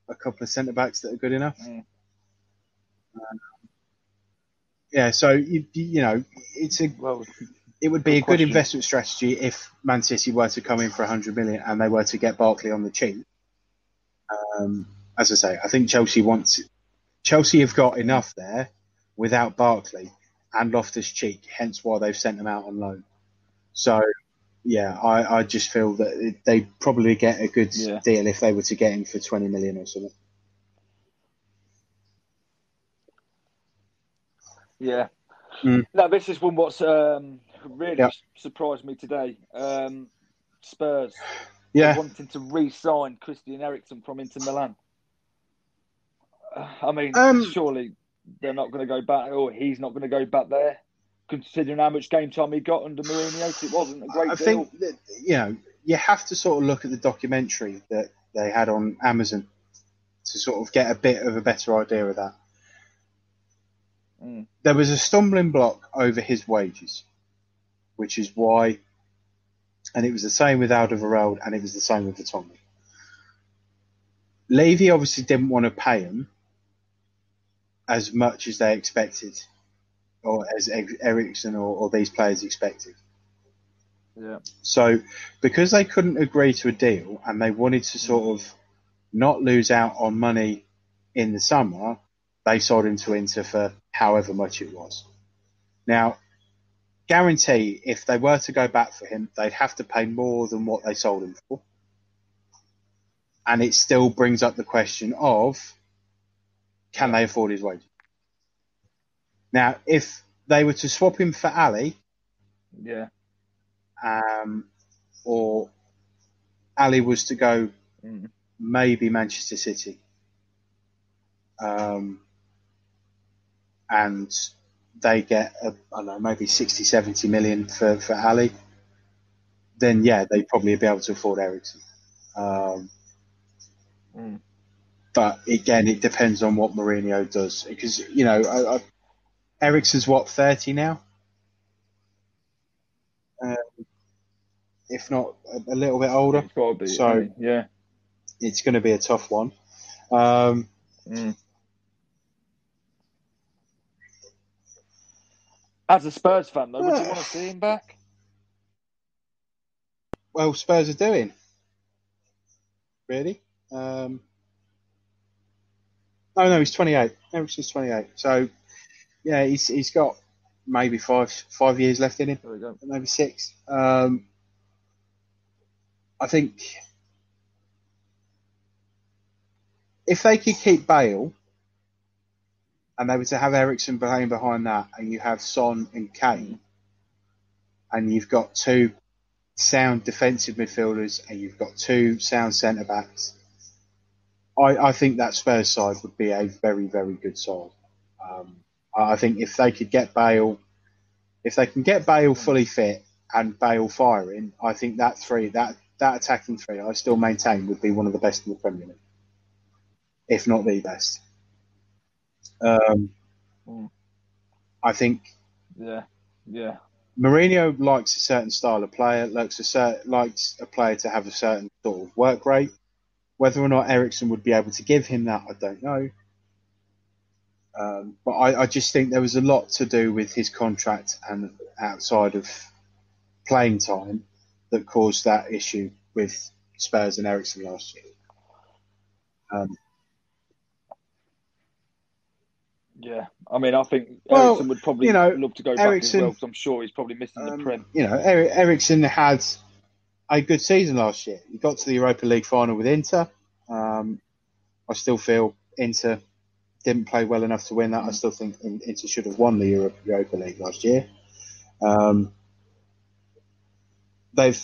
a 0.09 0.15
couple 0.15 0.45
of 0.45 0.49
centre 0.49 0.73
backs 0.73 1.01
that 1.01 1.13
are 1.13 1.17
good 1.17 1.33
enough? 1.33 1.59
Mm. 1.59 1.85
Um, 3.17 3.41
yeah, 4.93 5.11
so 5.11 5.33
you, 5.33 5.65
you 5.73 6.01
know, 6.01 6.23
it's 6.55 6.81
a 6.81 6.95
well, 6.97 7.25
it 7.83 7.89
would 7.89 8.05
be 8.05 8.13
Good 8.13 8.17
a 8.17 8.21
good 8.21 8.25
question. 8.27 8.49
investment 8.49 8.85
strategy 8.85 9.33
if 9.33 9.69
Man 9.83 10.05
City 10.05 10.31
were 10.31 10.49
to 10.49 10.61
come 10.61 10.79
in 10.79 10.91
for 10.91 11.03
100 11.03 11.35
million 11.35 11.61
and 11.67 11.81
they 11.81 11.89
were 11.89 12.05
to 12.05 12.19
get 12.19 12.39
Barkley 12.39 12.71
on 12.71 12.85
the 12.85 12.91
cheap. 12.91 13.27
Um, 14.57 14.87
as 15.19 15.33
I 15.33 15.35
say, 15.35 15.59
I 15.63 15.67
think 15.67 15.89
Chelsea 15.89 16.23
wants 16.23 16.63
Chelsea 17.25 17.61
have 17.63 17.75
got 17.75 17.99
enough 17.99 18.33
there 18.37 18.69
without 19.17 19.57
Barkley 19.57 20.13
and 20.53 20.71
Loftus 20.71 21.11
Cheek, 21.11 21.41
hence 21.53 21.83
why 21.83 21.99
they've 21.99 22.17
sent 22.17 22.39
them 22.39 22.47
out 22.47 22.67
on 22.67 22.79
loan. 22.79 23.03
So, 23.75 24.01
yeah, 24.65 24.99
I, 25.03 25.39
I 25.39 25.43
just 25.43 25.71
feel 25.71 25.95
that 25.95 26.37
they'd 26.47 26.69
probably 26.81 27.15
get 27.17 27.41
a 27.41 27.49
good 27.49 27.75
Yeah. 27.77 28.01
deal 28.05 28.27
if 28.27 28.41
they 28.41 28.53
were 28.53 28.63
to 28.63 28.75
get 28.75 28.93
him 28.93 29.05
for 29.05 29.19
20 29.19 29.49
million 29.49 29.77
or 29.77 29.87
something. 29.87 30.13
yeah. 34.79 35.09
Mm. 35.63 35.85
No, 35.93 36.09
this 36.09 36.29
is 36.29 36.41
one 36.41 36.57
what's 36.57 36.81
um, 36.81 37.41
really 37.65 37.97
Yeah. 37.99 38.11
surprised 38.37 38.85
me 38.85 38.95
today. 38.95 39.39
Um, 39.53 40.09
Spurs 40.61 41.15
Yeah, 41.73 41.95
wanting 41.97 42.29
to 42.29 42.41
re-sign 42.41 43.17
Christian 43.21 43.61
Eriksen 43.61 44.03
from 44.03 44.21
Inter 44.21 44.41
Milan. 44.41 44.77
I 46.57 46.93
mean, 46.93 47.15
Um, 47.15 47.43
surely 47.43 47.93
they're 48.41 48.55
not 48.55 48.71
going 48.71 48.87
to 48.87 48.93
go 48.93 49.03
back, 49.03 49.31
or 49.33 49.51
he's 49.53 49.81
not 49.81 49.91
going 49.91 50.03
to 50.03 50.09
go 50.09 50.25
back 50.25 50.49
there. 50.49 50.79
Considering 51.29 51.79
how 51.79 51.91
much 51.91 52.11
game 52.11 52.31
time 52.31 52.53
he 52.53 52.61
got 52.61 52.85
under 52.85 53.03
Mourinho, 53.03 53.65
it 53.65 53.73
wasn't 53.73 54.05
a 54.05 54.07
great 54.07 54.31
I 54.31 54.35
deal. 54.35 54.65
think 54.65 54.79
that 54.81 54.99
you 55.23 55.33
know 55.33 55.57
you 55.85 55.97
have 55.97 56.25
to 56.27 56.37
sort 56.37 56.63
of 56.63 56.69
look 56.69 56.85
at 56.85 56.91
the 56.91 56.97
documentary 56.97 57.83
that 57.91 58.11
they 58.35 58.51
had 58.51 58.69
on 58.69 58.97
Amazon 59.03 59.47
to 60.27 60.39
sort 60.39 60.67
of 60.67 60.73
get 60.73 60.91
a 60.91 60.95
bit 60.95 61.23
of 61.23 61.37
a 61.37 61.41
better 61.41 61.79
idea 61.79 62.07
of 62.07 62.17
that. 62.17 62.35
Mm. 64.23 64.47
there 64.63 64.75
was 64.75 64.89
a 64.91 64.97
stumbling 64.97 65.51
block 65.51 65.89
over 65.93 66.21
his 66.21 66.49
wages, 66.49 67.03
which 67.97 68.17
is 68.19 68.33
why, 68.35 68.79
and 69.95 70.07
it 70.07 70.13
was 70.13 70.23
the 70.23 70.31
same 70.31 70.59
with 70.61 70.71
Alderweireld 70.71 71.39
and 71.45 71.55
it 71.55 71.61
was 71.61 71.75
the 71.75 71.81
same 71.81 72.07
with 72.07 72.17
Vertonghen. 72.17 72.57
Levy 74.49 74.91
obviously 74.91 75.25
didn't 75.25 75.49
want 75.49 75.65
to 75.65 75.71
pay 75.71 76.01
him 76.01 76.29
as 77.87 78.13
much 78.15 78.47
as 78.47 78.59
they 78.59 78.75
expected, 78.75 79.39
or 80.25 80.47
as 80.57 80.69
Eriksen 80.69 81.55
or, 81.55 81.77
or 81.77 81.91
these 81.91 82.11
players 82.11 82.43
expected. 82.43 82.95
Yeah. 84.17 84.39
So, 84.63 85.01
because 85.41 85.71
they 85.71 85.85
couldn't 85.85 86.19
agree 86.19 86.53
to 86.55 86.69
a 86.69 86.73
deal 86.73 87.21
and 87.27 87.41
they 87.41 87.51
wanted 87.51 87.83
to 87.85 87.99
sort 87.99 88.41
of 88.41 88.55
not 89.13 89.43
lose 89.43 89.71
out 89.71 89.95
on 89.99 90.19
money 90.19 90.65
in 91.15 91.33
the 91.33 91.41
summer, 91.41 91.99
they 92.45 92.59
sold 92.59 92.87
him 92.87 92.97
to 92.97 93.15
Inter 93.15 93.43
for 93.43 93.73
however 93.93 94.35
much 94.35 94.63
it 94.63 94.73
was. 94.73 95.05
Now, 95.87 96.19
guarantee 97.09 97.81
if 97.85 98.07
they 98.07 98.19
were 98.19 98.39
to 98.39 98.53
go 98.53 98.69
back 98.69 98.93
for 98.93 99.07
him, 99.07 99.29
they'd 99.37 99.53
have 99.53 99.75
to 99.77 99.85
pay 99.85 100.07
more 100.07 100.49
than 100.49 100.65
what 100.65 100.85
they 100.85 100.95
sold 100.95 101.23
him 101.23 101.37
for. 101.49 101.61
And 103.47 103.63
it 103.63 103.75
still 103.75 104.09
brings 104.09 104.43
up 104.43 104.57
the 104.57 104.65
question 104.65 105.13
of 105.15 105.75
can 106.93 107.13
they 107.13 107.25
afford 107.25 107.51
his 107.51 107.61
wages? 107.61 107.87
Now, 109.55 109.77
if 109.87 110.21
they 110.49 110.65
were 110.65 110.73
to 110.73 110.89
swap 110.89 111.17
him 111.17 111.33
for 111.33 111.47
Alli, 111.47 111.97
yeah, 112.83 113.07
um, 114.05 114.65
or 115.25 115.71
Alli 116.77 117.01
was 117.01 117.27
to 117.27 117.37
go 117.37 117.69
mm. 118.05 118.31
maybe 118.59 119.11
Manchester 119.11 119.57
City, 119.57 120.01
um, 121.61 122.19
and 123.89 124.29
they 125.01 125.23
get 125.23 125.55
a, 125.63 125.69
I 125.69 125.99
don't 125.99 126.07
know 126.07 126.19
maybe 126.19 126.47
60, 126.47 126.83
70 126.83 127.29
million 127.29 127.69
for 127.69 128.01
for 128.01 128.15
Alli, 128.15 128.51
then 129.79 130.05
yeah, 130.05 130.25
they'd 130.29 130.49
probably 130.49 130.75
be 130.75 130.87
able 130.89 130.99
to 130.99 131.13
afford 131.13 131.39
Eriksen. 131.39 131.81
Um, 132.37 132.91
mm. 134.19 134.41
But 135.15 135.47
again, 135.47 135.87
it 135.87 136.01
depends 136.01 136.43
on 136.43 136.57
what 136.57 136.73
Mourinho 136.73 137.31
does 137.31 137.63
because 137.63 138.01
you 138.09 138.25
know 138.25 138.43
I, 138.43 138.75
I, 138.75 138.81
Eriksen's 139.65 140.07
what 140.07 140.29
thirty 140.29 140.75
now. 140.75 141.01
Um, 143.43 143.57
if 144.91 145.11
not 145.11 145.35
a, 145.51 145.73
a, 145.73 145.75
little 145.75 145.99
bit 145.99 146.11
older. 146.11 146.39
It's 146.39 146.53
got 146.53 146.69
to 146.69 146.75
be. 146.75 146.87
So 146.87 147.29
yeah, 147.39 147.65
it's 148.41 148.61
going 148.61 148.75
to 148.75 148.83
be 148.83 148.93
a 148.93 148.99
tough 148.99 149.31
one. 149.31 149.53
Um, 150.13 150.69
mm. 151.09 151.35
As 155.89 156.05
a 156.05 156.11
Spurs 156.11 156.51
fan, 156.51 156.71
though, 156.71 156.83
would 156.83 156.99
you 156.99 157.09
want 157.09 157.19
to 157.19 157.25
see 157.25 157.49
him 157.49 157.59
back? 157.59 157.97
Well, 160.35 160.53
Spurs 160.53 160.91
are 160.91 160.95
doing. 160.95 161.33
Really? 163.09 163.41
Um, 163.73 164.21
oh 166.37 166.49
no, 166.49 166.59
he's 166.59 166.73
28. 166.73 167.13
Eriksen's 167.33 167.71
28. 167.71 168.07
So, 168.15 168.49
yeah, 169.25 169.45
he's 169.45 169.67
he's 169.67 169.91
got 169.91 170.17
maybe 170.67 170.99
five 170.99 171.31
five 171.31 171.81
years 171.81 171.99
left 171.99 172.21
in 172.21 172.29
him. 172.29 172.79
Maybe 172.83 173.07
six. 173.07 173.53
Um, 173.67 174.27
I 176.21 176.27
think 176.27 176.63
if 180.07 180.23
they 180.23 180.39
could 180.39 180.57
keep 180.57 180.87
Bale 180.87 181.33
and 182.99 183.11
they 183.11 183.17
were 183.17 183.25
to 183.25 183.39
have 183.39 183.55
Eriksen 183.55 183.99
playing 183.99 184.29
behind 184.29 184.67
that, 184.67 184.89
and 184.97 185.13
you 185.13 185.19
have 185.19 185.41
Son 185.41 185.89
and 185.93 186.13
Kane, 186.13 186.61
and 187.91 188.13
you've 188.13 188.29
got 188.29 188.55
two 188.55 188.93
sound 189.57 190.05
defensive 190.05 190.57
midfielders, 190.57 191.21
and 191.29 191.41
you've 191.41 191.59
got 191.59 191.77
two 191.77 192.21
sound 192.21 192.55
centre 192.55 192.85
backs, 192.85 193.35
I, 194.57 194.77
I, 194.77 194.93
think 194.93 195.17
that 195.17 195.35
Spurs 195.35 195.69
side 195.69 195.97
would 196.03 196.17
be 196.17 196.31
a 196.31 196.45
very, 196.45 196.87
very 196.87 197.15
good 197.15 197.37
side. 197.37 197.71
Um, 198.23 198.57
I 198.97 199.17
think 199.17 199.39
if 199.39 199.57
they 199.57 199.73
could 199.73 199.91
get 199.91 200.15
Bale, 200.15 200.59
if 201.43 201.57
they 201.57 201.67
can 201.67 201.83
get 201.83 202.07
Bale 202.07 202.35
fully 202.35 202.65
fit 202.65 203.03
and 203.33 203.59
Bale 203.59 203.89
firing, 203.89 204.53
I 204.63 204.73
think 204.73 204.99
that 204.99 205.19
three, 205.19 205.49
that 205.49 205.77
that 205.99 206.17
attacking 206.17 206.59
three, 206.59 206.81
I 206.81 206.93
still 206.93 207.17
maintain 207.17 207.67
would 207.67 207.81
be 207.81 207.91
one 207.91 208.07
of 208.07 208.13
the 208.13 208.19
best 208.19 208.47
in 208.47 208.53
the 208.53 208.59
Premier 208.59 208.87
League, 208.87 208.97
if 210.29 210.47
not 210.47 210.65
the 210.65 210.81
best. 210.81 211.21
Um, 212.61 213.11
mm. 213.69 213.91
I 214.83 214.93
think. 214.93 215.23
Yeah, 215.77 216.03
yeah. 216.47 216.77
Mourinho 217.19 217.79
likes 217.79 218.17
a 218.17 218.21
certain 218.21 218.51
style 218.51 218.83
of 218.83 218.93
player, 218.93 219.27
likes 219.27 219.59
a 219.61 219.65
certain, 219.65 220.11
likes 220.11 220.57
a 220.61 220.67
player 220.67 220.97
to 220.97 221.09
have 221.09 221.27
a 221.27 221.31
certain 221.31 221.71
sort 221.83 222.09
of 222.09 222.17
work 222.17 222.45
rate. 222.45 222.71
Whether 223.37 223.61
or 223.61 223.69
not 223.69 223.91
Eriksen 223.91 224.29
would 224.31 224.43
be 224.43 224.53
able 224.53 224.71
to 224.73 224.83
give 224.83 225.07
him 225.07 225.25
that, 225.25 225.45
I 225.49 225.53
don't 225.55 225.83
know. 225.83 226.11
Um, 227.79 228.17
but 228.25 228.33
I, 228.33 228.63
I, 228.63 228.67
just 228.67 228.93
think 228.93 229.11
there 229.11 229.21
was 229.21 229.35
a 229.35 229.41
lot 229.41 229.69
to 229.71 229.87
do 229.87 230.13
with 230.13 230.33
his 230.33 230.49
contract 230.49 231.17
and 231.29 231.51
outside 231.81 232.37
of 232.37 232.49
playing 233.49 233.79
time 233.79 234.25
that 234.71 234.87
caused 234.87 235.25
that 235.25 235.53
issue 235.53 235.91
with 236.15 236.51
Spurs 236.77 237.19
and 237.19 237.27
Eriksen 237.27 237.65
last 237.65 237.95
year. 237.97 238.05
Um, 239.51 239.77
yeah, 243.01 243.27
I 243.51 243.59
mean, 243.59 243.75
I 243.75 243.83
think 243.83 244.09
well, 244.25 244.51
Eriksen 244.51 244.69
would 244.69 244.83
probably 244.83 245.09
you 245.09 245.13
know, 245.13 245.31
love 245.31 245.55
to 245.55 245.65
go 245.65 245.75
back 245.75 245.85
Eriksen, 245.85 246.21
as 246.21 246.23
well 246.23 246.31
because 246.31 246.43
I'm 246.45 246.53
sure 246.53 246.83
he's 246.83 246.93
probably 246.93 247.17
missing 247.17 247.43
um, 247.43 247.59
the 247.59 247.65
Prem. 247.65 247.87
You 247.93 248.07
know, 248.07 248.15
er- 248.15 248.51
Eriksen 248.53 249.03
had 249.03 249.45
a 250.31 250.41
good 250.41 250.61
season 250.61 250.97
last 250.97 251.27
year. 251.27 251.41
He 251.51 251.59
got 251.59 251.79
to 251.79 251.87
the 251.87 251.95
Europa 251.95 252.25
League 252.25 252.47
final 252.47 252.77
with 252.77 252.87
Inter. 252.87 253.29
Um, 253.69 254.21
I 254.89 254.95
still 254.95 255.19
feel 255.19 255.57
Inter 255.77 256.21
didn't 256.85 257.07
play 257.09 257.25
well 257.25 257.43
enough 257.43 257.67
to 257.69 257.75
win 257.75 257.93
that. 257.93 258.05
I 258.05 258.11
still 258.11 258.31
think 258.31 258.57
Inter 258.63 259.09
should 259.09 259.27
have 259.27 259.39
won 259.39 259.59
the 259.59 259.67
Europe, 259.67 259.97
Europa 260.05 260.37
League 260.37 260.61
last 260.61 260.85
year. 260.85 261.09
Um, 261.83 262.33
they've 264.35 264.63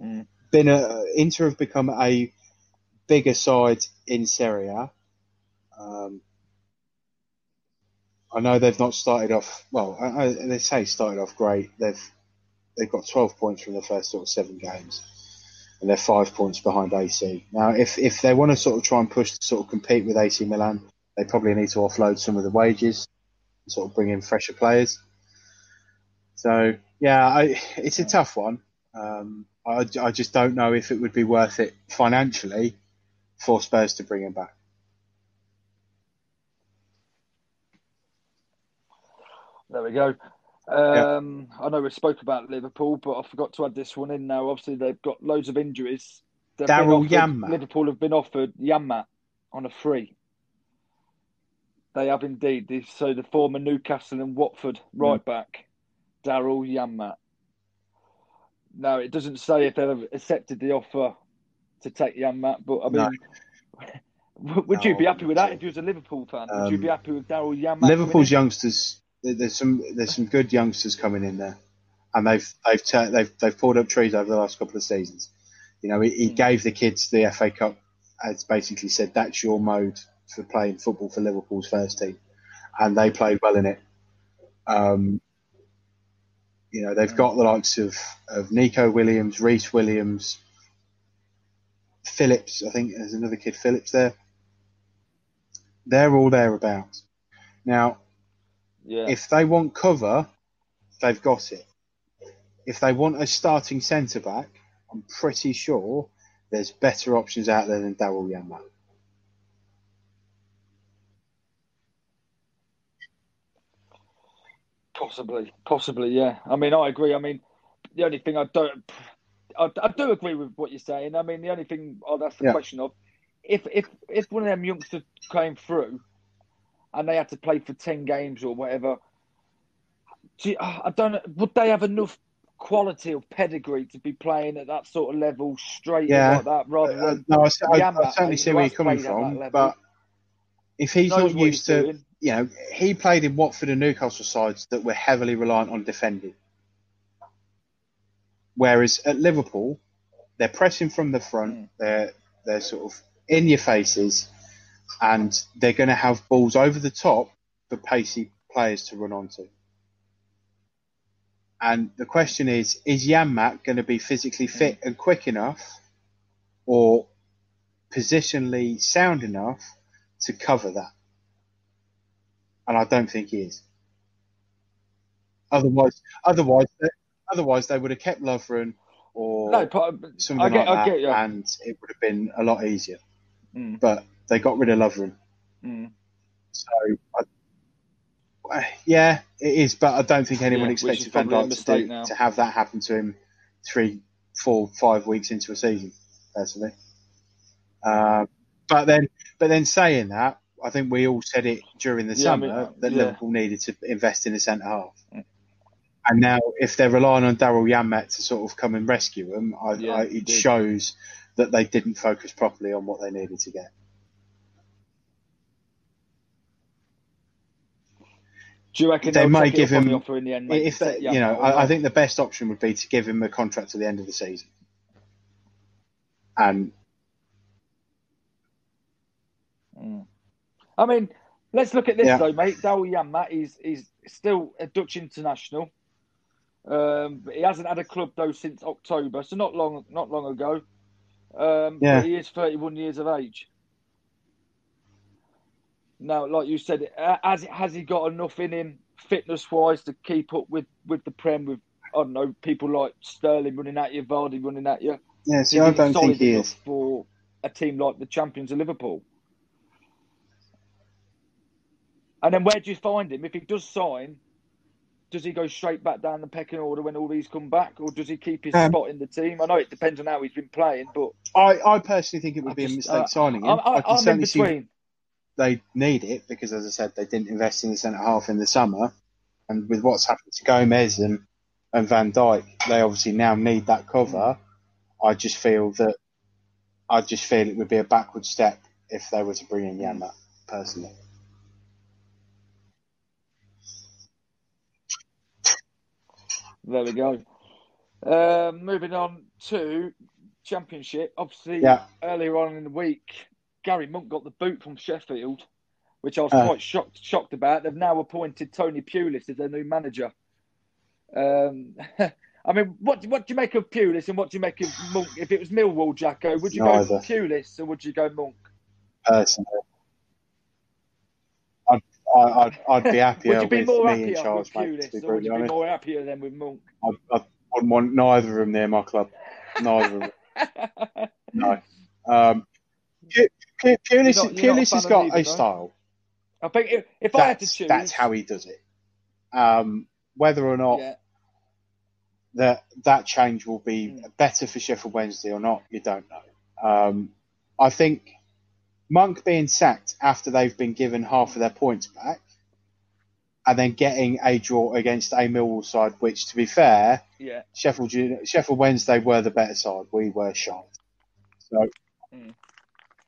mm. 0.00 0.26
been 0.50 0.68
a 0.68 1.04
Inter 1.14 1.48
have 1.48 1.58
become 1.58 1.88
a 1.88 2.32
bigger 3.06 3.34
side 3.34 3.84
in 4.06 4.26
Serie 4.26 4.68
A. 4.68 4.90
Um, 5.78 6.20
I 8.32 8.40
know 8.40 8.58
they've 8.58 8.78
not 8.78 8.94
started 8.94 9.30
off 9.30 9.64
well. 9.70 9.96
I, 10.00 10.24
I, 10.24 10.32
they 10.32 10.58
say 10.58 10.84
started 10.84 11.20
off 11.20 11.36
great. 11.36 11.70
They've 11.78 12.00
they've 12.76 12.90
got 12.90 13.06
12 13.06 13.36
points 13.36 13.62
from 13.62 13.74
the 13.74 13.82
first 13.82 14.10
sort 14.10 14.22
of 14.22 14.28
seven 14.28 14.58
games, 14.58 15.02
and 15.80 15.88
they're 15.88 15.96
five 15.96 16.34
points 16.34 16.60
behind 16.60 16.92
AC. 16.92 17.46
Now, 17.52 17.70
if 17.70 17.98
if 17.98 18.20
they 18.20 18.34
want 18.34 18.50
to 18.50 18.56
sort 18.56 18.78
of 18.78 18.82
try 18.82 18.98
and 18.98 19.10
push 19.10 19.32
to 19.32 19.38
sort 19.40 19.64
of 19.64 19.70
compete 19.70 20.04
with 20.04 20.16
AC 20.16 20.44
Milan, 20.44 20.82
they 21.16 21.24
probably 21.24 21.54
need 21.54 21.68
to 21.70 21.78
offload 21.80 22.18
some 22.18 22.36
of 22.36 22.42
the 22.42 22.50
wages, 22.50 23.06
and 23.64 23.72
sort 23.72 23.90
of 23.90 23.94
bring 23.94 24.10
in 24.10 24.20
fresher 24.20 24.52
players. 24.52 25.00
So 26.34 26.74
yeah, 27.00 27.26
I, 27.26 27.60
it's 27.76 27.98
a 27.98 28.04
tough 28.04 28.36
one. 28.36 28.60
Um, 28.94 29.46
I, 29.66 29.86
I 30.00 30.10
just 30.10 30.32
don't 30.32 30.54
know 30.54 30.72
if 30.72 30.90
it 30.90 31.00
would 31.00 31.12
be 31.12 31.24
worth 31.24 31.60
it 31.60 31.74
financially 31.88 32.76
for 33.38 33.60
Spurs 33.60 33.94
to 33.94 34.04
bring 34.04 34.22
him 34.22 34.32
back. 34.32 34.54
There 39.70 39.82
we 39.82 39.90
go. 39.90 40.14
Um, 40.68 41.48
yeah. 41.50 41.66
I 41.66 41.68
know 41.68 41.82
we 41.82 41.90
spoke 41.90 42.22
about 42.22 42.48
Liverpool, 42.48 42.96
but 42.96 43.18
I 43.18 43.22
forgot 43.28 43.52
to 43.54 43.66
add 43.66 43.74
this 43.74 43.96
one 43.96 44.10
in 44.10 44.26
now. 44.26 44.48
Obviously, 44.48 44.76
they've 44.76 45.00
got 45.02 45.22
loads 45.22 45.48
of 45.48 45.56
injuries. 45.56 46.22
Daryl 46.58 47.08
Janmaat. 47.08 47.50
Liverpool 47.50 47.86
have 47.86 47.98
been 47.98 48.12
offered 48.12 48.52
Janmaat 48.60 49.06
on 49.52 49.66
a 49.66 49.70
free. 49.70 50.16
They 51.94 52.08
have 52.08 52.24
indeed. 52.24 52.86
So 52.88 53.14
the 53.14 53.22
former 53.22 53.58
Newcastle 53.58 54.20
and 54.20 54.34
Watford 54.34 54.80
right 54.94 55.20
mm. 55.20 55.24
back, 55.24 55.66
Daryl 56.24 56.68
Janmaat. 56.68 57.14
Now 58.76 58.98
it 58.98 59.10
doesn't 59.10 59.38
say 59.38 59.66
if 59.66 59.76
they've 59.76 60.08
accepted 60.12 60.58
the 60.58 60.72
offer 60.72 61.14
to 61.82 61.90
take 61.90 62.16
Janmaat, 62.18 62.64
but 62.64 62.80
I 62.80 62.88
mean, 62.88 63.18
no. 63.80 63.86
would 64.66 64.84
no, 64.84 64.90
you 64.90 64.96
be 64.96 65.04
happy 65.04 65.26
with 65.26 65.36
that 65.36 65.52
if 65.52 65.62
you 65.62 65.66
was 65.66 65.78
a 65.78 65.82
Liverpool 65.82 66.26
fan? 66.28 66.48
Um, 66.50 66.62
would 66.62 66.72
you 66.72 66.78
be 66.78 66.88
um, 66.88 66.96
happy 66.96 67.12
with 67.12 67.28
Daryl 67.28 67.60
Janmaat? 67.60 67.88
Liverpool's 67.88 68.30
youngsters 68.30 69.00
there's 69.24 69.56
some 69.56 69.82
there's 69.94 70.14
some 70.14 70.26
good 70.26 70.52
youngsters 70.52 70.96
coming 70.96 71.24
in 71.24 71.38
there, 71.38 71.56
and 72.14 72.26
they've 72.26 72.54
they've 72.66 73.12
they've 73.12 73.38
they've 73.38 73.58
pulled 73.58 73.78
up 73.78 73.88
trees 73.88 74.14
over 74.14 74.30
the 74.30 74.36
last 74.36 74.58
couple 74.58 74.76
of 74.76 74.82
seasons. 74.82 75.30
You 75.80 75.88
know, 75.88 76.00
he, 76.00 76.10
he 76.10 76.30
mm. 76.30 76.36
gave 76.36 76.62
the 76.62 76.72
kids 76.72 77.10
the 77.10 77.30
FA 77.32 77.50
Cup, 77.50 77.76
as 78.22 78.44
basically 78.44 78.90
said 78.90 79.14
that's 79.14 79.42
your 79.42 79.58
mode 79.58 79.98
for 80.28 80.42
playing 80.44 80.78
football 80.78 81.08
for 81.08 81.20
Liverpool's 81.20 81.68
first 81.68 81.98
team, 81.98 82.18
and 82.78 82.96
they 82.96 83.10
played 83.10 83.38
well 83.42 83.56
in 83.56 83.66
it. 83.66 83.80
Um, 84.66 85.20
you 86.70 86.82
know, 86.82 86.94
they've 86.94 87.14
got 87.14 87.36
the 87.36 87.44
likes 87.44 87.78
of, 87.78 87.96
of 88.28 88.50
Neco 88.50 88.90
Williams, 88.90 89.40
Rhys 89.40 89.72
Williams, 89.72 90.38
Phillips. 92.04 92.62
I 92.62 92.70
think 92.70 92.92
there's 92.96 93.14
another 93.14 93.36
kid, 93.36 93.54
Phillips 93.54 93.92
there. 93.92 94.14
They're 95.86 96.14
all 96.14 96.30
thereabouts. 96.30 97.04
Now, 97.64 97.98
Yeah. 98.84 99.06
If 99.08 99.28
they 99.28 99.44
want 99.44 99.74
cover, 99.74 100.26
they've 101.00 101.20
got 101.22 101.52
it. 101.52 101.64
If 102.66 102.80
they 102.80 102.92
want 102.92 103.22
a 103.22 103.26
starting 103.26 103.80
centre 103.80 104.20
back, 104.20 104.48
I'm 104.92 105.02
pretty 105.20 105.52
sure 105.52 106.08
there's 106.50 106.70
better 106.70 107.16
options 107.16 107.48
out 107.48 107.66
there 107.68 107.80
than 107.80 107.94
Daryl 107.94 108.28
Janmaat. 108.28 108.62
Possibly, 114.96 115.52
possibly, 115.66 116.10
yeah. 116.10 116.38
I 116.46 116.56
mean, 116.56 116.72
I 116.72 116.88
agree. 116.88 117.14
I 117.14 117.18
mean, 117.18 117.40
the 117.96 118.04
only 118.04 118.18
thing 118.18 118.36
I 118.36 118.44
don't, 118.52 118.82
I, 119.58 119.70
I 119.82 119.88
do 119.88 120.12
agree 120.12 120.34
with 120.34 120.52
what 120.56 120.70
you're 120.70 120.78
saying. 120.78 121.14
I 121.16 121.22
mean, 121.22 121.42
the 121.42 121.50
only 121.50 121.64
thing 121.64 122.00
I'd 122.08 122.22
ask 122.22 122.38
the 122.38 122.44
Yeah. 122.44 122.52
question 122.52 122.80
of, 122.80 122.92
if 123.42 123.66
if 123.70 123.86
if 124.08 124.30
one 124.30 124.44
of 124.44 124.48
them 124.48 124.64
youngsters 124.64 125.02
came 125.30 125.56
through, 125.56 126.00
and 126.92 127.08
they 127.08 127.16
had 127.16 127.28
to 127.30 127.36
play 127.36 127.58
for 127.58 127.72
ten 127.74 128.04
games 128.04 128.44
or 128.44 128.54
whatever, 128.54 128.96
do 130.38 130.50
you, 130.50 130.56
I 130.60 130.92
don't 130.96 131.16
would 131.36 131.54
they 131.54 131.68
have 131.70 131.82
enough 131.82 132.18
quality 132.56 133.14
or 133.14 133.20
pedigree 133.30 133.86
to 133.86 133.98
be 133.98 134.12
playing 134.12 134.56
at 134.56 134.68
that 134.68 134.86
sort 134.86 135.14
of 135.14 135.20
level 135.20 135.56
straight 135.58 136.08
Yeah. 136.08 136.36
like 136.36 136.44
that, 136.44 136.68
rather 136.68 136.92
Uh, 136.96 137.06
than 137.06 137.24
no, 137.28 137.40
I, 137.40 137.44
I, 137.44 137.88
I 137.88 138.10
certainly 138.10 138.36
see 138.36 138.52
where 138.52 138.64
you're 138.64 138.70
coming 138.70 138.96
played 139.02 139.10
at 139.10 139.16
that 139.16 139.50
from, 139.50 139.50
but 139.50 139.74
if 140.78 140.92
he's 140.92 141.10
not 141.10 141.34
used 141.34 141.38
he's 141.38 141.64
to, 141.64 141.82
doing. 141.82 142.04
you 142.20 142.32
know, 142.32 142.48
he 142.72 142.94
played 142.94 143.24
in 143.24 143.36
Watford 143.36 143.68
and 143.68 143.80
Newcastle 143.80 144.24
sides 144.24 144.66
that 144.70 144.84
were 144.84 144.94
heavily 144.94 145.34
reliant 145.34 145.70
on 145.70 145.84
defending. 145.84 146.34
Whereas 148.56 149.00
at 149.04 149.18
Liverpool, 149.18 149.80
they're 150.38 150.48
pressing 150.48 150.90
from 150.90 151.12
the 151.12 151.20
front, 151.20 151.54
Mm. 151.54 151.68
they're 151.78 152.12
they're 152.46 152.60
sort 152.60 152.92
of 152.92 153.02
in 153.28 153.48
your 153.48 153.58
faces, 153.58 154.28
and 155.00 155.32
they're 155.56 155.72
going 155.72 155.88
to 155.88 155.94
have 155.94 156.28
balls 156.28 156.56
over 156.56 156.78
the 156.78 156.90
top 156.90 157.30
for 157.68 157.76
pacey 157.78 158.30
players 158.50 158.88
to 158.88 158.96
run 158.96 159.12
onto. 159.12 159.48
And 161.60 161.90
the 161.96 162.04
question 162.04 162.48
is, 162.48 162.80
is 162.84 163.06
Janmaat 163.08 163.64
going 163.64 163.76
to 163.76 163.82
be 163.82 163.98
physically 163.98 164.46
fit 164.46 164.78
and 164.82 164.98
quick 164.98 165.26
enough, 165.26 165.80
or 166.66 167.06
positionally 167.90 168.80
sound 168.80 169.22
enough 169.22 169.62
to 170.22 170.32
cover 170.32 170.70
that? 170.72 170.92
And 172.66 172.76
I 172.78 172.84
don't 172.84 173.10
think 173.10 173.28
he 173.28 173.42
is. 173.42 173.62
Otherwise, 175.50 176.00
otherwise, 176.24 176.66
otherwise 177.30 177.66
they 177.66 177.78
would 177.78 177.90
have 177.90 178.00
kept 178.00 178.22
Lovren 178.22 178.74
or 179.14 179.50
no, 179.52 179.66
but, 179.66 180.20
something 180.20 180.52
get, 180.52 180.66
like 180.66 180.86
that, 180.86 180.98
get 181.00 181.10
and 181.10 181.44
it 181.64 181.76
would 181.80 181.90
have 181.90 182.00
been 182.00 182.32
a 182.36 182.42
lot 182.42 182.64
easier. 182.64 182.98
Mm. 183.54 183.78
But 183.78 184.04
they 184.28 184.38
got 184.38 184.58
rid 184.58 184.70
of 184.70 184.78
Lovren, 184.78 185.12
Mm. 185.64 185.92
so 186.52 186.96
I, 188.50 188.66
yeah, 188.84 189.20
it 189.40 189.54
is. 189.54 189.74
But 189.74 189.94
I 189.94 190.02
don't 190.02 190.26
think 190.26 190.42
anyone 190.42 190.68
Yeah, 190.68 190.72
expected 190.72 191.12
Van 191.12 191.28
Dijk 191.28 191.64
to, 191.64 191.86
do, 191.86 192.04
to 192.06 192.14
have 192.14 192.36
that 192.36 192.52
happen 192.52 192.80
to 192.80 192.94
him 192.94 193.16
three, 193.66 194.00
four, 194.36 194.68
five 194.68 195.06
weeks 195.06 195.30
into 195.30 195.52
a 195.52 195.56
season. 195.56 195.92
Personally, 196.34 196.72
uh, 197.84 198.26
but 198.68 198.84
then, 198.86 199.08
but 199.38 199.48
then 199.48 199.64
saying 199.64 200.08
that, 200.08 200.40
I 200.62 200.70
think 200.70 200.90
we 200.90 201.06
all 201.06 201.22
said 201.22 201.46
it 201.46 201.60
during 201.78 202.06
the 202.06 202.14
Yeah, 202.14 202.30
I 202.30 202.32
summer 202.32 202.46
mean, 202.46 202.56
uh, 202.56 202.72
that 202.78 202.92
yeah. 202.92 202.98
Liverpool 202.98 203.30
needed 203.30 203.60
to 203.62 203.76
invest 203.82 204.26
in 204.26 204.34
a 204.34 204.40
centre 204.40 204.64
half. 204.64 204.94
And 206.06 206.20
now, 206.20 206.38
if 206.58 206.76
they're 206.76 206.90
relying 206.90 207.24
on 207.24 207.36
Daryl 207.36 207.68
Janmaat 207.68 208.14
to 208.16 208.22
sort 208.22 208.50
of 208.50 208.56
come 208.56 208.74
and 208.74 208.86
rescue 208.88 209.30
them, 209.30 209.54
I, 209.62 209.74
Yeah, 209.74 209.92
I, 209.92 210.02
it 210.04 210.28
shows 210.28 210.96
that 211.36 211.50
they 211.50 211.64
didn't 211.64 211.94
focus 211.94 212.32
properly 212.32 212.72
on 212.72 212.86
what 212.86 213.00
they 213.00 213.10
needed 213.10 213.38
to 213.40 213.50
get. 213.50 213.70
Do 218.74 218.82
you 218.82 218.90
reckon 218.90 219.12
They 219.12 219.26
might 219.26 219.54
give 219.54 219.70
him- 219.70 219.86
the 219.86 219.94
offer 219.94 220.16
in 220.16 220.24
the 220.24 220.34
end? 220.34 220.52
if 220.52 220.80
they, 220.80 220.98
you 220.98 221.20
know, 221.20 221.38
I, 221.40 221.62
I 221.62 221.66
think 221.66 221.84
the 221.84 221.90
best 221.90 222.18
option 222.18 222.48
would 222.48 222.58
be 222.58 222.74
to 222.74 222.88
give 222.88 223.06
him 223.08 223.22
a 223.22 223.28
contract 223.28 223.70
to 223.70 223.78
the 223.78 223.86
end 223.86 224.00
of 224.00 224.06
the 224.06 224.12
season. 224.12 224.48
And 226.36 226.72
I 230.76 230.86
mean, 230.86 231.08
let's 231.52 231.74
look 231.74 231.88
at 231.88 231.96
this 231.96 232.06
Yeah. 232.08 232.18
though, 232.18 232.32
mate. 232.32 232.56
Daryl 232.62 232.90
Janmaat 232.90 233.30
is 233.30 233.56
is 233.62 233.88
still 234.06 234.52
a 234.58 234.66
Dutch 234.66 234.96
international. 234.96 235.70
Um, 236.66 237.20
but 237.24 237.34
he 237.34 237.42
hasn't 237.42 237.68
had 237.68 237.78
a 237.78 237.84
club 237.84 238.12
though 238.16 238.32
since 238.32 238.62
October, 238.62 239.22
so 239.22 239.36
not 239.36 239.54
long 239.54 239.84
not 239.88 240.10
long 240.10 240.32
ago. 240.32 240.62
Um, 241.36 241.78
Yeah. 241.82 242.02
he 242.02 242.14
is 242.14 242.28
31 242.30 242.76
years 242.76 242.98
of 242.98 243.06
age. 243.06 243.48
Now, 246.00 246.26
like 246.26 246.48
you 246.48 246.58
said, 246.58 246.88
has 247.22 247.44
has 247.44 247.74
he 247.74 247.82
got 247.82 248.06
enough 248.12 248.38
in 248.40 248.52
him, 248.52 248.78
fitness 249.08 249.50
wise, 249.50 249.84
to 249.84 249.94
keep 250.04 250.32
up 250.34 250.46
with 250.48 250.66
with 250.86 251.04
the 251.04 251.10
Prem? 251.10 251.44
With 251.44 251.60
I 251.94 251.98
don't 251.98 252.12
know 252.12 252.34
people 252.42 252.70
like 252.70 252.94
Sterling 253.00 253.56
running 253.56 253.78
at 253.78 253.92
you, 253.92 254.02
Vardy 254.04 254.42
running 254.42 254.66
at 254.66 254.82
you. 254.82 254.98
yeah, 255.26 255.42
see, 255.44 255.58
Is 255.58 255.62
I 255.62 255.70
don't 255.70 255.94
think 255.94 256.16
he 256.16 256.32
is. 256.34 256.52
for 256.64 257.06
a 257.42 257.48
team 257.50 257.78
like 257.78 257.98
the 257.98 258.06
champions 258.06 258.52
of 258.52 258.58
Liverpool. 258.58 259.02
And 262.24 262.34
then 262.34 262.44
where 262.44 262.58
do 262.60 262.70
you 262.70 262.76
find 262.76 263.12
him? 263.12 263.24
If 263.24 263.34
he 263.34 263.40
does 263.40 263.68
sign, 263.68 264.16
does 265.10 265.24
he 265.24 265.32
go 265.32 265.46
straight 265.46 265.84
back 265.84 266.02
down 266.02 266.22
the 266.22 266.26
pecking 266.26 266.58
order 266.58 266.82
when 266.82 266.96
all 266.96 267.06
these 267.08 267.28
come 267.28 267.50
back, 267.50 267.74
or 267.80 267.92
does 267.92 268.08
he 268.08 268.16
keep 268.16 268.44
his 268.44 268.54
Um, 268.54 268.70
spot 268.70 268.90
in 268.90 268.98
the 268.98 269.06
team? 269.06 269.42
I 269.42 269.46
know 269.46 269.56
it 269.56 269.70
depends 269.70 270.00
on 270.00 270.06
how 270.06 270.22
he's 270.22 270.32
been 270.32 270.48
playing, 270.48 270.86
but 270.94 271.10
I, 271.36 271.60
I 271.64 271.78
personally 271.80 272.22
think 272.22 272.36
it 272.36 272.44
would 272.44 272.52
I 272.52 272.54
be 272.54 272.64
a 272.64 272.68
mistake 272.70 272.94
uh, 272.94 273.06
signing 273.08 273.44
him. 273.44 273.50
I'm, 273.50 273.60
I 273.72 273.76
I'm, 273.76 273.82
can 273.82 273.98
I'm 273.98 273.98
in 273.98 274.02
certainly 274.04 274.26
see 274.26 274.38
between. 274.38 274.68
they 275.36 275.62
need 275.74 276.04
it 276.04 276.28
because, 276.28 276.52
as 276.52 276.66
I 276.66 276.70
said, 276.70 276.94
they 276.96 277.04
didn't 277.06 277.28
invest 277.28 277.64
in 277.64 277.70
the 277.70 277.76
centre 277.76 277.98
half 277.98 278.28
in 278.28 278.38
the 278.38 278.46
summer, 278.46 278.92
and 279.48 279.68
with 279.68 279.82
what's 279.82 280.06
happened 280.06 280.32
to 280.32 280.44
Gomez 280.44 280.98
and 280.98 281.20
and 281.72 281.88
Van 281.88 282.12
Dijk, 282.12 282.44
they 282.68 282.80
obviously 282.80 283.12
now 283.12 283.34
need 283.34 283.66
that 283.66 283.88
cover. 283.88 284.38
I 285.02 285.14
just 285.14 285.36
feel 285.36 285.72
that 285.72 285.96
I 286.88 287.02
just 287.02 287.24
feel 287.24 287.48
it 287.48 287.56
would 287.56 287.68
be 287.68 287.78
a 287.78 287.84
backward 287.84 288.26
step 288.26 288.60
if 288.88 289.10
they 289.10 289.22
were 289.22 289.34
to 289.34 289.44
bring 289.46 289.66
in 289.68 289.80
Yama 289.80 290.12
personally. 290.48 290.94
There 296.66 296.84
we 296.84 296.92
go. 296.92 297.22
Um, 298.04 298.64
moving 298.64 298.92
on 298.92 299.24
to 299.48 299.92
Championship. 300.44 301.12
Obviously, 301.16 301.60
Yeah. 301.60 301.86
earlier 302.02 302.36
on 302.36 302.56
in 302.56 302.64
the 302.64 302.70
week, 302.70 303.26
Gary 303.62 303.86
Monk 303.86 304.08
got 304.08 304.24
the 304.24 304.30
boot 304.30 304.62
from 304.62 304.76
Sheffield, 304.76 305.42
which 306.02 306.18
I 306.18 306.22
was 306.22 306.32
Uh. 306.32 306.46
quite 306.46 306.60
shocked 306.60 306.98
shocked 307.02 307.32
about. 307.32 307.62
They've 307.62 307.74
now 307.74 307.98
appointed 308.00 308.52
Tony 308.52 308.82
Pulis 308.82 309.28
as 309.28 309.36
their 309.36 309.48
new 309.48 309.64
manager. 309.64 310.12
Um, 311.14 311.74
I 312.46 312.52
mean, 312.52 312.76
what 312.80 313.06
what 313.06 313.26
do 313.26 313.32
you 313.32 313.36
make 313.36 313.54
of 313.54 313.70
Pulis 313.70 314.08
and 314.08 314.18
what 314.18 314.30
do 314.30 314.36
you 314.36 314.40
make 314.40 314.60
of 314.60 314.68
Monk? 314.92 315.08
If 315.16 315.32
it 315.32 315.40
was 315.40 315.48
Millwall, 315.48 315.94
Jacko, 315.94 316.38
would 316.38 316.52
you 316.52 316.62
go 316.62 316.84
Pulis 316.98 317.58
or 317.58 317.64
would 317.64 317.84
you 317.84 317.92
go 317.92 318.08
Monk? 318.10 318.36
Personally, 319.06 319.60
I, 322.14 322.20
I'd, 322.20 322.58
I'd 322.68 322.84
be 322.84 322.96
happier 322.98 323.34
Would 323.34 323.42
you 323.42 323.48
be 323.48 323.56
with 323.58 323.66
more 323.66 323.94
me 323.96 324.02
in 324.04 324.14
charge, 324.14 324.52
with 324.54 324.56
mate. 324.56 324.82
To 324.82 324.88
be 324.90 324.98
would 324.98 325.06
brutally 325.06 325.36
you 325.36 325.42
be 325.42 325.48
more 325.48 325.66
happier 325.66 326.04
than 326.04 326.20
with 326.20 326.32
Monk? 326.34 326.60
I, 326.82 326.88
I 327.16 327.20
wouldn't 327.54 327.70
want 327.72 327.94
neither 327.94 328.28
of 328.40 328.46
them 328.46 328.52
near 328.52 328.68
my 328.68 328.82
club. 328.82 329.10
Neither 329.60 329.94
of 329.96 330.00
them. 330.00 330.10
No. 331.36 331.60
Um, 332.08 332.46
Pu- 333.12 333.26
Pu- 333.60 333.76
Pulis, 333.90 334.16
not- 334.16 334.36
you're 334.36 334.54
not 334.54 334.58
a 334.58 334.60
Pulis 334.62 334.72
has 334.72 334.86
got 334.86 335.06
either, 335.06 335.18
a 335.18 335.24
style. 335.24 335.74
I 336.40 336.48
think 336.48 336.70
if, 336.70 336.84
if 337.00 337.14
I 337.16 337.26
had 337.26 337.40
to 337.40 337.46
choose, 337.46 337.66
that's 337.66 337.90
how 337.90 338.12
he 338.12 338.22
does 338.22 338.46
it. 338.46 338.62
Um, 339.36 339.88
whether 340.16 340.46
or 340.46 340.56
not 340.56 340.78
yeah, 340.78 340.94
that 342.34 342.64
that 342.84 343.06
change 343.06 343.46
will 343.46 343.58
be 343.58 343.88
Mm. 343.88 344.16
better 344.16 344.46
for 344.46 344.60
Sheffield 344.60 344.94
Wednesday 344.94 345.32
or 345.32 345.40
not, 345.40 345.62
you 345.70 345.80
don't 345.80 346.06
know. 346.08 346.68
Um, 346.68 347.10
I 347.58 347.70
think 347.70 348.10
Monk 348.90 349.24
being 349.24 349.48
sacked 349.48 349.94
after 350.00 350.30
they've 350.30 350.56
been 350.56 350.72
given 350.74 351.02
half 351.02 351.34
of 351.34 351.40
their 351.40 351.50
points 351.50 351.86
back, 351.88 352.20
and 353.46 353.58
then 353.58 353.72
getting 353.72 354.18
a 354.22 354.38
draw 354.38 354.74
against 354.74 355.12
a 355.12 355.16
Millwall 355.28 355.64
side, 355.64 355.94
which, 356.00 356.26
to 356.28 356.36
be 356.36 356.46
fair, 356.46 357.02
yeah. 357.18 357.42
Sheffield 357.54 357.92
Sheffield 358.24 358.58
Wednesday 358.58 358.98
were 359.00 359.22
the 359.22 359.30
better 359.30 359.54
side. 359.54 359.86
We 359.92 360.10
were 360.10 360.32
shite. 360.34 360.64
So 361.50 361.68
Mm. 362.14 362.32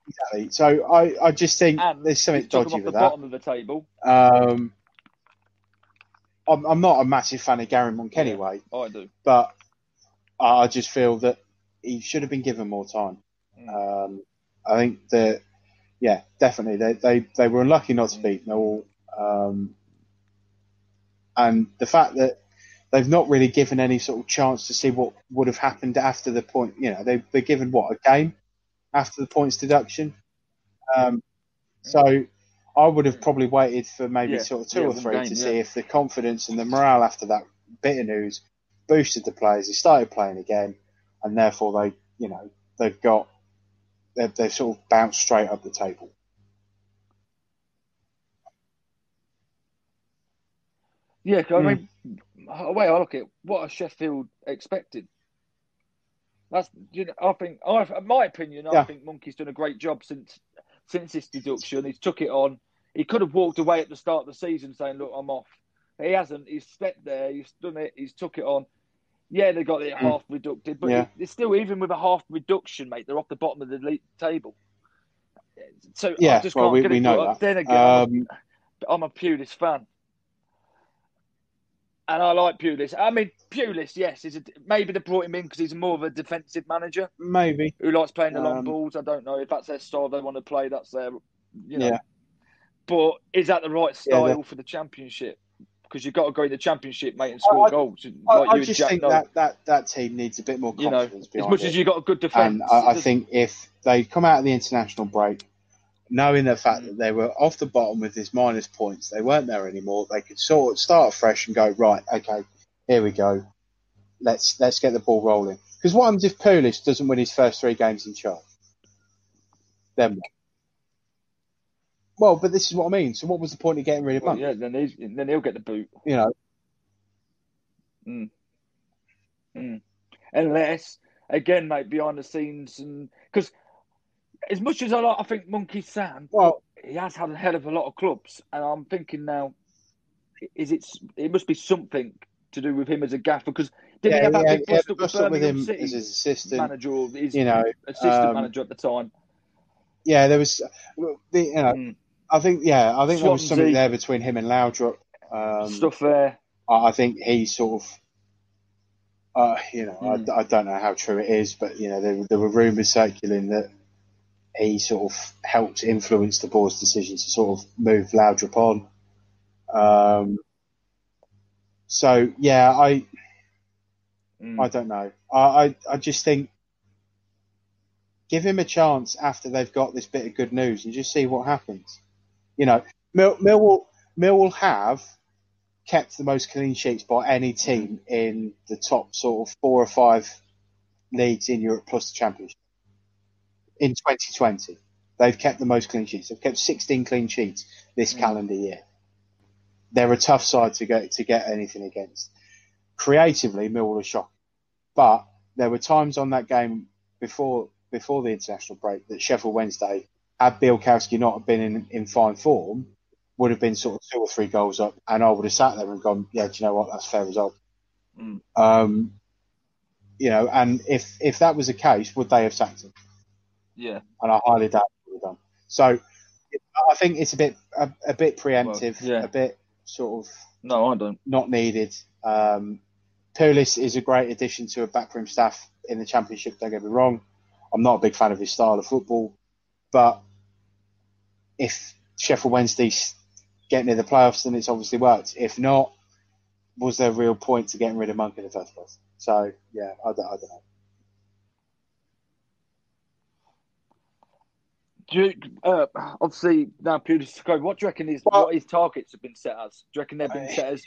exactly. 0.09 0.51
So 0.51 0.85
I, 0.93 1.27
I 1.29 1.31
just 1.33 1.59
think 1.59 1.81
And 1.81 2.05
there's 2.05 2.21
something 2.21 2.47
dodgy 2.49 2.71
him 2.71 2.75
off 2.75 2.81
the 2.81 2.85
with 2.87 2.95
that. 2.95 3.01
bottom 3.01 3.25
of 3.25 3.31
the 3.31 3.39
table. 3.39 3.87
Um, 4.05 4.73
I'm, 6.49 6.65
I'm 6.67 6.81
not 6.81 7.01
a 7.01 7.05
massive 7.05 7.41
fan 7.41 7.61
of 7.61 7.69
Gary 7.69 7.93
Monk 7.93 8.17
anyway, 8.17 8.61
I 8.73 8.89
do. 8.89 9.09
but 9.25 9.55
I 10.41 10.67
just 10.69 10.91
feel 10.91 11.19
that 11.19 11.39
he 11.83 12.01
should 12.01 12.23
have 12.23 12.31
been 12.31 12.43
given 12.43 12.69
more 12.69 12.87
time. 12.87 13.19
Mm. 13.59 14.05
Um, 14.05 14.23
I 14.67 14.77
think 14.77 15.09
that, 15.11 15.43
yeah, 16.01 16.23
definitely 16.39 16.77
they, 16.77 16.93
they, 16.95 17.27
they 17.37 17.49
were 17.49 17.63
unlucky 17.63 17.95
not 17.95 18.11
to 18.11 18.19
beat 18.19 18.47
Millwall, 18.47 18.85
um, 19.17 19.75
and 21.37 21.67
the 21.79 21.87
fact 21.87 22.15
that 22.17 22.41
they've 22.91 23.09
not 23.09 23.29
really 23.29 23.49
given 23.49 23.81
any 23.81 23.99
sort 23.99 24.21
of 24.21 24.27
chance 24.27 24.69
to 24.69 24.75
see 24.75 24.91
what 24.91 25.13
would 25.31 25.47
have 25.47 25.59
happened 25.59 25.97
after 25.97 26.31
the 26.31 26.43
point. 26.43 26.75
You 26.79 26.93
know, 26.93 27.05
they 27.05 27.23
they're 27.33 27.43
given 27.43 27.71
what 27.71 27.93
a 27.93 27.99
game 28.09 28.35
after 28.93 29.21
the 29.21 29.27
points 29.27 29.57
deduction. 29.57 30.15
Um, 30.95 31.23
so 31.83 32.27
I 32.77 32.87
would 32.87 33.07
have 33.07 33.21
probably 33.21 33.47
waited 33.47 33.87
for 33.87 34.09
maybe 34.09 34.35
yeah. 34.35 34.43
sort 34.43 34.63
of 34.63 34.69
two 34.69 34.81
yeah, 34.81 34.87
or 34.87 34.95
three 34.95 35.15
game, 35.15 35.25
to 35.25 35.35
yeah. 35.35 35.43
see 35.43 35.59
if 35.59 35.75
the 35.75 35.83
confidence 35.83 36.49
and 36.49 36.59
the 36.59 36.65
morale 36.65 37.03
after 37.03 37.27
that 37.27 37.43
bit 37.83 37.99
of 37.99 38.07
news 38.07 38.43
boosted 38.89 39.25
the 39.25 39.33
players. 39.33 39.67
They 39.67 39.73
started 39.73 40.11
playing 40.11 40.39
again, 40.39 40.77
and 41.23 41.37
therefore 41.37 41.83
they, 41.83 41.97
you 42.19 42.29
know, 42.29 42.51
they've 42.79 43.01
got 43.01 43.29
they've, 44.17 44.35
they've 44.35 44.53
sort 44.53 44.77
of 44.77 44.89
bounced 44.89 45.21
straight 45.21 45.49
up 45.49 45.63
the 45.63 45.71
table. 45.71 46.11
Yeah, 51.25 51.39
I 51.39 51.43
hmm. 51.43 51.67
mean, 51.67 51.89
the 52.35 52.73
way 52.73 52.87
I 52.87 52.99
look 52.99 53.15
at 53.15 53.23
it, 53.23 53.29
what 53.43 53.63
are 53.63 53.69
Sheffield 53.69 54.29
expected? 54.47 55.09
That's 56.53 56.71
you 56.93 57.07
know, 57.07 57.15
I 57.21 57.33
think, 57.33 57.59
I, 57.67 57.83
in 57.83 58.07
my 58.07 58.27
opinion, 58.27 58.69
I 58.69 58.85
think 58.85 59.05
Monkey's 59.05 59.35
done 59.35 59.49
a 59.49 59.53
great 59.53 59.79
job 59.79 60.05
since 60.05 60.39
since 60.87 61.13
this 61.13 61.27
deduction. 61.27 61.85
He's 61.85 61.99
took 61.99 62.21
it 62.21 62.31
on. 62.31 62.61
He 62.95 63.03
could 63.03 63.21
have 63.21 63.35
walked 63.35 63.59
away 63.59 63.81
at 63.81 63.89
the 63.89 63.97
start 63.97 64.21
of 64.21 64.27
the 64.27 64.35
season 64.35 64.73
saying, 64.73 64.99
"Look, 64.99 65.11
I'm 65.13 65.29
off." 65.29 65.49
He 66.01 66.13
hasn't. 66.13 66.47
He's 66.47 66.67
stepped 66.67 67.05
there. 67.05 67.33
He's 67.33 67.53
done 67.61 67.77
it. 67.77 67.95
He's 67.97 68.13
took 68.13 68.39
it 68.39 68.45
on. 68.45 68.67
Yeah, 69.31 69.53
they 69.53 69.65
got 69.65 69.83
it 69.83 69.95
mm. 69.95 69.99
half 69.99 70.23
reducted, 70.29 70.79
but 70.79 70.91
yeah. 70.91 71.07
it's 71.19 71.33
still 71.33 71.57
even 71.57 71.81
with 71.81 71.91
a 71.91 71.99
half 71.99 72.23
reduction, 72.31 72.89
mate. 72.89 73.07
They're 73.07 73.19
off 73.19 73.29
the 73.29 73.37
bottom 73.37 73.63
of 73.63 73.69
the 73.69 73.99
table. 74.19 74.55
So 75.95 76.15
yeah, 76.19 76.39
I 76.39 76.41
just 76.43 76.55
well, 76.55 76.67
can't 76.67 76.73
we, 76.75 76.83
get 76.83 76.91
we 76.91 76.97
it. 76.99 77.01
know 77.01 77.27
that. 77.27 77.41
Then 77.41 77.57
again, 77.57 77.77
um, 77.77 78.27
I'm 78.89 79.03
a 79.03 79.09
Pulis 79.09 79.49
fan 79.49 79.87
and 82.09 82.23
I 82.23 82.33
like 82.33 82.59
Pulis. 82.59 82.95
I 82.97 83.11
mean, 83.11 83.31
Pulis, 83.51 83.97
yes, 83.97 84.25
is 84.25 84.37
a, 84.37 84.43
maybe 84.67 84.93
they 84.93 85.01
brought 85.01 85.25
him 85.25 85.35
in 85.35 85.43
because 85.43 85.59
he's 85.59 85.75
more 85.75 85.95
of 85.95 86.03
a 86.03 86.11
defensive 86.11 86.65
manager. 86.69 87.11
Maybe 87.19 87.75
who 87.81 87.91
likes 87.91 88.13
playing 88.13 88.35
the 88.35 88.41
long 88.41 88.59
um, 88.59 88.65
balls. 88.65 88.97
I 88.97 89.01
don't 89.03 89.25
know 89.25 89.39
if 89.41 89.49
that's 89.49 89.67
their 89.67 89.81
style 89.81 90.09
they 90.09 90.21
want 90.21 90.37
to 90.37 90.43
play. 90.43 90.69
That's 90.69 90.91
their, 90.91 91.11
you 91.67 91.79
know. 91.79 91.87
Yeah. 91.87 91.99
But 92.87 93.15
is 93.33 93.49
that 93.49 93.63
the 93.63 93.71
right 93.71 93.97
style 93.97 94.29
yeah, 94.29 94.43
for 94.43 94.55
the 94.55 94.63
championship? 94.63 95.39
Because 95.97 96.05
you've 96.05 96.13
got 96.13 96.27
to 96.27 96.33
go 96.33 96.43
in 96.43 96.51
the 96.51 96.59
championship, 96.59 97.17
mate, 97.17 97.33
and 97.33 97.41
score 97.41 97.69
I, 97.69 97.71
goals. 97.71 98.07
I, 98.29 98.37
like 98.37 98.49
I 98.51 98.63
just 98.63 98.87
think 98.87 99.01
that, 99.01 99.33
that 99.33 99.65
that 99.65 99.87
team 99.87 100.15
needs 100.15 100.39
a 100.39 100.43
bit 100.43 100.61
more 100.61 100.75
confidence. 100.75 101.31
You 101.33 101.41
know, 101.41 101.47
as 101.47 101.51
much 101.51 101.65
it. 101.65 101.69
as 101.69 101.77
you've 101.77 101.87
got 101.87 101.97
a 101.97 102.03
good 102.03 102.21
defence. 102.21 102.61
And 102.61 102.63
I, 102.71 102.91
I 102.91 102.95
think 102.95 103.29
if 103.33 103.67
they 103.83 104.05
come 104.05 104.27
out 104.27 104.41
of 104.41 104.45
the 104.45 104.53
international 104.53 105.07
break 105.07 105.47
knowing 106.11 106.45
the 106.45 106.55
fact 106.55 106.85
that 106.85 106.99
they 106.99 107.13
were 107.13 107.31
off 107.33 107.57
the 107.57 107.65
bottom 107.65 107.99
with 108.01 108.15
his 108.15 108.35
minus 108.35 108.67
points, 108.67 109.09
they 109.09 109.23
weren't 109.23 109.47
there 109.47 109.67
anymore. 109.67 110.07
They 110.11 110.21
could 110.21 110.39
sort 110.39 110.73
of 110.73 110.79
start 110.79 111.15
fresh 111.15 111.47
and 111.47 111.57
go 111.57 111.71
right. 111.71 112.03
Okay, 112.13 112.45
here 112.87 113.03
we 113.03 113.11
go. 113.11 113.47
Let's 114.21 114.61
let's 114.61 114.81
get 114.81 114.93
the 114.93 115.01
ball 115.01 115.23
rolling. 115.23 115.59
Because 115.79 115.95
what 115.95 116.05
happens 116.05 116.25
if 116.25 116.37
Pulis 116.37 116.85
doesn't 116.85 117.09
win 117.09 117.19
his 117.19 117.33
first 117.33 117.61
three 117.61 117.75
games 117.75 118.07
in 118.07 118.13
charge? 118.13 118.45
Then 119.97 120.17
what? 120.17 120.31
Well, 122.19 122.37
but 122.37 122.53
this 122.53 122.71
is 122.71 122.75
what 122.75 122.87
I 122.87 122.89
mean. 122.89 123.15
So, 123.15 123.27
what 123.27 123.41
was 123.41 123.53
the 123.53 123.59
point 123.59 123.79
of 123.79 123.85
getting 123.85 124.05
rid 124.05 124.17
of 124.17 124.23
him? 124.23 124.29
Well, 124.29 124.39
yeah, 124.39 124.55
then 124.55 124.75
he's, 124.75 124.95
then 124.99 125.29
he'll 125.29 125.41
get 125.41 125.55
the 125.55 125.61
boot. 125.61 125.89
You 126.05 126.17
know. 126.17 126.33
Mm. 128.07 128.31
Mm. 129.57 129.81
Unless, 130.33 130.99
again, 131.29 131.69
mate, 131.69 131.91
behind 131.91 132.19
the 132.19 132.23
scenes, 132.23 132.79
and 132.79 133.09
because 133.33 133.51
as 134.51 134.61
much 134.61 134.83
as 134.83 134.93
I 134.93 135.01
like, 135.01 135.17
I 135.19 135.23
think 135.25 135.49
Monkey 135.49 135.83
Sam, 135.83 136.29
well, 136.31 136.63
he 136.83 136.95
has 136.95 137.17
had 137.17 137.31
a 137.31 137.37
hell 137.37 137.55
of 137.55 137.67
a 137.67 137.71
lot 137.71 137.87
of 137.87 137.97
clubs, 137.97 138.43
and 138.53 138.65
I'm 138.65 138.85
thinking 138.85 139.25
now, 139.25 139.55
is 140.55 140.73
it? 140.73 140.87
It 141.17 141.33
must 141.33 141.47
be 141.47 141.55
something 141.55 142.13
to 142.53 142.61
do 142.61 142.75
with 142.75 142.89
him 142.89 143.03
as 143.03 143.13
a 143.13 143.19
gaffer 143.19 143.47
because 143.47 143.71
did 144.01 144.13
yeah, 144.13 144.19
he 144.19 144.25
have 144.25 144.33
that 144.33 144.45
yeah, 144.47 144.57
big 144.57 144.67
bust, 144.67 144.85
yeah, 144.89 144.95
bust 144.97 145.17
up 145.17 145.33
with 145.33 145.43
him 145.43 145.63
City 145.63 145.83
as 145.83 145.93
his 145.93 146.11
assistant 146.11 146.63
manager 146.63 146.91
or 146.91 147.09
his 147.11 147.35
you 147.35 147.45
know 147.45 147.65
assistant 147.87 148.15
um, 148.15 148.35
manager 148.35 148.61
at 148.61 148.69
the 148.69 148.75
time? 148.75 149.11
Yeah, 150.05 150.29
there 150.29 150.39
was. 150.39 150.63
The, 151.33 151.43
you 151.43 151.55
know, 151.55 151.73
mm. 151.73 151.97
I 152.31 152.41
think 152.41 152.61
yeah, 152.65 152.97
I 152.97 153.07
think 153.07 153.21
Swansea. 153.21 153.23
there 153.23 153.33
was 153.33 153.49
something 153.49 153.73
there 153.73 153.89
between 153.89 154.21
him 154.21 154.37
and 154.37 154.47
Laudrup. 154.47 154.97
Um, 155.33 155.71
Stuff 155.71 155.99
there. 155.99 156.39
I, 156.69 156.87
I 156.87 156.93
think 156.93 157.19
he 157.19 157.47
sort 157.47 157.83
of. 157.83 157.99
Uh, 159.35 159.59
you 159.71 159.85
know, 159.85 159.99
mm. 160.01 160.31
I, 160.31 160.41
I, 160.41 160.43
don't 160.45 160.65
know 160.65 160.79
how 160.79 160.95
true 160.95 161.19
it 161.19 161.29
is, 161.29 161.53
but 161.53 161.79
you 161.79 161.91
know, 161.91 162.01
there, 162.01 162.25
there 162.27 162.39
were 162.39 162.49
rumours 162.49 162.89
circulating 162.89 163.51
that 163.51 163.69
he 164.57 164.79
sort 164.79 165.13
of 165.13 165.33
helped 165.45 165.85
influence 165.85 166.39
the 166.39 166.47
board's 166.47 166.81
decision 166.81 167.17
to 167.17 167.23
sort 167.23 167.61
of 167.61 167.67
move 167.77 168.09
Laudrup 168.13 168.57
on. 168.57 168.89
Um, 169.73 170.39
so 171.87 172.33
yeah, 172.39 172.71
I 172.71 173.05
mm. 174.43 174.59
I 174.59 174.69
don't 174.69 174.89
know. 174.89 175.13
I, 175.31 175.39
I, 175.39 175.77
I 175.91 175.97
just 175.99 176.25
think 176.25 176.51
give 178.29 178.45
him 178.45 178.59
a 178.59 178.65
chance 178.65 179.17
after 179.17 179.51
they've 179.51 179.73
got 179.73 179.95
this 179.95 180.07
bit 180.07 180.27
of 180.27 180.35
good 180.35 180.53
news 180.53 180.85
and 180.85 180.95
just 180.95 181.13
see 181.13 181.27
what 181.27 181.47
happens. 181.47 182.01
You 182.57 182.67
know, 182.67 182.83
Mill, 183.15 183.37
Mill 183.41 183.61
will 183.61 183.89
Mill 184.17 184.39
will 184.39 184.51
have 184.53 185.03
kept 185.87 186.17
the 186.19 186.25
most 186.25 186.51
clean 186.51 186.75
sheets 186.75 187.03
by 187.03 187.29
any 187.29 187.53
team 187.53 188.01
in 188.07 188.55
the 188.69 188.77
top 188.77 189.15
sort 189.15 189.49
of 189.49 189.57
four 189.61 189.83
or 189.83 189.87
five 189.87 190.29
leagues 191.13 191.49
in 191.49 191.61
Europe 191.61 191.87
plus 191.87 192.11
the 192.11 192.17
Championship 192.17 192.59
in 193.79 193.91
2020. 193.91 194.79
They've 195.19 195.39
kept 195.39 195.59
the 195.59 195.67
most 195.67 195.89
clean 195.89 196.07
sheets. 196.07 196.29
They've 196.29 196.41
kept 196.41 196.59
16 196.59 197.05
clean 197.05 197.29
sheets 197.29 197.65
this 197.97 198.15
mm. 198.15 198.19
calendar 198.19 198.55
year. 198.55 198.81
They're 199.93 200.13
a 200.13 200.17
tough 200.17 200.43
side 200.43 200.75
to 200.75 200.87
get 200.87 201.13
to 201.13 201.25
get 201.25 201.49
anything 201.49 201.83
against. 201.83 202.31
Creatively, 202.97 203.69
Millwall 203.69 204.01
are 204.01 204.05
shocking, 204.05 204.35
but 204.95 205.27
there 205.57 205.71
were 205.71 205.79
times 205.79 206.19
on 206.19 206.31
that 206.31 206.49
game 206.49 206.89
before 207.21 207.71
before 207.91 208.23
the 208.23 208.31
international 208.31 208.77
break 208.77 209.07
that 209.09 209.23
Sheffield 209.23 209.55
Wednesday, 209.55 210.09
had 210.39 210.61
Bialkowski 210.61 211.19
not 211.19 211.47
been 211.47 211.61
in, 211.61 211.87
in 211.91 212.07
fine 212.07 212.37
form, 212.37 212.87
would 213.37 213.51
have 213.51 213.61
been 213.61 213.77
sort 213.77 213.97
of 213.97 214.09
two 214.11 214.21
or 214.21 214.29
three 214.29 214.47
goals 214.47 214.81
up, 214.81 214.95
and 215.09 215.23
I 215.23 215.31
would 215.31 215.45
have 215.45 215.53
sat 215.53 215.77
there 215.77 215.91
and 215.91 216.03
gone, 216.03 216.27
"Yeah, 216.33 216.49
do 216.49 216.53
you 216.55 216.67
know 216.67 216.75
what? 216.75 216.91
That's 216.91 217.07
a 217.07 217.11
fair 217.11 217.25
result." 217.25 217.55
Mm. 218.19 218.41
Um, 218.57 219.13
you 220.19 220.31
know, 220.31 220.49
and 220.49 220.83
if 220.89 221.17
if 221.21 221.39
that 221.41 221.57
was 221.57 221.67
the 221.67 221.75
case, 221.75 222.15
would 222.17 222.31
they 222.31 222.45
have 222.45 222.55
sacked 222.55 222.83
him? 222.83 222.93
Yeah. 223.75 224.01
And 224.21 224.33
I 224.33 224.41
highly 224.45 224.69
doubt 224.69 224.85
it 225.07 225.13
would 225.13 225.21
have 225.23 225.31
done. 225.31 225.37
So 225.69 225.99
I 226.91 226.95
think 226.95 227.19
it's 227.19 227.35
a 227.35 227.37
bit 227.37 227.57
a, 227.77 227.93
a 228.09 228.15
bit 228.15 228.39
preemptive, 228.39 229.01
well, 229.03 229.11
yeah. 229.11 229.25
a 229.25 229.29
bit 229.29 229.59
sort 229.85 230.27
of 230.27 230.33
no, 230.63 230.87
I 230.87 230.97
don't 230.97 231.19
not 231.27 231.51
needed. 231.51 231.95
Um, 232.25 232.81
Pulis 233.39 233.77
is 233.77 233.97
a 233.97 234.01
great 234.01 234.31
addition 234.31 234.67
to 234.69 234.83
a 234.83 234.87
backroom 234.87 235.27
staff 235.27 235.71
in 235.89 235.99
the 235.99 236.07
championship. 236.07 236.59
Don't 236.59 236.71
get 236.71 236.83
me 236.83 236.89
wrong. 236.89 237.21
I'm 237.73 237.83
not 237.83 237.97
a 237.97 237.99
big 237.99 238.15
fan 238.15 238.33
of 238.33 238.39
his 238.39 238.51
style 238.51 238.79
of 238.79 238.87
football, 238.87 239.37
but 239.93 240.23
if 241.59 241.95
Sheffield 242.19 242.53
Wednesday's 242.53 243.15
get 243.69 243.85
near 243.85 243.95
the 243.95 244.05
playoffs, 244.05 244.45
then 244.45 244.55
it's 244.55 244.69
obviously 244.69 244.99
worked. 244.99 245.35
If 245.37 245.59
not, 245.59 245.93
was 246.79 246.99
there 246.99 247.11
a 247.11 247.15
real 247.15 247.35
point 247.35 247.71
to 247.71 247.79
getting 247.79 247.97
rid 247.97 248.11
of 248.11 248.17
Monk 248.17 248.39
in 248.39 248.45
the 248.45 248.51
first 248.51 248.75
place? 248.75 248.99
So 249.19 249.53
yeah, 249.73 249.93
I 250.05 250.13
don't, 250.13 250.27
I 250.27 250.37
don't 250.37 250.49
know. 250.49 250.63
do 255.11 255.19
you, 255.21 255.35
uh, 255.63 255.87
obviously 256.21 256.69
now 256.81 256.99
Pulis 256.99 257.35
to 257.35 257.45
go. 257.45 257.59
What 257.59 257.79
do 257.79 257.85
you 257.85 257.89
reckon 257.89 258.09
his 258.09 258.23
well, 258.25 258.47
what 258.47 258.55
his 258.55 258.65
targets 258.65 259.13
have 259.13 259.23
been 259.23 259.37
set 259.37 259.57
as? 259.65 259.85
Do 259.93 259.99
you 259.99 260.03
reckon 260.03 260.19
they've 260.19 260.33
been 260.33 260.51
set 260.51 260.73
as 260.73 260.83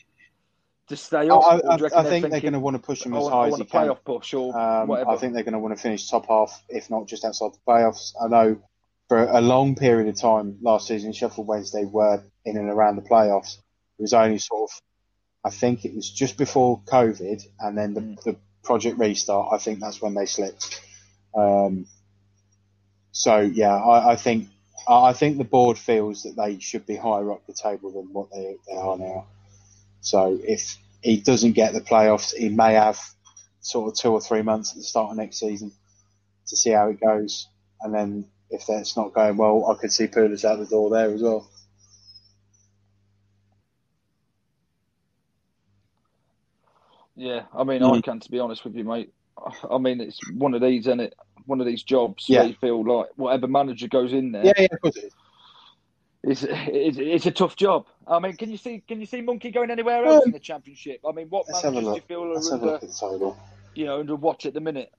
to 0.90 0.98
stay 0.98 1.30
up? 1.30 1.44
I, 1.44 1.56
I, 1.56 1.74
I 1.74 1.78
think 1.78 1.92
thinking, 1.92 2.30
they're 2.30 2.42
going 2.42 2.54
to 2.54 2.60
want 2.60 2.76
to 2.76 2.82
push 2.82 3.06
him 3.06 3.14
as 3.14 3.28
high 3.28 3.48
as 3.48 3.58
he 3.58 3.66
can. 3.66 3.88
Playoff 3.88 4.04
push 4.04 4.34
or 4.34 4.58
um, 4.58 4.88
whatever. 4.88 5.12
I 5.12 5.18
think 5.18 5.34
they're 5.34 5.44
going 5.44 5.54
to 5.54 5.60
want 5.60 5.76
to 5.76 5.82
finish 5.82 6.10
top 6.10 6.28
half, 6.28 6.62
if 6.68 6.90
not 6.90 7.08
just 7.08 7.24
outside 7.24 7.54
the 7.54 7.60
playoffs. 7.68 8.14
I 8.22 8.28
know 8.28 8.62
for 9.10 9.24
a 9.24 9.42
long 9.42 9.76
period 9.76 10.08
of 10.08 10.16
time 10.16 10.60
last 10.62 10.88
season, 10.88 11.12
Sheffield 11.12 11.48
Wednesday 11.48 11.84
were 11.84 12.24
in 12.46 12.58
and 12.58 12.70
around 12.70 12.96
the 12.96 13.02
playoffs. 13.02 13.58
It 13.98 14.04
was 14.04 14.14
only 14.14 14.38
sort 14.38 14.70
of, 14.70 14.82
I 15.44 15.50
think 15.50 15.84
it 15.84 15.96
was 15.96 16.10
just 16.10 16.38
before 16.38 16.80
COVID, 16.86 17.42
and 17.60 17.78
then 17.78 17.96
the, 17.96 18.02
mm. 18.02 18.24
the 18.24 18.36
project 18.64 19.00
restart. 19.00 19.52
I 19.52 19.58
think 19.58 19.80
that's 19.80 20.00
when 20.00 20.14
they 20.14 20.28
slipped. 20.28 20.82
Um, 21.36 21.88
so 23.12 23.40
yeah, 23.40 23.76
I, 23.76 24.12
I 24.12 24.16
think 24.16 24.48
I 24.88 25.14
think 25.14 25.38
the 25.38 25.44
board 25.44 25.78
feels 25.78 26.24
that 26.24 26.36
they 26.36 26.60
should 26.60 26.86
be 26.86 26.96
higher 26.96 27.32
up 27.32 27.46
the 27.48 27.54
table 27.54 27.92
than 27.92 28.14
what 28.14 28.32
they, 28.32 28.56
they 28.68 28.78
are 28.78 28.98
now. 28.98 29.28
So 30.02 30.40
if 30.42 30.78
he 31.02 31.18
doesn't 31.18 31.54
get 31.54 31.74
the 31.74 31.82
playoffs, 31.82 32.34
he 32.34 32.50
may 32.50 32.76
have 32.76 33.00
sort 33.62 33.92
of 33.92 33.98
two 33.98 34.12
or 34.12 34.22
three 34.22 34.42
months 34.44 34.72
at 34.72 34.78
the 34.78 34.84
start 34.84 35.12
of 35.12 35.18
next 35.18 35.40
season 35.40 35.72
to 36.48 36.56
see 36.56 36.72
how 36.72 36.90
it 36.90 37.02
goes. 37.02 37.48
And 37.82 37.94
then 37.94 38.26
if 38.50 38.66
that's 38.68 38.98
not 38.98 39.14
going 39.14 39.38
well, 39.38 39.70
I 39.70 39.80
could 39.80 39.92
see 39.92 40.08
Pulis 40.08 40.46
out 40.46 40.60
the 40.60 40.66
door 40.66 40.90
there 40.90 41.12
as 41.12 41.22
well. 41.22 41.50
Yeah, 47.16 47.44
I 47.54 47.64
mean, 47.64 47.82
mm. 47.82 47.98
I 47.98 48.02
can, 48.02 48.20
to 48.22 48.32
be 48.32 48.40
honest 48.40 48.64
with 48.64 48.76
you, 48.76 48.86
mate. 48.86 49.14
I 49.70 49.78
mean, 49.78 50.00
it's 50.00 50.20
one 50.32 50.54
of 50.54 50.62
these, 50.62 50.88
isn't 50.88 51.02
it? 51.02 51.16
one 51.50 51.60
of 51.60 51.66
these 51.66 51.84
jobs 51.84 52.30
yeah. 52.30 52.40
where 52.40 52.48
you 52.50 52.56
feel 52.56 52.84
like 52.86 53.10
whatever 53.16 53.48
manager 53.48 53.88
goes 53.88 54.14
in 54.14 54.32
there. 54.32 54.46
Yeah, 54.46 54.54
yeah, 54.58 54.68
of 54.72 54.82
course 54.82 54.98
it 54.98 55.06
is. 55.06 55.14
It's, 56.22 56.46
it's, 56.50 56.98
it's 56.98 57.26
a 57.26 57.32
tough 57.32 57.56
job. 57.56 57.88
I 58.08 58.20
mean, 58.20 58.36
can 58.36 58.52
you 58.52 58.58
see 58.58 58.84
can 58.88 59.00
you 59.00 59.06
see 59.06 59.22
Monkey 59.22 59.52
going 59.52 59.72
anywhere 59.72 60.06
else 60.06 60.26
in 60.26 60.32
the 60.32 60.40
championship? 60.40 61.00
I 61.08 61.12
mean, 61.12 61.28
what 61.30 61.46
Let's 61.48 61.64
managers 61.64 61.90
do 61.90 61.96
you 61.96 62.02
feel 62.02 62.24
are 62.24 62.34
Let's 62.34 62.52
under, 63.02 63.34
you 63.74 63.86
know, 63.86 64.00
under 64.00 64.16
watch 64.16 64.46
at 64.46 64.54
the 64.54 64.60
minute? 64.60 64.92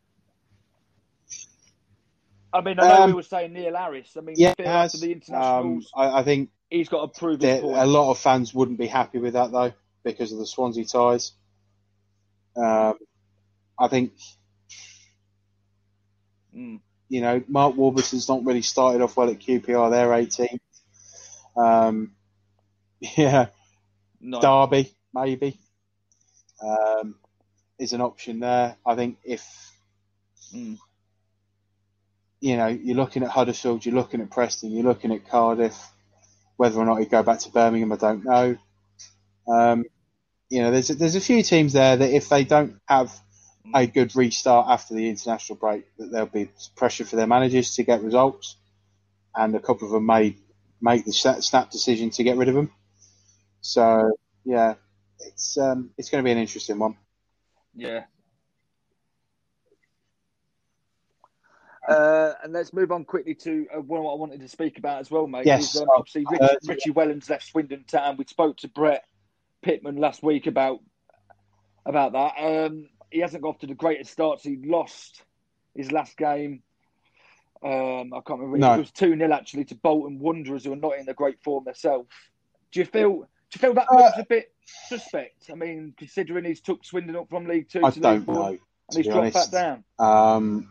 I 2.53 2.61
mean, 2.63 2.81
I 2.81 2.89
know 2.89 3.03
um, 3.03 3.11
we 3.11 3.15
were 3.15 3.23
saying 3.23 3.53
Neil 3.53 3.77
Harris. 3.77 4.17
I 4.17 4.21
mean, 4.21 4.35
yeah, 4.39 4.55
the 4.57 4.65
internationals, 4.65 5.35
um, 5.35 5.83
I, 5.95 6.21
I, 6.21 6.23
think 6.25 6.51
he's 6.69 6.89
got 6.89 7.13
to 7.13 7.19
prove 7.19 7.43
A 7.45 7.87
lot 7.87 8.11
of 8.11 8.19
fans 8.19 8.53
wouldn't 8.53 8.79
be 8.79 8.87
happy 8.87 9.19
with 9.19 9.35
that 9.35 9.53
though 9.53 9.73
because 10.03 10.33
of 10.33 10.39
the 10.39 10.47
Swansea 10.47 10.85
ties. 10.85 11.33
Um, 12.57 12.99
I 13.79 13.89
think 13.89 14.13
mm. 16.55 16.81
you 17.09 17.21
know 17.21 17.43
Mark 17.49 17.77
Warburton's 17.77 18.29
not 18.29 18.45
really 18.45 18.63
started 18.63 19.03
off 19.03 19.17
well 19.17 19.31
at 19.31 19.39
QPR. 19.39 19.91
They're 19.91 20.13
18. 20.13 20.61
Um, 21.57 22.13
yeah, 23.17 23.47
no. 24.21 24.41
Derby 24.41 24.93
maybe 25.15 25.59
um, 26.63 27.15
is 27.79 27.93
an 27.93 28.01
option 28.01 28.41
there. 28.41 28.77
I 28.85 28.95
think 28.97 29.19
if 29.25 29.45
mm. 30.55 30.79
You 32.41 32.57
know 32.57 32.69
you're 32.69 32.97
looking 32.97 33.23
at 33.23 33.31
Huddersfield, 33.31 33.85
you're 33.85 33.95
looking 33.95 34.21
at 34.21 34.31
Preston, 34.31 34.71
you're 34.71 34.85
looking 34.85 35.13
at 35.13 35.29
Cardiff. 35.29 35.79
Whether 36.57 36.79
or 36.79 36.85
not 36.85 36.97
he'd 36.97 37.11
go 37.11 37.23
back 37.23 37.39
to 37.41 37.51
Birmingham, 37.51 37.93
I 37.93 37.97
don't 37.97 38.25
know. 38.25 38.57
Um, 39.49 39.85
you 40.51 40.61
know, 40.61 40.71
there's 40.71 40.91
a, 40.91 40.95
there's 40.95 41.17
a 41.17 41.21
few 41.21 41.43
teams 41.43 41.73
there 41.73 41.97
that 41.97 42.11
if 42.11 42.29
they 42.29 42.45
don't 42.45 42.79
have 42.87 43.13
a 43.75 43.87
good 43.87 44.15
restart 44.15 44.67
after 44.69 44.95
the 44.95 45.09
international 45.09 45.57
break, 45.57 45.85
that 45.97 46.11
there'll 46.11 46.27
be 46.27 46.51
pressure 46.77 47.05
for 47.05 47.17
their 47.17 47.27
managers 47.27 47.77
to 47.77 47.83
get 47.83 48.03
results, 48.03 48.57
and 49.35 49.55
a 49.55 49.61
couple 49.61 49.87
of 49.87 49.93
them 49.93 50.07
may 50.07 50.37
make 50.83 51.05
the 51.05 51.13
snap 51.13 51.71
decision 51.71 52.11
to 52.11 52.25
get 52.25 52.37
rid 52.37 52.49
of 52.49 52.55
them. 52.55 52.71
So 53.61 54.11
yeah, 54.45 54.75
it's 55.21 55.57
um, 55.57 55.91
it's 55.97 56.11
going 56.11 56.23
to 56.23 56.27
be 56.27 56.33
an 56.33 56.39
interesting 56.39 56.79
one. 56.79 56.97
Yeah. 57.75 58.05
Uh, 61.91 62.35
and 62.45 62.53
let's 62.53 62.73
move 62.73 62.93
on 62.93 63.05
quickly 63.05 63.35
to 63.35 63.67
uh, 63.75 63.81
one 63.81 64.05
what 64.05 64.13
I 64.13 64.17
wanted 64.17 64.41
to 64.41 64.49
speak 64.49 64.79
about 64.79 65.01
as 65.01 65.11
well, 65.11 65.27
mate. 65.27 65.45
Yes, 65.45 65.75
is, 65.75 65.81
um, 65.81 65.89
obviously 65.97 66.25
Richie, 66.31 66.45
uh, 66.45 66.55
Richie 66.69 66.91
Wellens 66.93 67.29
left 67.29 67.49
Swindon 67.49 67.85
Town. 67.85 68.17
We 68.17 68.25
spoke 68.27 68.59
to 68.59 68.69
Brett 68.69 69.05
Pitman 69.63 69.97
last 69.97 70.23
week 70.23 70.47
about 70.47 70.81
about 71.85 72.13
that. 72.13 72.35
Um, 72.39 72.89
he 73.11 73.19
hasn't 73.19 73.43
got 73.43 73.51
off 73.51 73.59
to 73.61 73.67
the 73.67 73.75
greatest 73.75 74.13
starts. 74.13 74.45
He 74.45 74.57
lost 74.65 75.25
his 75.75 75.91
last 75.91 76.17
game. 76.17 76.63
Um, 77.63 78.15
I 78.15 78.21
can't 78.25 78.39
remember. 78.39 78.59
No. 78.59 78.75
It 78.75 78.79
was 78.79 78.93
two 78.93 79.17
0 79.17 79.33
actually 79.33 79.65
to 79.67 79.75
Bolton 79.75 80.21
Wanderers, 80.21 80.65
who 80.65 80.73
are 80.73 80.77
not 80.77 80.97
in 80.97 81.07
the 81.07 81.15
great 81.15 81.43
form 81.43 81.65
themselves. 81.65 82.09
Do 82.71 82.81
you 82.81 82.87
feel? 82.87 83.11
Do 83.11 83.57
you 83.57 83.59
feel 83.59 83.75
that 83.75 83.87
uh, 83.91 84.13
a 84.17 84.25
bit 84.25 84.53
suspect? 84.87 85.51
I 85.51 85.57
mean, 85.57 85.93
considering 85.99 86.45
he's 86.45 86.61
took 86.61 86.85
Swindon 86.85 87.17
up 87.17 87.29
from 87.29 87.47
League 87.47 87.69
Two 87.69 87.85
I 87.85 87.91
to 87.91 88.13
League 88.13 88.23
One, 88.23 88.61
and 88.89 88.97
he's 88.97 89.07
dropped 89.07 89.19
honest. 89.19 89.51
back 89.51 89.61
down. 89.61 89.85
Um, 89.99 90.69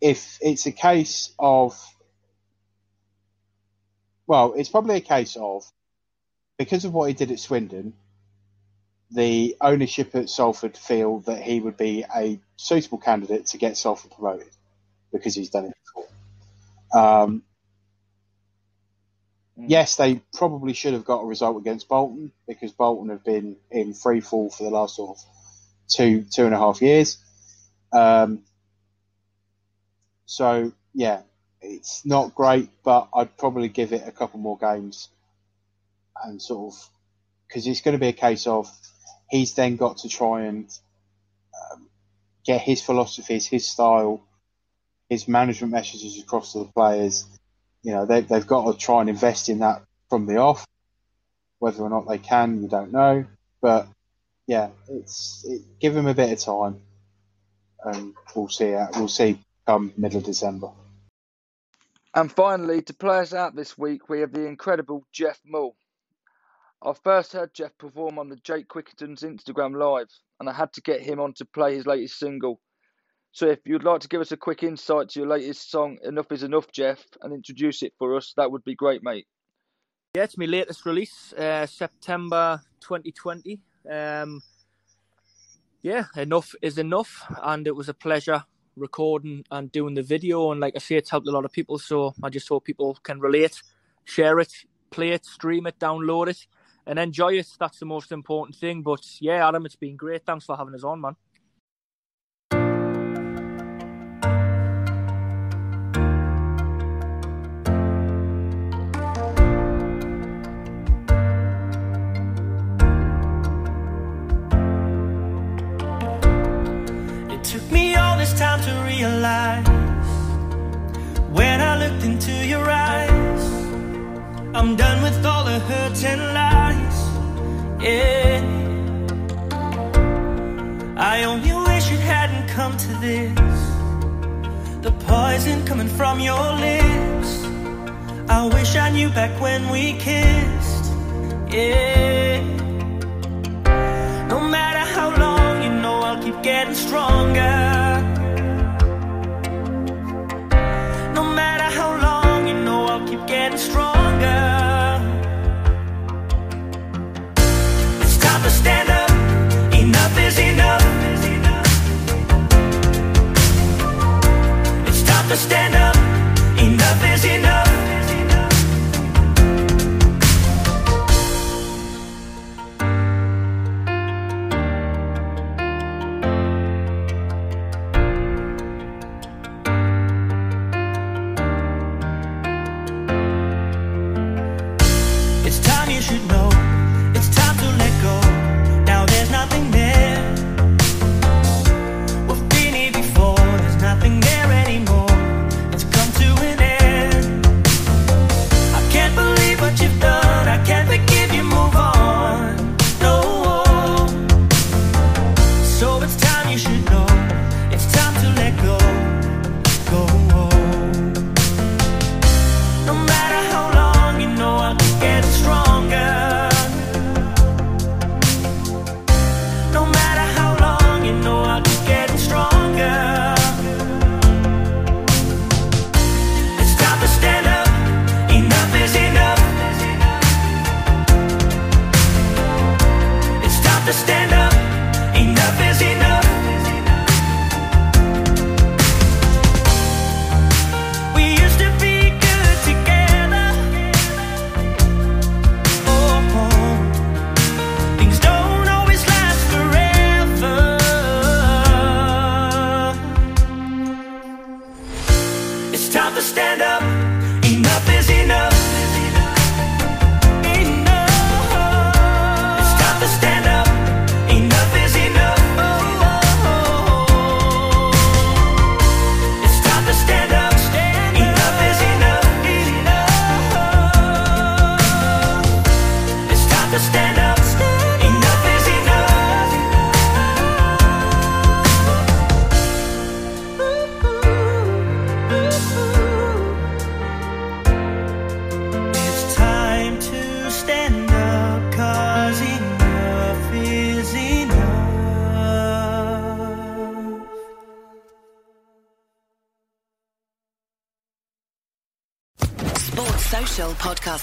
if 0.00 0.38
it's 0.40 0.66
a 0.66 0.72
case 0.72 1.32
of, 1.38 1.78
well, 4.26 4.54
it's 4.56 4.68
probably 4.68 4.96
a 4.96 5.00
case 5.00 5.36
of 5.40 5.64
because 6.58 6.84
of 6.84 6.92
what 6.92 7.08
he 7.08 7.14
did 7.14 7.30
at 7.30 7.38
Swindon, 7.38 7.94
the 9.10 9.56
ownership 9.60 10.14
at 10.14 10.28
Salford 10.28 10.76
feel 10.76 11.20
that 11.20 11.42
he 11.42 11.60
would 11.60 11.76
be 11.76 12.04
a 12.14 12.40
suitable 12.56 12.98
candidate 12.98 13.46
to 13.46 13.58
get 13.58 13.76
Salford 13.76 14.10
promoted 14.10 14.50
because 15.12 15.34
he's 15.34 15.50
done 15.50 15.66
it 15.66 15.74
before. 15.84 16.08
Um, 17.24 17.42
mm. 19.58 19.66
Yes, 19.68 19.96
they 19.96 20.22
probably 20.34 20.72
should 20.72 20.94
have 20.94 21.04
got 21.04 21.22
a 21.22 21.26
result 21.26 21.56
against 21.56 21.88
Bolton 21.88 22.32
because 22.48 22.72
Bolton 22.72 23.10
have 23.10 23.24
been 23.24 23.56
in 23.70 23.94
free 23.94 24.20
fall 24.20 24.50
for 24.50 24.64
the 24.64 24.70
last 24.70 24.96
sort 24.96 25.18
of 25.18 25.24
two 25.88 26.24
two 26.34 26.44
and 26.44 26.54
a 26.54 26.58
half 26.58 26.82
years. 26.82 27.18
Um, 27.92 28.42
so 30.26 30.72
yeah, 30.92 31.22
it's 31.60 32.04
not 32.04 32.34
great, 32.34 32.68
but 32.84 33.08
I'd 33.14 33.36
probably 33.36 33.68
give 33.68 33.92
it 33.92 34.06
a 34.06 34.12
couple 34.12 34.40
more 34.40 34.58
games 34.58 35.08
and 36.24 36.40
sort 36.40 36.74
of 36.74 36.88
because 37.46 37.66
it's 37.66 37.80
going 37.80 37.92
to 37.92 38.00
be 38.00 38.08
a 38.08 38.12
case 38.12 38.46
of 38.46 38.70
he's 39.30 39.54
then 39.54 39.76
got 39.76 39.98
to 39.98 40.08
try 40.08 40.42
and 40.42 40.66
um, 41.72 41.88
get 42.44 42.60
his 42.60 42.82
philosophies, 42.82 43.46
his 43.46 43.68
style, 43.68 44.20
his 45.08 45.28
management 45.28 45.72
messages 45.72 46.20
across 46.20 46.52
to 46.52 46.60
the 46.60 46.64
players. 46.64 47.24
You 47.82 47.92
know, 47.92 48.06
they, 48.06 48.22
they've 48.22 48.46
got 48.46 48.70
to 48.70 48.78
try 48.78 49.00
and 49.00 49.08
invest 49.10 49.48
in 49.48 49.60
that 49.60 49.82
from 50.10 50.26
the 50.26 50.38
off. 50.38 50.66
Whether 51.58 51.82
or 51.82 51.88
not 51.88 52.08
they 52.08 52.18
can, 52.18 52.62
you 52.62 52.68
don't 52.68 52.92
know. 52.92 53.24
But 53.62 53.86
yeah, 54.46 54.70
it's 54.88 55.44
it, 55.48 55.62
give 55.80 55.96
him 55.96 56.06
a 56.06 56.14
bit 56.14 56.32
of 56.32 56.38
time, 56.38 56.80
and 57.82 58.14
we'll 58.34 58.48
see. 58.48 58.74
We'll 58.94 59.08
see 59.08 59.38
come 59.66 59.92
middle 59.96 60.20
December. 60.20 60.70
And 62.14 62.32
finally, 62.32 62.80
to 62.82 62.94
play 62.94 63.18
us 63.18 63.34
out 63.34 63.54
this 63.54 63.76
week, 63.76 64.08
we 64.08 64.20
have 64.20 64.32
the 64.32 64.46
incredible 64.46 65.06
Jeff 65.12 65.38
Mull. 65.44 65.76
I 66.82 66.92
first 67.04 67.32
heard 67.32 67.52
Jeff 67.52 67.76
perform 67.78 68.18
on 68.18 68.28
the 68.28 68.36
Jake 68.36 68.68
Quickenden's 68.68 69.22
Instagram 69.22 69.76
Live, 69.76 70.08
and 70.40 70.48
I 70.48 70.52
had 70.52 70.72
to 70.74 70.80
get 70.80 71.02
him 71.02 71.20
on 71.20 71.34
to 71.34 71.44
play 71.44 71.74
his 71.74 71.86
latest 71.86 72.18
single. 72.18 72.60
So 73.32 73.48
if 73.48 73.58
you'd 73.66 73.84
like 73.84 74.00
to 74.00 74.08
give 74.08 74.22
us 74.22 74.32
a 74.32 74.36
quick 74.36 74.62
insight 74.62 75.10
to 75.10 75.20
your 75.20 75.28
latest 75.28 75.70
song, 75.70 75.98
Enough 76.02 76.32
is 76.32 76.42
Enough, 76.42 76.72
Jeff, 76.72 77.04
and 77.20 77.34
introduce 77.34 77.82
it 77.82 77.92
for 77.98 78.16
us, 78.16 78.32
that 78.36 78.50
would 78.50 78.64
be 78.64 78.74
great, 78.74 79.02
mate. 79.02 79.26
Yeah, 80.14 80.24
it's 80.24 80.38
my 80.38 80.46
latest 80.46 80.86
release, 80.86 81.34
uh, 81.34 81.66
September 81.66 82.62
2020. 82.80 83.60
Um, 83.90 84.40
yeah, 85.82 86.04
enough 86.16 86.54
is 86.62 86.78
enough, 86.78 87.22
and 87.42 87.66
it 87.66 87.76
was 87.76 87.90
a 87.90 87.94
pleasure 87.94 88.44
recording 88.76 89.44
and 89.50 89.72
doing 89.72 89.94
the 89.94 90.02
video. 90.02 90.52
And 90.52 90.60
like 90.60 90.74
I 90.76 90.78
say, 90.78 90.96
it's 90.96 91.10
helped 91.10 91.28
a 91.28 91.32
lot 91.32 91.44
of 91.44 91.52
people, 91.52 91.78
so 91.78 92.14
I 92.22 92.30
just 92.30 92.48
hope 92.48 92.64
people 92.64 92.98
can 93.02 93.20
relate, 93.20 93.62
share 94.04 94.38
it, 94.38 94.52
play 94.90 95.10
it, 95.10 95.24
stream 95.24 95.66
it, 95.66 95.78
download 95.78 96.28
it 96.28 96.46
and 96.86 96.98
enjoy 96.98 97.34
it. 97.34 97.48
That's 97.58 97.78
the 97.78 97.86
most 97.86 98.12
important 98.12 98.56
thing. 98.56 98.82
But 98.82 99.04
yeah, 99.20 99.46
Adam, 99.48 99.66
it's 99.66 99.76
been 99.76 99.96
great. 99.96 100.24
Thanks 100.24 100.44
for 100.44 100.56
having 100.56 100.74
us 100.74 100.84
on, 100.84 101.00
man. 101.00 101.16
I'm 124.66 124.74
done 124.74 125.00
with 125.00 125.24
all 125.24 125.44
the 125.44 125.60
hurt 125.60 126.04
and 126.04 126.22
lies 126.34 126.98
yeah. 127.80 128.40
I 130.96 131.22
only 131.22 131.52
wish 131.52 131.92
it 131.92 132.00
hadn't 132.00 132.48
come 132.48 132.76
to 132.76 132.92
this. 132.94 133.60
The 134.82 134.90
poison 135.06 135.64
coming 135.64 135.86
from 135.86 136.18
your 136.18 136.46
lips. 136.66 137.44
I 138.28 138.50
wish 138.52 138.74
I 138.74 138.90
knew 138.90 139.08
back 139.10 139.40
when 139.40 139.68
we 139.68 139.92
kissed. 140.00 140.86
Yeah. 141.48 142.42
No 144.26 144.40
matter 144.40 144.84
how 144.96 145.16
long, 145.16 145.62
you 145.62 145.70
know 145.80 146.00
I'll 146.00 146.20
keep 146.20 146.42
getting 146.42 146.74
stronger. 146.74 147.75